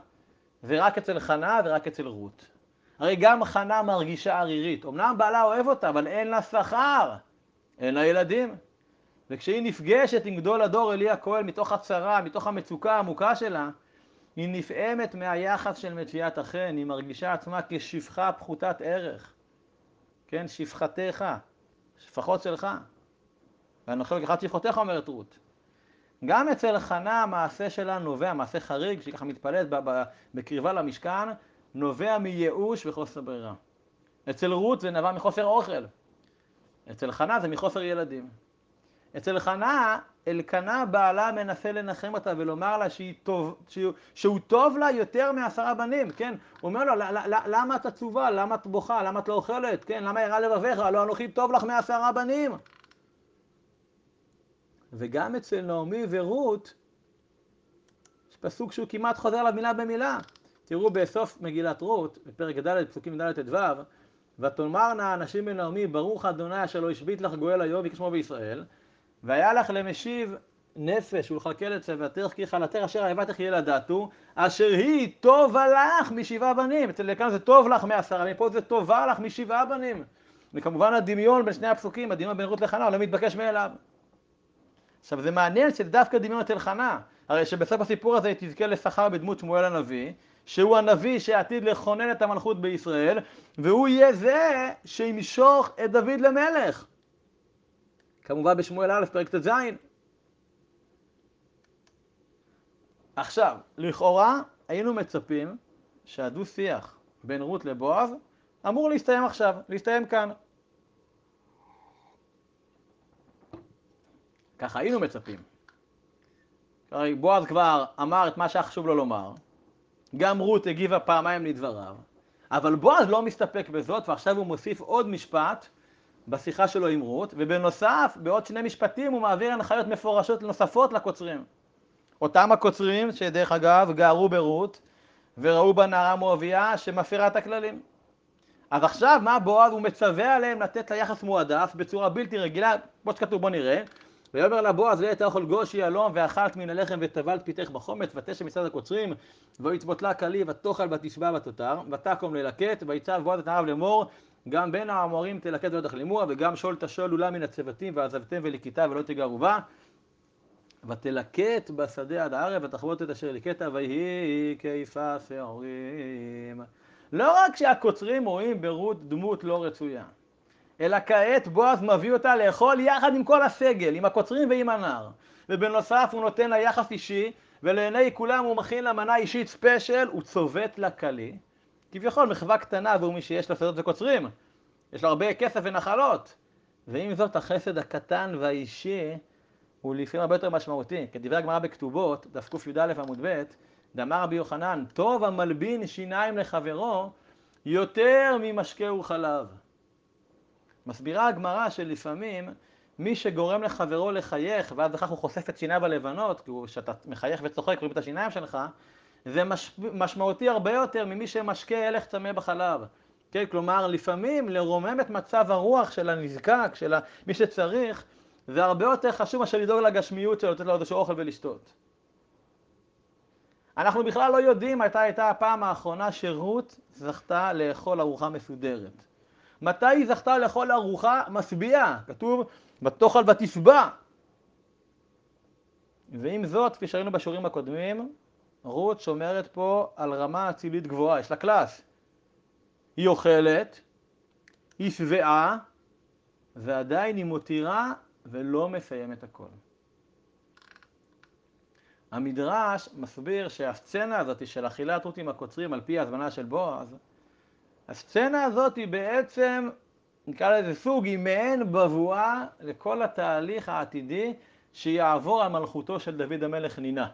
זה 0.64 0.86
רק 0.86 0.97
אצל 0.97 1.20
חנה 1.20 1.59
ורק 1.66 1.88
אצל 1.88 2.07
רות. 2.07 2.45
הרי 3.02 3.16
גם 3.16 3.43
חנה 3.43 3.82
מרגישה 3.82 4.39
ערירית. 4.39 4.86
אמנם 4.86 5.16
בעלה 5.18 5.43
אוהב 5.43 5.68
אותה, 5.68 5.89
אבל 5.89 6.08
אין 6.08 6.28
לה 6.28 6.41
שכר, 6.41 7.16
אין 7.80 7.93
לה 7.93 8.06
ילדים. 8.06 8.56
וכשהיא 9.30 9.62
נפגשת 9.64 10.26
עם 10.26 10.36
גדול 10.36 10.62
הדור 10.62 10.93
אלי 10.93 11.10
הכהן 11.10 11.45
מתוך 11.45 11.72
הצרה, 11.72 12.22
מתוך 12.22 12.47
המצוקה 12.47 12.95
העמוקה 12.95 13.36
שלה, 13.36 13.70
היא 14.36 14.49
נפעמת 14.49 15.16
מהיחס 15.16 15.78
של 15.78 15.93
מציאת 15.93 16.38
החן, 16.38 16.74
היא 16.78 16.86
מרגישה 16.86 17.34
עצמה 17.34 17.60
כשפחה 17.70 18.32
פחותת 18.32 18.76
ערך. 18.80 19.34
כן, 20.28 20.47
שפחתך, 20.47 21.26
שפחות 21.97 22.41
שלך. 22.41 22.68
ואנוכי 23.88 24.16
לקחת 24.16 24.41
שפחותיך, 24.41 24.78
אומרת 24.78 25.08
רות. 25.08 25.39
גם 26.26 26.49
אצל 26.49 26.80
חנה 26.80 27.24
המעשה 27.24 27.70
שלה 27.70 27.99
נובע, 27.99 28.34
מעשה 28.34 28.60
חריג, 28.60 29.02
שהיא 29.02 29.14
ככה 29.14 29.26
מתפלאת 29.26 29.68
בקרבה 30.34 30.74
למשכן, 30.74 31.30
נובע 31.74 32.17
מייאוש 32.17 32.86
וחוסר 32.86 33.22
ברירה. 33.22 33.53
אצל 34.30 34.53
רות 34.53 34.82
זה 34.82 34.91
נבע 34.91 35.11
מחוסר 35.11 35.45
אוכל. 35.45 35.86
אצל 36.91 37.11
חנה 37.11 37.39
זה 37.39 37.47
מחוסר 37.47 37.82
ילדים. 37.82 38.30
אצל 39.17 39.39
חנה, 39.39 39.99
אלקנה 40.28 40.86
בעלה 40.86 41.32
מנסה 41.32 41.72
לנחם 41.72 42.13
אותה 42.13 42.34
ולומר 42.38 42.78
לה 42.78 42.89
שהיא 42.89 43.13
טוב, 43.24 43.55
שהוא, 43.67 43.93
שהוא 44.15 44.39
טוב 44.47 44.78
לה 44.78 44.91
יותר 44.91 45.32
מעשרה 45.32 45.74
בנים, 45.74 46.09
כן? 46.09 46.34
הוא 46.61 46.69
אומר 46.69 46.84
לו, 46.84 46.93
למה 47.47 47.76
את 47.76 47.86
עצובה? 47.86 48.32
למה 48.32 48.55
את 48.55 48.67
בוכה? 48.67 49.03
למה 49.03 49.19
את 49.19 49.28
לא 49.28 49.34
אוכלת? 49.34 49.86
כן? 49.86 50.03
למה 50.03 50.22
ירא 50.22 50.39
לבביך? 50.39 50.80
הלא 50.80 51.03
אנוכי 51.03 51.28
טוב 51.28 51.51
לך 51.51 51.63
מעשרה 51.63 52.11
בנים. 52.11 52.51
וגם 54.93 55.36
אצל 55.36 55.61
נעמי 55.61 56.05
ורות, 56.09 56.74
יש 58.32 58.38
פסוק 58.38 58.72
שהוא 58.72 58.88
כמעט 58.89 59.17
חוזר 59.17 59.38
עליו 59.38 59.53
מילה 59.53 59.74
במילה. 59.74 60.17
תראו 60.72 60.89
בסוף 60.89 61.38
מגילת 61.41 61.82
רות, 61.82 62.17
בפרק 62.26 62.57
ד', 62.57 62.86
פסוקים 62.86 63.22
ד' 63.22 63.32
ט"ו, 63.32 63.55
ותאמרנה 64.39 65.13
הנשים 65.13 65.45
בנעמי, 65.45 65.88
ברוך 65.88 66.26
אדוני 66.26 66.63
אשר 66.63 66.80
לא 66.80 66.91
השבית 66.91 67.22
לך 67.22 67.34
גואל 67.34 67.61
היום 67.61 67.82
וכשמו 67.86 68.11
בישראל, 68.11 68.63
והיה 69.24 69.53
לך 69.53 69.69
למשיב 69.74 70.36
נפש 70.76 71.32
ולכלכל 71.32 71.76
את 71.76 71.82
צוותך 71.82 72.28
כי 72.36 72.47
חלתך 72.47 72.80
אשר 72.86 73.03
אהבתך 73.03 73.39
ילדתו, 73.39 74.09
אשר 74.36 74.67
היא 74.67 75.11
טובה 75.19 75.65
לך 75.67 76.11
משבעה 76.11 76.53
בנים. 76.53 76.89
אצל 76.89 77.15
כאן 77.15 77.30
זה 77.30 77.39
טוב 77.39 77.67
לך 77.67 77.84
מעשרה, 77.84 78.26
מפה 78.26 78.49
זה 78.49 78.61
טובה 78.61 79.05
לך 79.05 79.19
משבעה 79.19 79.65
בנים. 79.65 80.03
וכמובן 80.53 80.93
הדמיון 80.93 81.45
בין 81.45 81.53
שני 81.53 81.67
הפסוקים, 81.67 82.11
הדמיון 82.11 82.38
בין 82.38 82.45
רות 82.45 82.61
לחנה, 82.61 82.89
לא 82.89 82.97
מתבקש 82.97 83.36
מאליו. 83.36 83.72
עכשיו 85.01 85.22
זה 85.22 85.32
מעניין 85.32 85.74
שזה 85.74 85.84
דווקא 85.84 86.17
דמיון 86.17 86.41
אצל 86.41 86.59
חנה, 86.59 86.99
הרי 87.30 87.45
שבסוף 87.45 87.82
הסיפור 87.82 88.15
הזה 88.15 88.28
היא 88.28 88.36
תזכה 88.39 88.67
לשכר 88.67 89.09
בדמות 89.09 89.39
שמואל 89.39 89.65
הנביא, 89.65 90.11
שהוא 90.52 90.78
הנביא 90.78 91.20
שעתיד 91.20 91.64
לכונן 91.64 92.12
את 92.12 92.22
המלכות 92.22 92.62
בישראל, 92.62 93.20
והוא 93.58 93.88
יהיה 93.88 94.14
זה 94.14 94.70
שימשוך 94.86 95.70
את 95.86 95.91
דוד 95.91 96.20
למלך. 96.20 96.86
כמובן 98.22 98.58
בשמואל 98.58 98.91
א', 98.91 99.06
פרק 99.06 99.30
ט"ז. 99.30 99.49
עכשיו, 103.16 103.58
לכאורה 103.78 104.41
היינו 104.68 104.93
מצפים 104.93 105.58
שהדו-שיח 106.06 106.99
בין 107.24 107.41
רות 107.41 107.66
לבועז 107.66 108.10
אמור 108.68 108.89
להסתיים 108.89 109.24
עכשיו, 109.24 109.56
להסתיים 109.70 110.06
כאן. 110.06 110.30
ככה 114.60 114.80
היינו 114.80 114.99
מצפים. 114.99 115.39
בועז 117.20 117.45
כבר 117.45 117.86
אמר 118.02 118.28
את 118.28 118.38
מה 118.38 118.49
שהיה 118.49 118.64
חשוב 118.64 118.88
לו 118.88 118.95
לומר, 118.95 119.34
גם 120.18 120.39
רות 120.39 120.68
הגיבה 120.68 120.99
פעמיים 120.99 121.45
לדבריו, 121.45 121.95
אבל 122.51 122.76
בועז 122.76 123.09
לא 123.09 123.22
מסתפק 123.22 123.70
בזאת, 123.70 124.09
ועכשיו 124.09 124.38
הוא 124.38 124.45
מוסיף 124.45 124.82
עוד 124.82 125.07
משפט 125.07 125.68
בשיחה 126.28 126.68
שלו 126.68 126.88
עם 126.88 127.01
רות, 127.01 127.34
ובנוסף, 127.38 128.14
בעוד 128.16 128.45
שני 128.45 128.62
משפטים 128.62 129.12
הוא 129.12 129.22
מעביר 129.22 129.53
הנחיות 129.53 129.88
מפורשות 129.88 130.41
נוספות 130.41 130.93
לקוצרים. 130.93 131.43
אותם 132.22 132.51
הקוצרים, 132.51 133.12
שדרך 133.12 133.51
אגב 133.51 133.91
גרו 133.95 134.30
ברות, 134.30 134.82
וראו 135.38 135.74
בה 135.74 135.86
נערה 135.86 136.16
מואביה 136.16 136.78
שמפרה 136.78 137.28
את 137.28 137.36
הכללים. 137.36 137.82
אז 138.72 138.84
עכשיו 138.84 139.20
מה 139.24 139.39
בועז? 139.39 139.72
הוא 139.72 139.82
מצווה 139.82 140.36
עליהם 140.36 140.62
לתת 140.62 140.91
לה 140.91 140.97
יחס 140.97 141.24
מועדף 141.24 141.72
בצורה 141.76 142.09
בלתי 142.09 142.38
רגילה, 142.38 142.74
כמו 143.03 143.12
שכתוב 143.12 143.41
בוא 143.41 143.49
נראה. 143.49 143.84
ויאמר 144.34 144.61
לה 144.61 144.71
בועז 144.71 145.01
ואת 145.01 145.17
תאכל 145.17 145.45
גושי 145.45 145.77
יהלום 145.77 146.11
ואכלת 146.15 146.55
מן 146.55 146.69
הלחם 146.69 146.99
וטבלת 147.01 147.45
פיתך 147.45 147.69
בחומץ 147.69 148.09
ותשב 148.15 148.45
מצד 148.45 148.65
הקוצרים 148.65 149.13
ויצבות 149.59 150.01
לה 150.01 150.13
כלי 150.13 150.43
ותאכל 150.47 150.88
ותשבע 150.91 151.32
ותותר 151.36 151.82
ותקום 151.91 152.36
ללקט 152.36 152.84
ויצב 152.88 153.21
בועז 153.23 153.39
את 153.39 153.47
נעריו 153.47 153.65
לאמור 153.65 154.05
גם 154.49 154.71
בין 154.71 154.89
האמורים 154.89 155.39
תלקט 155.39 155.71
ולא 155.71 155.82
תחלימוה 155.82 156.25
וגם 156.29 156.55
שול 156.55 156.75
תשול 156.75 157.11
אולה 157.11 157.32
מן 157.32 157.43
הצוותים 157.43 157.93
ועזבתם 157.95 158.41
ולקיטה 158.43 158.86
ולא 158.89 159.01
תגערו 159.01 159.38
בה 159.38 159.59
ותלקט 160.88 161.69
בשדה 161.69 162.25
עד 162.25 162.34
הערב 162.34 162.63
ותחבוט 162.63 163.01
את 163.01 163.09
אשר 163.09 163.32
ליקטה 163.32 163.69
ויהי 163.73 164.55
כיפה 164.59 165.15
שעורים. 165.27 166.61
לא 167.13 167.34
רק 167.38 167.55
שהקוצרים 167.55 168.25
רואים 168.25 168.61
ברות 168.61 169.09
דמות 169.09 169.43
לא 169.43 169.63
רצויה 169.63 170.03
אלא 170.82 170.97
כעת 171.05 171.47
בועז 171.47 171.82
מביא 171.84 172.13
אותה 172.13 172.36
לאכול 172.36 172.79
יחד 172.79 173.15
עם 173.15 173.23
כל 173.23 173.41
הסגל, 173.41 173.95
עם 173.95 174.05
הקוצרים 174.05 174.49
ועם 174.49 174.69
הנער. 174.69 175.09
ובנוסף 175.49 176.09
הוא 176.11 176.21
נותן 176.21 176.49
לה 176.49 176.59
יחס 176.59 176.91
אישי, 176.91 177.32
ולעיני 177.63 178.11
כולם 178.13 178.45
הוא 178.45 178.55
מכין 178.55 178.84
לה 178.84 178.93
מנה 178.93 179.15
אישית 179.15 179.47
ספיישל, 179.47 180.07
הוא 180.11 180.21
צובט 180.21 180.77
לה 180.77 180.91
כלי. 180.91 181.38
כביכול 181.91 182.27
מחווה 182.27 182.57
קטנה 182.57 182.91
עבור 182.91 183.13
מי 183.13 183.21
שיש 183.21 183.49
לה 183.49 183.55
שדות 183.55 183.75
וקוצרים. 183.77 184.27
יש 184.93 185.03
לו 185.03 185.09
הרבה 185.09 185.34
כסף 185.34 185.59
ונחלות. 185.63 186.36
ועם 186.88 187.15
זאת 187.15 187.36
החסד 187.36 187.77
הקטן 187.77 188.36
והאישי 188.39 189.17
הוא 189.82 189.95
לפעמים 189.95 190.21
הרבה 190.21 190.36
יותר 190.36 190.49
משמעותי. 190.49 191.07
כדברי 191.11 191.38
הגמרא 191.38 191.59
בכתובות, 191.59 192.27
דף 192.32 192.49
קי"א 192.49 192.93
עמוד 192.99 193.17
ב', 193.21 193.43
דאמר 193.95 194.23
רבי 194.23 194.36
יוחנן, 194.36 194.84
טוב 194.93 195.23
המלבין 195.23 195.88
שיניים 195.88 196.38
לחברו 196.38 197.09
יותר 197.65 198.38
ממשקה 198.41 198.93
וחלב. 198.93 199.47
מסבירה 200.86 201.27
הגמרא 201.27 201.69
שלפעמים 201.69 202.49
מי 202.99 203.15
שגורם 203.15 203.63
לחברו 203.63 204.11
לחייך, 204.11 204.73
ואז 204.75 204.91
בכך 204.91 205.09
הוא 205.09 205.17
חושף 205.17 205.49
את 205.49 205.57
שיניו 205.57 205.86
הלבנות, 205.86 206.41
כי 206.41 206.51
כשאתה 206.65 206.91
מחייך 207.05 207.41
וצוחק, 207.43 207.79
רואים 207.79 207.91
את 207.91 207.97
השיניים 207.97 208.32
שלך, 208.32 208.57
זה 209.25 209.43
מש... 209.43 209.71
משמעותי 209.93 210.49
הרבה 210.49 210.71
יותר 210.71 211.05
ממי 211.05 211.27
שמשקה 211.27 211.88
הלך 211.88 212.05
צמא 212.05 212.32
בחלב. 212.32 212.82
כן, 213.32 213.45
כלומר, 213.45 213.88
לפעמים 213.88 214.49
לרומם 214.49 214.97
את 215.01 215.09
מצב 215.09 215.45
הרוח 215.51 215.91
של 215.91 216.09
הנזקק, 216.09 216.71
של 216.73 216.93
מי 217.27 217.34
שצריך, 217.34 218.03
זה 218.47 218.65
הרבה 218.65 218.86
יותר 218.86 219.11
חשוב 219.11 219.39
מאשר 219.39 219.57
לדאוג 219.57 219.84
לגשמיות 219.84 220.39
שלו, 220.39 220.51
לתת 220.51 220.65
לו 220.65 220.75
איזשהו 220.75 220.97
אוכל 220.97 221.13
ולשתות. 221.17 221.73
אנחנו 223.77 224.03
בכלל 224.03 224.32
לא 224.32 224.38
יודעים 224.38 224.79
מתי 224.79 224.99
הייתה 224.99 225.29
הפעם 225.29 225.63
האחרונה 225.63 226.11
שרות 226.11 226.79
זכתה 226.93 227.53
לאכול 227.53 228.01
ארוחה 228.01 228.29
מסודרת. 228.29 229.03
מתי 229.62 229.86
היא 229.86 230.07
זכתה 230.07 230.38
לאכול 230.38 230.72
ארוחה 230.72 231.24
משביעה? 231.30 231.99
כתוב 232.07 232.49
בתאכל 232.82 233.24
ותשבע. 233.28 233.89
ועם 236.09 236.45
זאת, 236.45 236.76
כפי 236.76 236.88
שראינו 236.88 237.12
בשיעורים 237.12 237.45
הקודמים, 237.45 238.14
רות 238.64 239.01
שומרת 239.01 239.47
פה 239.47 239.93
על 239.95 240.14
רמה 240.14 240.49
אצילית 240.49 240.88
גבוהה, 240.88 241.20
יש 241.20 241.32
לה 241.32 241.38
קלאס. 241.38 241.82
היא 242.97 243.07
אוכלת, 243.07 243.82
היא 244.80 244.91
שבעה, 244.91 245.57
ועדיין 246.55 247.16
היא 247.16 247.26
מותירה 247.26 247.93
ולא 248.26 248.70
מסיימת 248.70 249.24
הכל. 249.24 249.47
המדרש 252.12 252.89
מסביר 252.93 253.47
שהסצנה 253.49 254.20
הזאת 254.20 254.47
של 254.47 254.68
אכילת 254.68 255.05
רות 255.05 255.18
עם 255.18 255.30
הקוצרים 255.30 255.74
על 255.74 255.82
פי 255.82 255.99
הזמנה 255.99 256.32
של 256.32 256.45
בועז, 256.45 256.95
הסצנה 257.88 258.43
הזאת 258.43 258.75
היא 258.75 258.88
בעצם, 258.88 259.69
נקרא 260.27 260.59
לזה 260.59 260.75
סוג, 260.75 261.05
היא 261.05 261.17
מעין 261.17 261.71
בבואה 261.71 262.45
לכל 262.59 263.01
התהליך 263.01 263.69
העתידי 263.69 264.34
שיעבור 264.73 265.43
על 265.43 265.51
מלכותו 265.51 265.99
של 265.99 266.17
דוד 266.17 266.43
המלך 266.43 266.79
נינה. 266.79 267.07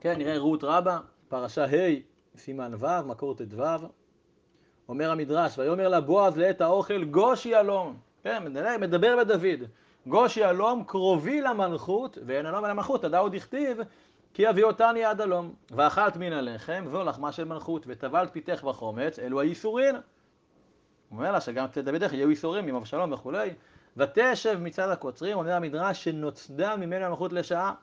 כן, 0.00 0.18
נראה 0.18 0.38
רות 0.38 0.64
רבה, 0.64 0.98
פרשה 1.28 1.64
ה', 1.64 1.94
סימן 2.36 2.72
ו', 2.78 3.06
מקור 3.06 3.34
ט"ו. 3.34 3.62
אומר 4.88 5.10
המדרש, 5.10 5.58
ויאמר 5.58 5.88
לה 5.88 6.00
בועז 6.00 6.36
לעת 6.36 6.60
האוכל 6.60 7.04
גוש 7.04 7.46
יהלום. 7.46 7.96
כן, 8.22 8.44
מדבר 8.80 9.16
בדוד. 9.16 9.60
גוש 10.06 10.36
יהלום 10.36 10.84
קרובי 10.84 11.40
למלכות, 11.40 12.18
ואין 12.26 12.46
הלום 12.46 12.64
אל 12.64 12.70
המלכות, 12.70 13.04
עוד 13.04 13.34
הכתיב, 13.34 13.78
כי 14.34 14.50
אביא 14.50 14.64
אותני 14.64 15.04
עד 15.04 15.20
הלום. 15.20 15.54
ואכלת 15.70 16.16
מן 16.16 16.32
הלחם, 16.32 16.84
זו 16.90 17.04
לחמה 17.04 17.32
של 17.32 17.44
מלכות, 17.44 17.84
וטבלת 17.86 18.32
פיתך 18.32 18.64
בחומץ, 18.64 19.18
אלו 19.18 19.40
הייסורין. 19.40 19.94
הוא 19.94 20.02
אומר 21.18 21.32
לה 21.32 21.40
שגם 21.40 21.64
אצל 21.64 21.80
דודך 21.80 22.12
יהיו 22.12 22.30
ייסורים 22.30 22.68
עם 22.68 22.74
אבשלום 22.74 23.12
וכולי. 23.12 23.50
ותשב 23.96 24.58
מצד 24.60 24.90
הקוצרים, 24.90 25.38
אומר 25.38 25.52
המדרש, 25.52 26.04
שנוצדה 26.04 26.76
ממנו 26.76 27.04
המלכות 27.04 27.32
לשעה. 27.32 27.74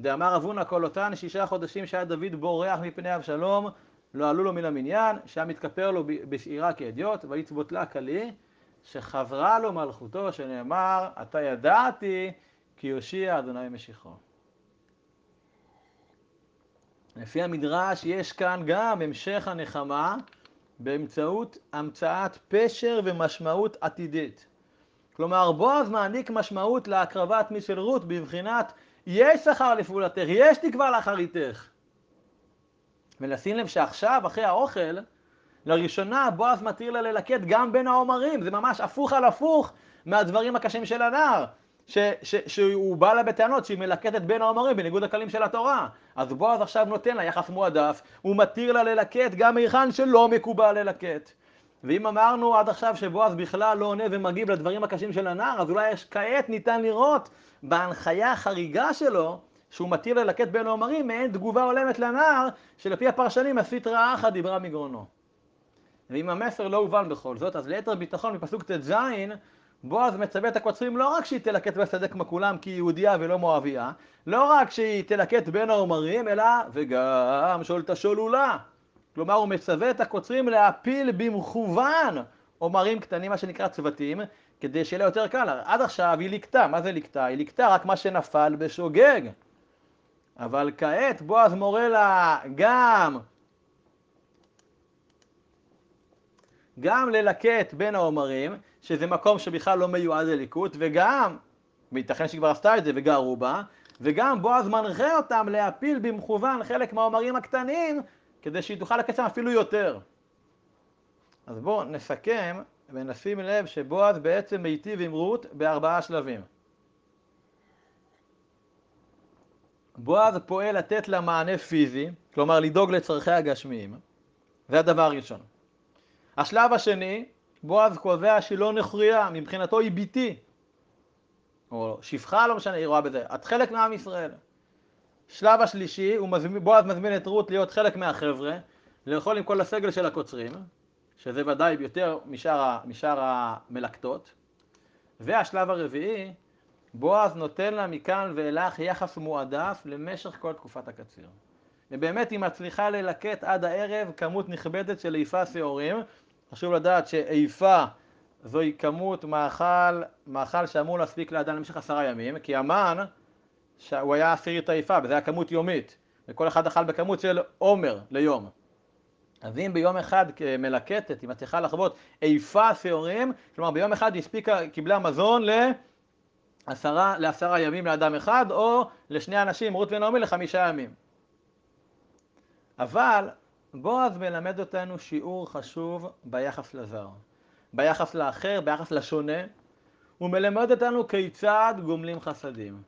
דאמר 0.00 0.36
אבונה 0.36 0.64
כל 0.64 0.84
אותן 0.84 1.16
שישה 1.16 1.46
חודשים 1.46 1.86
שהיה 1.86 2.04
דוד 2.04 2.34
בורח 2.34 2.80
מפני 2.80 3.16
אבשלום, 3.16 3.68
לא 4.14 4.30
עלו 4.30 4.44
לו 4.44 4.52
מן 4.52 4.64
המניין, 4.64 5.16
שהיה 5.26 5.44
מתכפר 5.44 5.90
לו 5.90 6.04
בשעירה 6.06 6.72
כאדיוט, 6.72 7.24
ויצבות 7.28 7.72
לה 7.72 7.86
כלי, 7.86 8.32
שחברה 8.84 9.58
לו 9.58 9.72
מלכותו, 9.72 10.32
שנאמר, 10.32 11.08
אתה 11.22 11.42
ידעתי 11.42 12.32
כי 12.76 12.86
יושיע 12.86 13.38
אדוני 13.38 13.68
משיחו. 13.68 14.10
לפי 17.20 17.42
המדרש 17.42 18.04
יש 18.04 18.32
כאן 18.32 18.62
גם 18.66 19.02
המשך 19.02 19.48
הנחמה 19.48 20.16
באמצעות 20.78 21.58
המצאת 21.72 22.38
פשר 22.48 23.00
ומשמעות 23.04 23.76
עתידית. 23.80 24.46
כלומר, 25.12 25.52
בועז 25.52 25.88
מעניק 25.88 26.30
משמעות 26.30 26.88
להקרבת 26.88 27.50
מי 27.50 27.60
של 27.60 27.78
רות 27.80 28.08
בבחינת 28.08 28.72
יש 29.06 29.40
שכר 29.40 29.74
לפעולתך, 29.74 30.24
יש 30.26 30.58
תקווה 30.58 30.90
לאחריתך. 30.90 31.66
ולשים 33.20 33.56
לב 33.56 33.66
שעכשיו, 33.66 34.22
אחרי 34.26 34.44
האוכל, 34.44 34.98
לראשונה 35.66 36.30
בועז 36.30 36.62
מתיר 36.62 36.90
לה 36.90 37.02
ללקט 37.02 37.40
גם 37.46 37.72
בין 37.72 37.86
העומרים, 37.86 38.42
זה 38.42 38.50
ממש 38.50 38.80
הפוך 38.80 39.12
על 39.12 39.24
הפוך 39.24 39.72
מהדברים 40.06 40.56
הקשים 40.56 40.86
של 40.86 41.02
הנער, 41.02 41.44
ש, 41.90 41.98
ש, 42.22 42.34
שהוא 42.46 42.96
בא 42.96 43.12
לה 43.12 43.22
בטענות 43.22 43.64
שהיא 43.64 43.78
מלקטת 43.78 44.22
בין 44.22 44.42
העומרים 44.42 44.76
בניגוד 44.76 45.04
הכללים 45.04 45.30
של 45.30 45.42
התורה. 45.42 45.88
אז 46.16 46.32
בועז 46.32 46.60
עכשיו 46.60 46.84
נותן 46.84 47.16
לה 47.16 47.24
יחס 47.24 47.50
מועדף, 47.50 48.02
הוא 48.22 48.36
מתיר 48.36 48.72
לה 48.72 48.82
ללקט 48.82 49.34
גם 49.36 49.56
היכן 49.56 49.92
שלא 49.92 50.28
מקובל 50.28 50.78
ללקט. 50.78 51.30
ואם 51.84 52.06
אמרנו 52.06 52.56
עד 52.56 52.68
עכשיו 52.68 52.96
שבועז 52.96 53.34
בכלל 53.34 53.78
לא 53.78 53.86
עונה 53.86 54.04
ומגיב 54.10 54.50
לדברים 54.50 54.84
הקשים 54.84 55.12
של 55.12 55.26
הנער, 55.26 55.62
אז 55.62 55.70
אולי 55.70 55.92
כעת 56.10 56.48
ניתן 56.48 56.82
לראות 56.82 57.28
בהנחיה 57.62 58.32
החריגה 58.32 58.94
שלו, 58.94 59.40
שהוא 59.70 59.90
מתיר 59.90 60.14
ללקט 60.14 60.48
בין 60.48 60.66
העומרים, 60.66 61.06
מעין 61.06 61.32
תגובה 61.32 61.62
הולמת 61.62 61.98
לנער, 61.98 62.48
שלפי 62.78 63.08
הפרשנים 63.08 63.58
הסית 63.58 63.86
רעה 63.86 64.14
אחת 64.14 64.32
דיברה 64.32 64.58
מגרונו. 64.58 65.04
ואם 66.10 66.30
המסר 66.30 66.68
לא 66.68 66.76
הובן 66.76 67.08
בכל 67.08 67.36
זאת, 67.36 67.56
אז 67.56 67.68
ליתר 67.68 67.94
ביטחון 67.94 68.34
מפסוק 68.34 68.62
ט"ז, 68.62 68.92
בועז 69.84 70.16
מצווה 70.16 70.48
את 70.48 70.56
הקוצרים 70.56 70.96
לא 70.96 71.08
רק 71.08 71.24
שהיא 71.24 71.40
תלקט 71.40 71.76
בשדה 71.76 72.08
כמו 72.08 72.28
כולם 72.28 72.58
כי 72.58 72.70
היא 72.70 72.76
יהודייה 72.76 73.16
ולא 73.20 73.38
מואביה, 73.38 73.90
לא 74.26 74.44
רק 74.44 74.70
שהיא 74.70 75.04
תלקט 75.04 75.48
בין 75.48 75.70
העומרים, 75.70 76.28
אלא 76.28 76.44
וגם 76.72 77.60
שולטה 77.64 77.96
שולולה. 77.96 78.58
כלומר, 79.14 79.34
הוא 79.34 79.48
מצווה 79.48 79.90
את 79.90 80.00
הקוצרים 80.00 80.48
להפיל 80.48 81.10
במכוון 81.16 82.16
עומרים 82.58 83.00
קטנים, 83.00 83.30
מה 83.30 83.36
שנקרא 83.36 83.68
צוותים, 83.68 84.20
כדי 84.60 84.84
שיהיה 84.84 84.98
לה 84.98 85.04
יותר 85.04 85.26
קל. 85.26 85.48
עד 85.64 85.80
עכשיו 85.80 86.16
היא 86.20 86.30
ליקטה, 86.30 86.66
מה 86.66 86.82
זה 86.82 86.92
ליקטה? 86.92 87.24
היא 87.24 87.36
ליקטה 87.36 87.68
רק 87.68 87.84
מה 87.84 87.96
שנפל 87.96 88.56
בשוגג. 88.58 89.20
אבל 90.38 90.70
כעת 90.78 91.22
בועז 91.22 91.54
מורה 91.54 91.88
לה 91.88 92.38
גם 92.54 93.18
גם 96.80 97.08
ללקט 97.08 97.74
בין 97.74 97.94
העומרים, 97.94 98.56
שזה 98.82 99.06
מקום 99.06 99.38
שבכלל 99.38 99.78
לא 99.78 99.88
מיועד 99.88 100.26
לליקוט, 100.26 100.76
וגם, 100.78 101.36
וייתכן 101.92 102.28
שהיא 102.28 102.38
כבר 102.38 102.48
עשתה 102.48 102.76
את 102.76 102.84
זה 102.84 102.92
וגרו 102.94 103.36
בה, 103.36 103.62
וגם 104.00 104.42
בועז 104.42 104.68
מנחה 104.68 105.16
אותם 105.16 105.48
להפיל 105.48 105.98
במכוון 105.98 106.64
חלק 106.64 106.92
מהעומרים 106.92 107.36
הקטנים, 107.36 108.02
כדי 108.42 108.62
שהיא 108.62 108.78
תוכל 108.78 108.94
שם 109.16 109.22
אפילו 109.22 109.50
יותר. 109.50 109.98
אז 111.46 111.58
בואו 111.58 111.84
נסכם 111.84 112.62
ונשים 112.92 113.40
לב 113.40 113.66
שבועז 113.66 114.18
בעצם 114.18 114.62
מיטיב 114.62 115.00
עם 115.00 115.12
רות 115.12 115.46
בארבעה 115.52 116.02
שלבים. 116.02 116.40
בועז 119.96 120.38
פועל 120.46 120.78
לתת 120.78 121.08
לה 121.08 121.20
מענה 121.20 121.58
פיזי, 121.58 122.10
כלומר 122.34 122.60
לדאוג 122.60 122.90
לצרכי 122.90 123.30
הגשמיים, 123.30 123.98
זה 124.68 124.78
הדבר 124.78 125.02
הראשון. 125.02 125.40
השלב 126.36 126.72
השני, 126.72 127.24
בועז 127.62 127.98
קובע 127.98 128.42
שהיא 128.42 128.58
לא 128.58 128.72
נכרייה, 128.72 129.30
מבחינתו 129.32 129.78
היא 129.78 129.90
ביתי. 129.90 130.36
או 131.70 131.98
שפחה, 132.02 132.46
לא 132.46 132.56
משנה, 132.56 132.74
היא 132.74 132.86
רואה 132.86 133.00
בזה. 133.00 133.24
את 133.34 133.44
חלק 133.44 133.70
מעם 133.70 133.92
ישראל. 133.92 134.30
שלב 135.28 135.60
השלישי, 135.60 136.18
מזמין, 136.18 136.64
בועז 136.64 136.84
מזמין 136.84 137.16
את 137.16 137.26
רות 137.26 137.50
להיות 137.50 137.70
חלק 137.70 137.96
מהחבר'ה, 137.96 138.58
לאכול 139.06 139.38
עם 139.38 139.44
כל 139.44 139.60
הסגל 139.60 139.90
של 139.90 140.06
הקוצרים, 140.06 140.52
שזה 141.18 141.42
ודאי 141.46 141.76
יותר 141.80 142.18
משאר, 142.26 142.78
משאר 142.84 143.18
המלקטות. 143.20 144.30
והשלב 145.20 145.70
הרביעי, 145.70 146.32
בועז 146.94 147.34
נותן 147.34 147.74
לה 147.74 147.86
מכאן 147.86 148.32
ואילך 148.36 148.78
יחס 148.78 149.16
מועדף 149.16 149.82
למשך 149.84 150.36
כל 150.40 150.52
תקופת 150.52 150.88
הקציר. 150.88 151.26
ובאמת 151.90 152.30
היא 152.30 152.38
מצליחה 152.38 152.90
ללקט 152.90 153.44
עד 153.44 153.64
הערב 153.64 154.12
כמות 154.16 154.48
נכבדת 154.48 155.00
של 155.00 155.14
איפה 155.14 155.46
שעורים. 155.46 155.96
חשוב 156.52 156.72
לדעת 156.72 157.08
שאיפה 157.08 157.84
זוהי 158.44 158.72
כמות 158.78 159.24
מאכל, 159.24 160.02
מאכל 160.26 160.66
שאמור 160.66 160.98
להספיק 160.98 161.32
לאדם 161.32 161.56
למשך 161.56 161.76
עשרה 161.76 162.04
ימים, 162.04 162.38
כי 162.38 162.56
המן, 162.56 162.98
הוא 164.00 164.14
היה 164.14 164.32
עשירית 164.32 164.68
האיפה, 164.68 164.98
וזו 165.02 165.12
הייתה 165.12 165.26
כמות 165.26 165.52
יומית, 165.52 165.96
וכל 166.28 166.48
אחד 166.48 166.66
אכל 166.66 166.84
בכמות 166.84 167.20
של 167.20 167.40
עומר 167.58 167.98
ליום. 168.10 168.48
אז 169.40 169.58
אם 169.58 169.70
ביום 169.74 169.96
אחד 169.96 170.26
מלקטת, 170.58 171.20
היא 171.20 171.28
מצליחה 171.28 171.60
לחוות 171.60 171.96
איפה 172.22 172.74
שעורים, 172.74 173.32
כלומר 173.54 173.70
ביום 173.70 173.92
אחד 173.92 174.14
היא 174.14 174.20
הספיקה, 174.20 174.68
קיבלה 174.68 174.98
מזון 174.98 175.42
לעשרה, 176.66 177.18
לעשרה 177.18 177.60
ימים 177.60 177.86
לאדם 177.86 178.14
אחד, 178.14 178.46
או 178.50 178.90
לשני 179.10 179.42
אנשים, 179.42 179.74
רות 179.74 179.92
ונעמי, 179.92 180.20
לחמישה 180.20 180.68
ימים. 180.68 180.94
אבל 182.78 183.28
בועז 183.74 184.16
מלמד 184.16 184.60
אותנו 184.60 184.98
שיעור 184.98 185.50
חשוב 185.50 186.12
ביחס 186.24 186.74
לזר. 186.74 187.08
ביחס 187.72 188.14
לאחר, 188.14 188.60
ביחס 188.60 188.90
לשונה. 188.90 189.42
הוא 190.18 190.30
מלמד 190.30 190.70
אותנו 190.70 191.08
כיצד 191.08 191.74
גומלים 191.84 192.20
חסדים. 192.20 192.82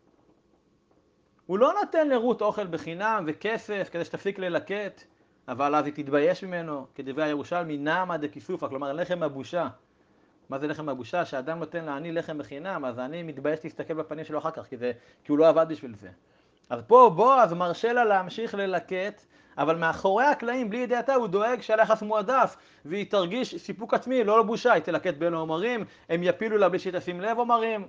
הוא 1.47 1.59
לא 1.59 1.73
נותן 1.81 2.09
לרות 2.09 2.43
אוכל 2.43 2.67
בחינם 2.67 3.25
וכסף 3.27 3.89
כדי 3.93 4.05
שתפסיק 4.05 4.39
ללקט, 4.39 5.05
אבל 5.49 5.75
אז 5.75 5.87
היא 5.87 5.95
תתבייש 5.95 6.45
ממנו, 6.45 6.87
כדברי 6.95 7.25
הירושלמי, 7.25 7.77
נעמא 7.77 8.17
דכיסופא, 8.17 8.69
כלומר 8.69 8.93
לחם 8.93 9.23
הבושה. 9.23 9.69
מה 10.49 10.59
זה 10.59 10.67
לחם 10.67 10.89
הבושה? 10.89 11.25
שאדם 11.25 11.59
נותן 11.59 11.85
לעני 11.85 12.13
לחם 12.13 12.39
בחינם, 12.39 12.85
אז 12.85 12.99
אני 12.99 13.23
מתבייש 13.23 13.61
להסתכל 13.65 13.95
בפנים 13.95 14.25
שלו 14.25 14.39
אחר 14.39 14.51
כך, 14.51 14.67
כי, 14.67 14.77
זה, 14.77 14.93
כי 15.25 15.33
הוא 15.33 15.39
לא 15.39 15.49
עבד 15.49 15.67
בשביל 15.69 15.95
זה. 15.95 16.09
אז 16.71 16.81
פה 16.87 17.11
בועז 17.17 17.53
מרשה 17.53 17.93
לה 17.93 18.05
להמשיך 18.05 18.55
ללקט, 18.55 19.25
אבל 19.59 19.77
מאחורי 19.77 20.25
הקלעים, 20.25 20.71
בלי 20.71 20.79
ידיעתה, 20.79 21.15
הוא 21.15 21.27
דואג 21.27 21.61
שהיחס 21.61 22.03
מועדף, 22.03 22.57
והיא 22.85 23.11
תרגיש 23.11 23.55
סיפוק 23.55 23.95
עצמי, 23.95 24.25
לא 24.25 24.41
לבושה, 24.41 24.73
היא 24.73 24.83
תלקט 24.83 25.15
בין 25.15 25.35
העומרים, 25.35 25.85
הם 26.09 26.23
יפילו 26.23 26.59
לה 26.59 26.69
בלי 26.69 26.79
שהיא 26.79 26.93
תשים 26.93 27.21
לב 27.21 27.39
עומרים. 27.39 27.89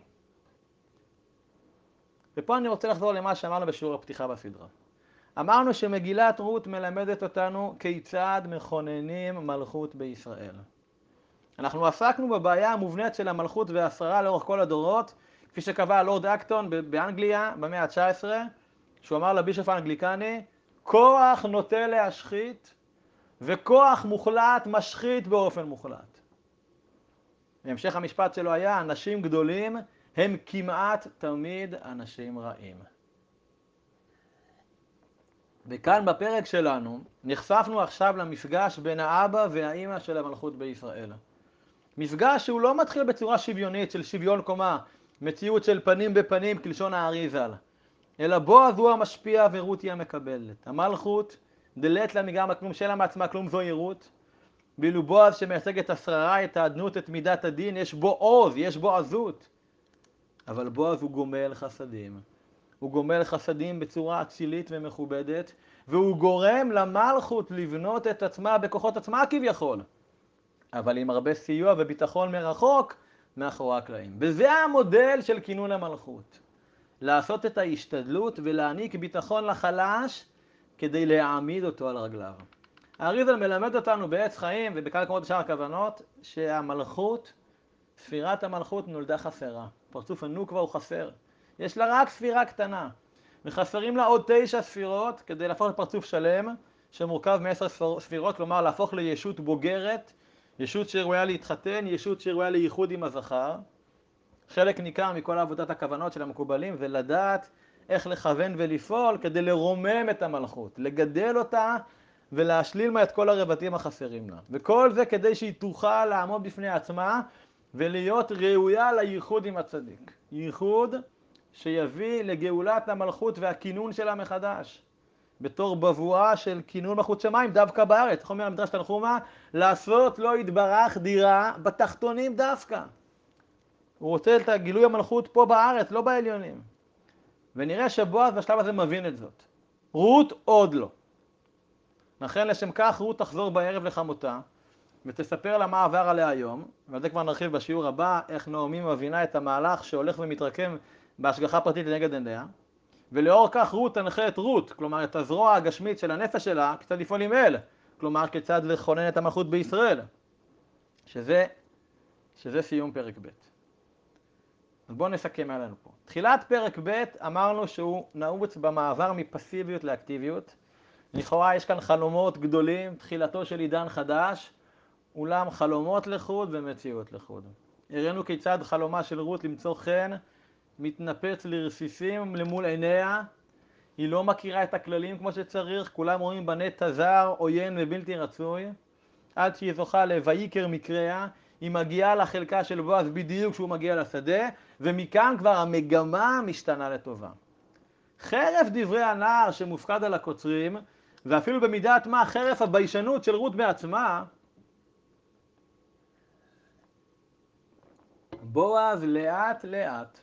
ופה 2.37 2.57
אני 2.57 2.67
רוצה 2.67 2.87
לחזור 2.87 3.11
למה 3.11 3.35
שאמרנו 3.35 3.65
בשיעור 3.65 3.93
הפתיחה 3.93 4.27
בסדרה. 4.27 4.65
אמרנו 5.39 5.73
שמגילת 5.73 6.39
רות 6.39 6.67
מלמדת 6.67 7.23
אותנו 7.23 7.75
כיצד 7.79 8.41
מכוננים 8.49 9.47
מלכות 9.47 9.95
בישראל. 9.95 10.55
אנחנו 11.59 11.85
עסקנו 11.85 12.29
בבעיה 12.29 12.71
המובנית 12.71 13.15
של 13.15 13.27
המלכות 13.27 13.69
והשררה 13.69 14.21
לאורך 14.21 14.43
כל 14.43 14.59
הדורות, 14.59 15.13
כפי 15.49 15.61
שקבע 15.61 15.97
הלורד 15.97 16.25
אקטון 16.25 16.69
באנגליה 16.89 17.53
במאה 17.59 17.83
ה-19, 17.83 18.23
שהוא 19.01 19.17
אמר 19.17 19.33
לבישוף 19.33 19.69
האנגליקני, 19.69 20.41
כוח 20.83 21.45
נוטה 21.45 21.87
להשחית 21.87 22.73
וכוח 23.41 24.05
מוחלט 24.05 24.65
משחית 24.65 25.27
באופן 25.27 25.63
מוחלט. 25.63 26.19
והמשך 27.65 27.95
המשפט 27.95 28.33
שלו 28.33 28.51
היה, 28.53 28.81
אנשים 28.81 29.21
גדולים 29.21 29.77
הם 30.15 30.37
כמעט 30.45 31.07
תמיד 31.17 31.75
אנשים 31.75 32.39
רעים. 32.39 32.77
וכאן 35.65 36.05
בפרק 36.05 36.45
שלנו 36.45 37.03
נחשפנו 37.23 37.81
עכשיו 37.81 38.17
למפגש 38.17 38.79
בין 38.79 38.99
האבא 38.99 39.47
והאימא 39.51 39.99
של 39.99 40.17
המלכות 40.17 40.57
בישראל. 40.57 41.11
מפגש 41.97 42.45
שהוא 42.45 42.61
לא 42.61 42.81
מתחיל 42.81 43.03
בצורה 43.03 43.37
שוויונית 43.37 43.91
של 43.91 44.03
שוויון 44.03 44.41
קומה, 44.41 44.77
מציאות 45.21 45.63
של 45.63 45.79
פנים 45.79 46.13
בפנים 46.13 46.57
כלשון 46.57 46.93
הארי 46.93 47.29
ז"ל, 47.29 47.51
אלא 48.19 48.39
בועז 48.39 48.79
הוא 48.79 48.89
המשפיע 48.89 49.47
ורות 49.51 49.81
היא 49.81 49.91
המקבלת. 49.91 50.67
המלכות 50.67 51.37
דלת 51.77 52.15
לה 52.15 52.21
מגרמה 52.21 52.55
כלום, 52.55 52.73
שאלה 52.73 52.95
מעצמה 52.95 53.27
כלום 53.27 53.49
זוהי 53.49 53.71
רות, 53.71 54.09
ואילו 54.79 55.03
בועז 55.03 55.35
שמייצג 55.35 55.79
את 55.79 55.89
השררה, 55.89 56.43
את 56.43 56.57
האדנות, 56.57 56.97
את 56.97 57.09
מידת 57.09 57.45
הדין, 57.45 57.77
יש 57.77 57.93
בו 57.93 58.11
עוז, 58.11 58.53
יש 58.57 58.77
בו 58.77 58.95
עזות. 58.95 59.47
אבל 60.47 60.69
בועז 60.69 61.01
הוא 61.01 61.11
גומל 61.11 61.53
חסדים. 61.53 62.21
הוא 62.79 62.91
גומל 62.91 63.23
חסדים 63.23 63.79
בצורה 63.79 64.21
אצילית 64.21 64.67
ומכובדת, 64.71 65.51
והוא 65.87 66.17
גורם 66.17 66.71
למלכות 66.71 67.51
לבנות 67.51 68.07
את 68.07 68.23
עצמה 68.23 68.57
בכוחות 68.57 68.97
עצמה 68.97 69.25
כביכול, 69.29 69.81
אבל 70.73 70.97
עם 70.97 71.09
הרבה 71.09 71.33
סיוע 71.33 71.73
וביטחון 71.77 72.31
מרחוק 72.31 72.95
מאחורי 73.37 73.77
הקלעים. 73.77 74.15
וזה 74.19 74.51
המודל 74.51 75.21
של 75.21 75.39
כינון 75.39 75.71
המלכות. 75.71 76.39
לעשות 77.03 77.45
את 77.45 77.57
ההשתדלות 77.57 78.39
ולהעניק 78.43 78.95
ביטחון 78.95 79.45
לחלש 79.45 80.25
כדי 80.77 81.05
להעמיד 81.05 81.63
אותו 81.63 81.89
על 81.89 81.97
רגליו. 81.97 82.33
האריזל 82.99 83.35
מלמד 83.35 83.75
אותנו 83.75 84.07
בעץ 84.07 84.37
חיים 84.37 84.71
ובכמה 84.75 85.03
מקומות 85.03 85.23
בשאר 85.23 85.37
הכוונות 85.37 86.01
שהמלכות, 86.21 87.33
ספירת 87.97 88.43
המלכות 88.43 88.87
נולדה 88.87 89.17
חסרה. 89.17 89.67
פרצוף 89.89 90.23
הנוקבה 90.23 90.59
הוא 90.59 90.69
חסר. 90.69 91.09
יש 91.59 91.77
לה 91.77 91.85
רק 92.01 92.09
ספירה 92.09 92.45
קטנה. 92.45 92.89
וחסרים 93.45 93.97
לה 93.97 94.05
עוד 94.05 94.23
תשע 94.27 94.61
ספירות 94.61 95.21
כדי 95.21 95.47
להפוך 95.47 95.67
לפרצוף 95.67 96.05
שלם 96.05 96.55
שמורכב 96.91 97.39
מעשר 97.41 97.67
ספירות, 97.99 98.37
כלומר 98.37 98.61
להפוך 98.61 98.93
לישות 98.93 99.39
בוגרת, 99.39 100.11
ישות 100.59 100.89
שראויה 100.89 101.25
להתחתן, 101.25 101.87
ישות 101.87 102.21
שראויה 102.21 102.49
לייחוד 102.49 102.91
עם 102.91 103.03
הזכר. 103.03 103.55
חלק 104.53 104.79
ניכר 104.79 105.13
מכל 105.13 105.37
עבודת 105.37 105.69
הכוונות 105.69 106.13
של 106.13 106.21
המקובלים 106.21 106.75
זה 106.75 106.87
לדעת 106.87 107.49
איך 107.89 108.07
לכוון 108.07 108.55
ולפעול 108.57 109.17
כדי 109.21 109.41
לרומם 109.41 110.09
את 110.09 110.21
המלכות, 110.21 110.79
לגדל 110.79 111.37
אותה 111.37 111.75
ולהשליל 112.31 112.91
מה 112.91 113.03
את 113.03 113.11
כל 113.11 113.29
הרבטים 113.29 113.73
החסרים 113.73 114.29
לה. 114.29 114.37
וכל 114.49 114.93
זה 114.93 115.05
כדי 115.05 115.35
שהיא 115.35 115.53
תוכל 115.59 116.05
לעמוד 116.05 116.43
בפני 116.43 116.69
עצמה 116.69 117.21
ולהיות 117.73 118.31
ראויה 118.31 118.93
לייחוד 118.93 119.45
עם 119.45 119.57
הצדיק. 119.57 120.11
ייחוד 120.31 120.95
שיביא 121.53 122.23
לגאולת 122.23 122.89
המלכות 122.89 123.39
והכינון 123.39 123.93
שלה 123.93 124.15
מחדש. 124.15 124.83
בתור 125.41 125.75
בבואה 125.75 126.37
של 126.37 126.61
כינון 126.67 126.97
מלכות 126.97 127.21
שמיים 127.21 127.51
דווקא 127.51 127.83
בארץ. 127.83 128.19
איך 128.19 128.29
אומר 128.29 128.45
המדרש 128.45 128.69
תנחומה? 128.69 129.17
לעשות 129.53 130.19
לא 130.19 130.37
יתברך 130.37 130.97
דירה 130.97 131.51
בתחתונים 131.63 132.35
דווקא. 132.35 132.81
הוא 134.03 134.09
רוצה 134.09 134.37
את 134.37 134.49
גילוי 134.63 134.85
המלכות 134.85 135.27
פה 135.27 135.45
בארץ, 135.45 135.91
לא 135.91 136.01
בעליונים. 136.01 136.61
ונראה 137.55 137.89
שבועז 137.89 138.33
בשלב 138.33 138.59
הזה 138.59 138.71
מבין 138.71 139.07
את 139.07 139.17
זאת. 139.17 139.43
רות 139.93 140.33
עוד 140.45 140.73
לא. 140.73 140.89
לכן 142.21 142.47
לשם 142.47 142.71
כך 142.71 142.97
רות 142.97 143.19
תחזור 143.19 143.51
בערב 143.51 143.83
לחמותה 143.83 144.39
ותספר 145.05 145.57
לה 145.57 145.67
מה 145.67 145.83
עבר 145.83 146.09
עליה 146.09 146.29
היום, 146.29 146.65
ועל 146.87 147.01
זה 147.01 147.09
כבר 147.09 147.23
נרחיב 147.23 147.51
בשיעור 147.51 147.87
הבא, 147.87 148.19
איך 148.29 148.47
נעמי 148.47 148.81
מבינה 148.81 149.23
את 149.23 149.35
המהלך 149.35 149.83
שהולך 149.83 150.19
ומתרקם 150.19 150.77
בהשגחה 151.19 151.61
פרטית 151.61 151.87
לנגד 151.87 152.13
עיניה, 152.13 152.45
ולאור 153.11 153.47
כך 153.51 153.71
רות 153.71 153.95
תנחה 153.95 154.27
את 154.27 154.37
רות, 154.37 154.71
כלומר 154.71 155.03
את 155.03 155.15
הזרוע 155.15 155.55
הגשמית 155.55 155.99
של 155.99 156.11
הנפש 156.11 156.43
שלה, 156.43 156.75
כיצד 156.79 156.99
לפעול 156.99 157.21
עם 157.21 157.33
אל, 157.33 157.57
כלומר 157.97 158.27
כיצד 158.27 158.63
לכונן 158.63 159.07
את 159.07 159.17
המלכות 159.17 159.49
בישראל, 159.49 160.01
שזה, 161.05 161.45
שזה 162.35 162.61
סיום 162.61 162.91
פרק 162.91 163.13
ב'. 163.21 163.52
אז 164.89 164.95
בואו 164.95 165.09
נסכם 165.09 165.47
מה 165.47 165.57
לנו 165.57 165.75
פה. 165.83 165.89
תחילת 166.05 166.45
פרק 166.47 166.79
ב' 166.83 167.03
אמרנו 167.25 167.67
שהוא 167.67 168.05
נעוץ 168.15 168.57
במעבר 168.57 169.13
מפסיביות 169.13 169.83
לאקטיביות. 169.83 170.55
לכאורה 171.13 171.55
יש 171.55 171.65
כאן 171.65 171.81
חלומות 171.81 172.37
גדולים, 172.37 172.95
תחילתו 172.95 173.45
של 173.45 173.59
עידן 173.59 173.89
חדש, 173.89 174.51
אולם 175.15 175.49
חלומות 175.49 176.07
לחוד 176.07 176.49
ומציאות 176.51 177.13
לחוד. 177.13 177.43
הראינו 177.89 178.25
כיצד 178.25 178.63
חלומה 178.63 179.03
של 179.03 179.19
רות 179.19 179.43
למצוא 179.43 179.75
חן 179.75 180.11
מתנפץ 180.79 181.45
לרסיסים 181.45 182.35
למול 182.35 182.65
עיניה, 182.65 183.21
היא 183.97 184.09
לא 184.09 184.23
מכירה 184.23 184.63
את 184.63 184.73
הכללים 184.73 185.17
כמו 185.17 185.31
שצריך, 185.31 185.91
כולם 185.93 186.19
רואים 186.19 186.45
בנט 186.45 186.81
הזר, 186.81 187.33
עוין 187.37 187.77
ובלתי 187.79 188.15
רצוי, 188.15 188.65
עד 189.35 189.55
שהיא 189.55 189.73
זוכה 189.73 190.05
ל"ויקר 190.05 190.67
מקריה", 190.67 191.27
היא 191.63 191.71
מגיעה 191.71 192.15
לחלקה 192.15 192.63
של 192.63 192.81
בועז 192.81 193.07
בדיוק 193.07 193.53
כשהוא 193.53 193.69
מגיע 193.69 193.95
לשדה, 193.95 194.49
ומכאן 194.79 195.35
כבר 195.39 195.55
המגמה 195.55 196.39
משתנה 196.45 196.89
לטובה. 196.89 197.29
חרף 198.19 198.67
דברי 198.73 199.03
הנער 199.03 199.51
שמופקד 199.51 200.03
על 200.03 200.13
הקוצרים, 200.13 200.77
ואפילו 201.25 201.61
במידת 201.61 202.07
מה 202.07 202.25
חרף 202.25 202.61
הביישנות 202.61 203.23
של 203.23 203.35
רות 203.35 203.55
בעצמה, 203.55 204.23
בועז 208.41 209.03
לאט 209.03 209.65
לאט 209.65 210.19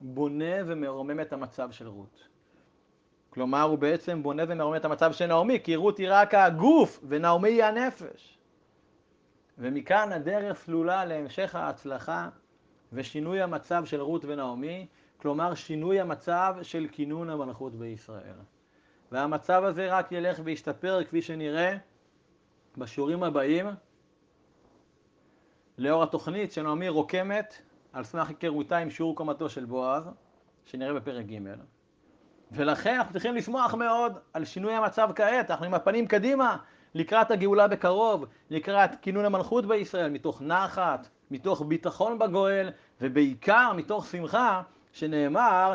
בונה 0.00 0.54
ומרומם 0.66 1.20
את 1.20 1.32
המצב 1.32 1.70
של 1.70 1.88
רות. 1.88 2.28
כלומר, 3.30 3.62
הוא 3.62 3.78
בעצם 3.78 4.22
בונה 4.22 4.42
ומרומם 4.48 4.76
את 4.76 4.84
המצב 4.84 5.12
של 5.12 5.26
נעמי, 5.26 5.60
כי 5.64 5.76
רות 5.76 5.98
היא 5.98 6.08
רק 6.10 6.34
הגוף 6.34 7.00
ונעמי 7.08 7.48
היא 7.48 7.64
הנפש. 7.64 8.39
ומכאן 9.60 10.12
הדרך 10.12 10.58
סלולה 10.58 11.04
להמשך 11.04 11.54
ההצלחה 11.54 12.28
ושינוי 12.92 13.42
המצב 13.42 13.84
של 13.84 14.00
רות 14.00 14.24
ונעמי, 14.24 14.86
כלומר 15.16 15.54
שינוי 15.54 16.00
המצב 16.00 16.56
של 16.62 16.86
כינון 16.92 17.30
המלכות 17.30 17.74
בישראל. 17.74 18.36
והמצב 19.12 19.64
הזה 19.64 19.94
רק 19.94 20.12
ילך 20.12 20.40
וישתפר 20.44 21.04
כפי 21.04 21.22
שנראה 21.22 21.76
בשיעורים 22.76 23.22
הבאים, 23.22 23.66
לאור 25.78 26.02
התוכנית 26.02 26.52
שנעמי 26.52 26.88
רוקמת 26.88 27.62
על 27.92 28.04
סמך 28.04 28.28
היכרותה 28.28 28.78
עם 28.78 28.90
שיעור 28.90 29.16
קומתו 29.16 29.48
של 29.48 29.64
בועז, 29.64 30.10
שנראה 30.64 30.94
בפרק 30.94 31.26
ג', 31.26 31.38
ולכן 32.52 32.94
אנחנו 32.94 33.12
צריכים 33.12 33.34
לשמוח 33.34 33.74
מאוד 33.74 34.18
על 34.32 34.44
שינוי 34.44 34.74
המצב 34.74 35.10
כעת, 35.14 35.50
אנחנו 35.50 35.66
עם 35.66 35.74
הפנים 35.74 36.06
קדימה 36.06 36.56
לקראת 36.94 37.30
הגאולה 37.30 37.68
בקרוב, 37.68 38.24
לקראת 38.50 38.90
כינון 39.02 39.24
המלכות 39.24 39.66
בישראל, 39.66 40.08
מתוך 40.10 40.42
נחת, 40.42 41.08
מתוך 41.30 41.62
ביטחון 41.68 42.18
בגואל, 42.18 42.70
ובעיקר 43.00 43.72
מתוך 43.76 44.06
שמחה, 44.06 44.62
שנאמר 44.92 45.74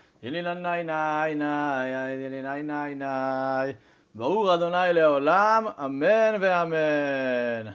הילילנאי 0.21 0.83
ברור 4.15 4.53
אדוני 4.53 4.93
לעולם, 4.93 5.65
אמן 5.85 6.35
ואמן. 6.39 7.71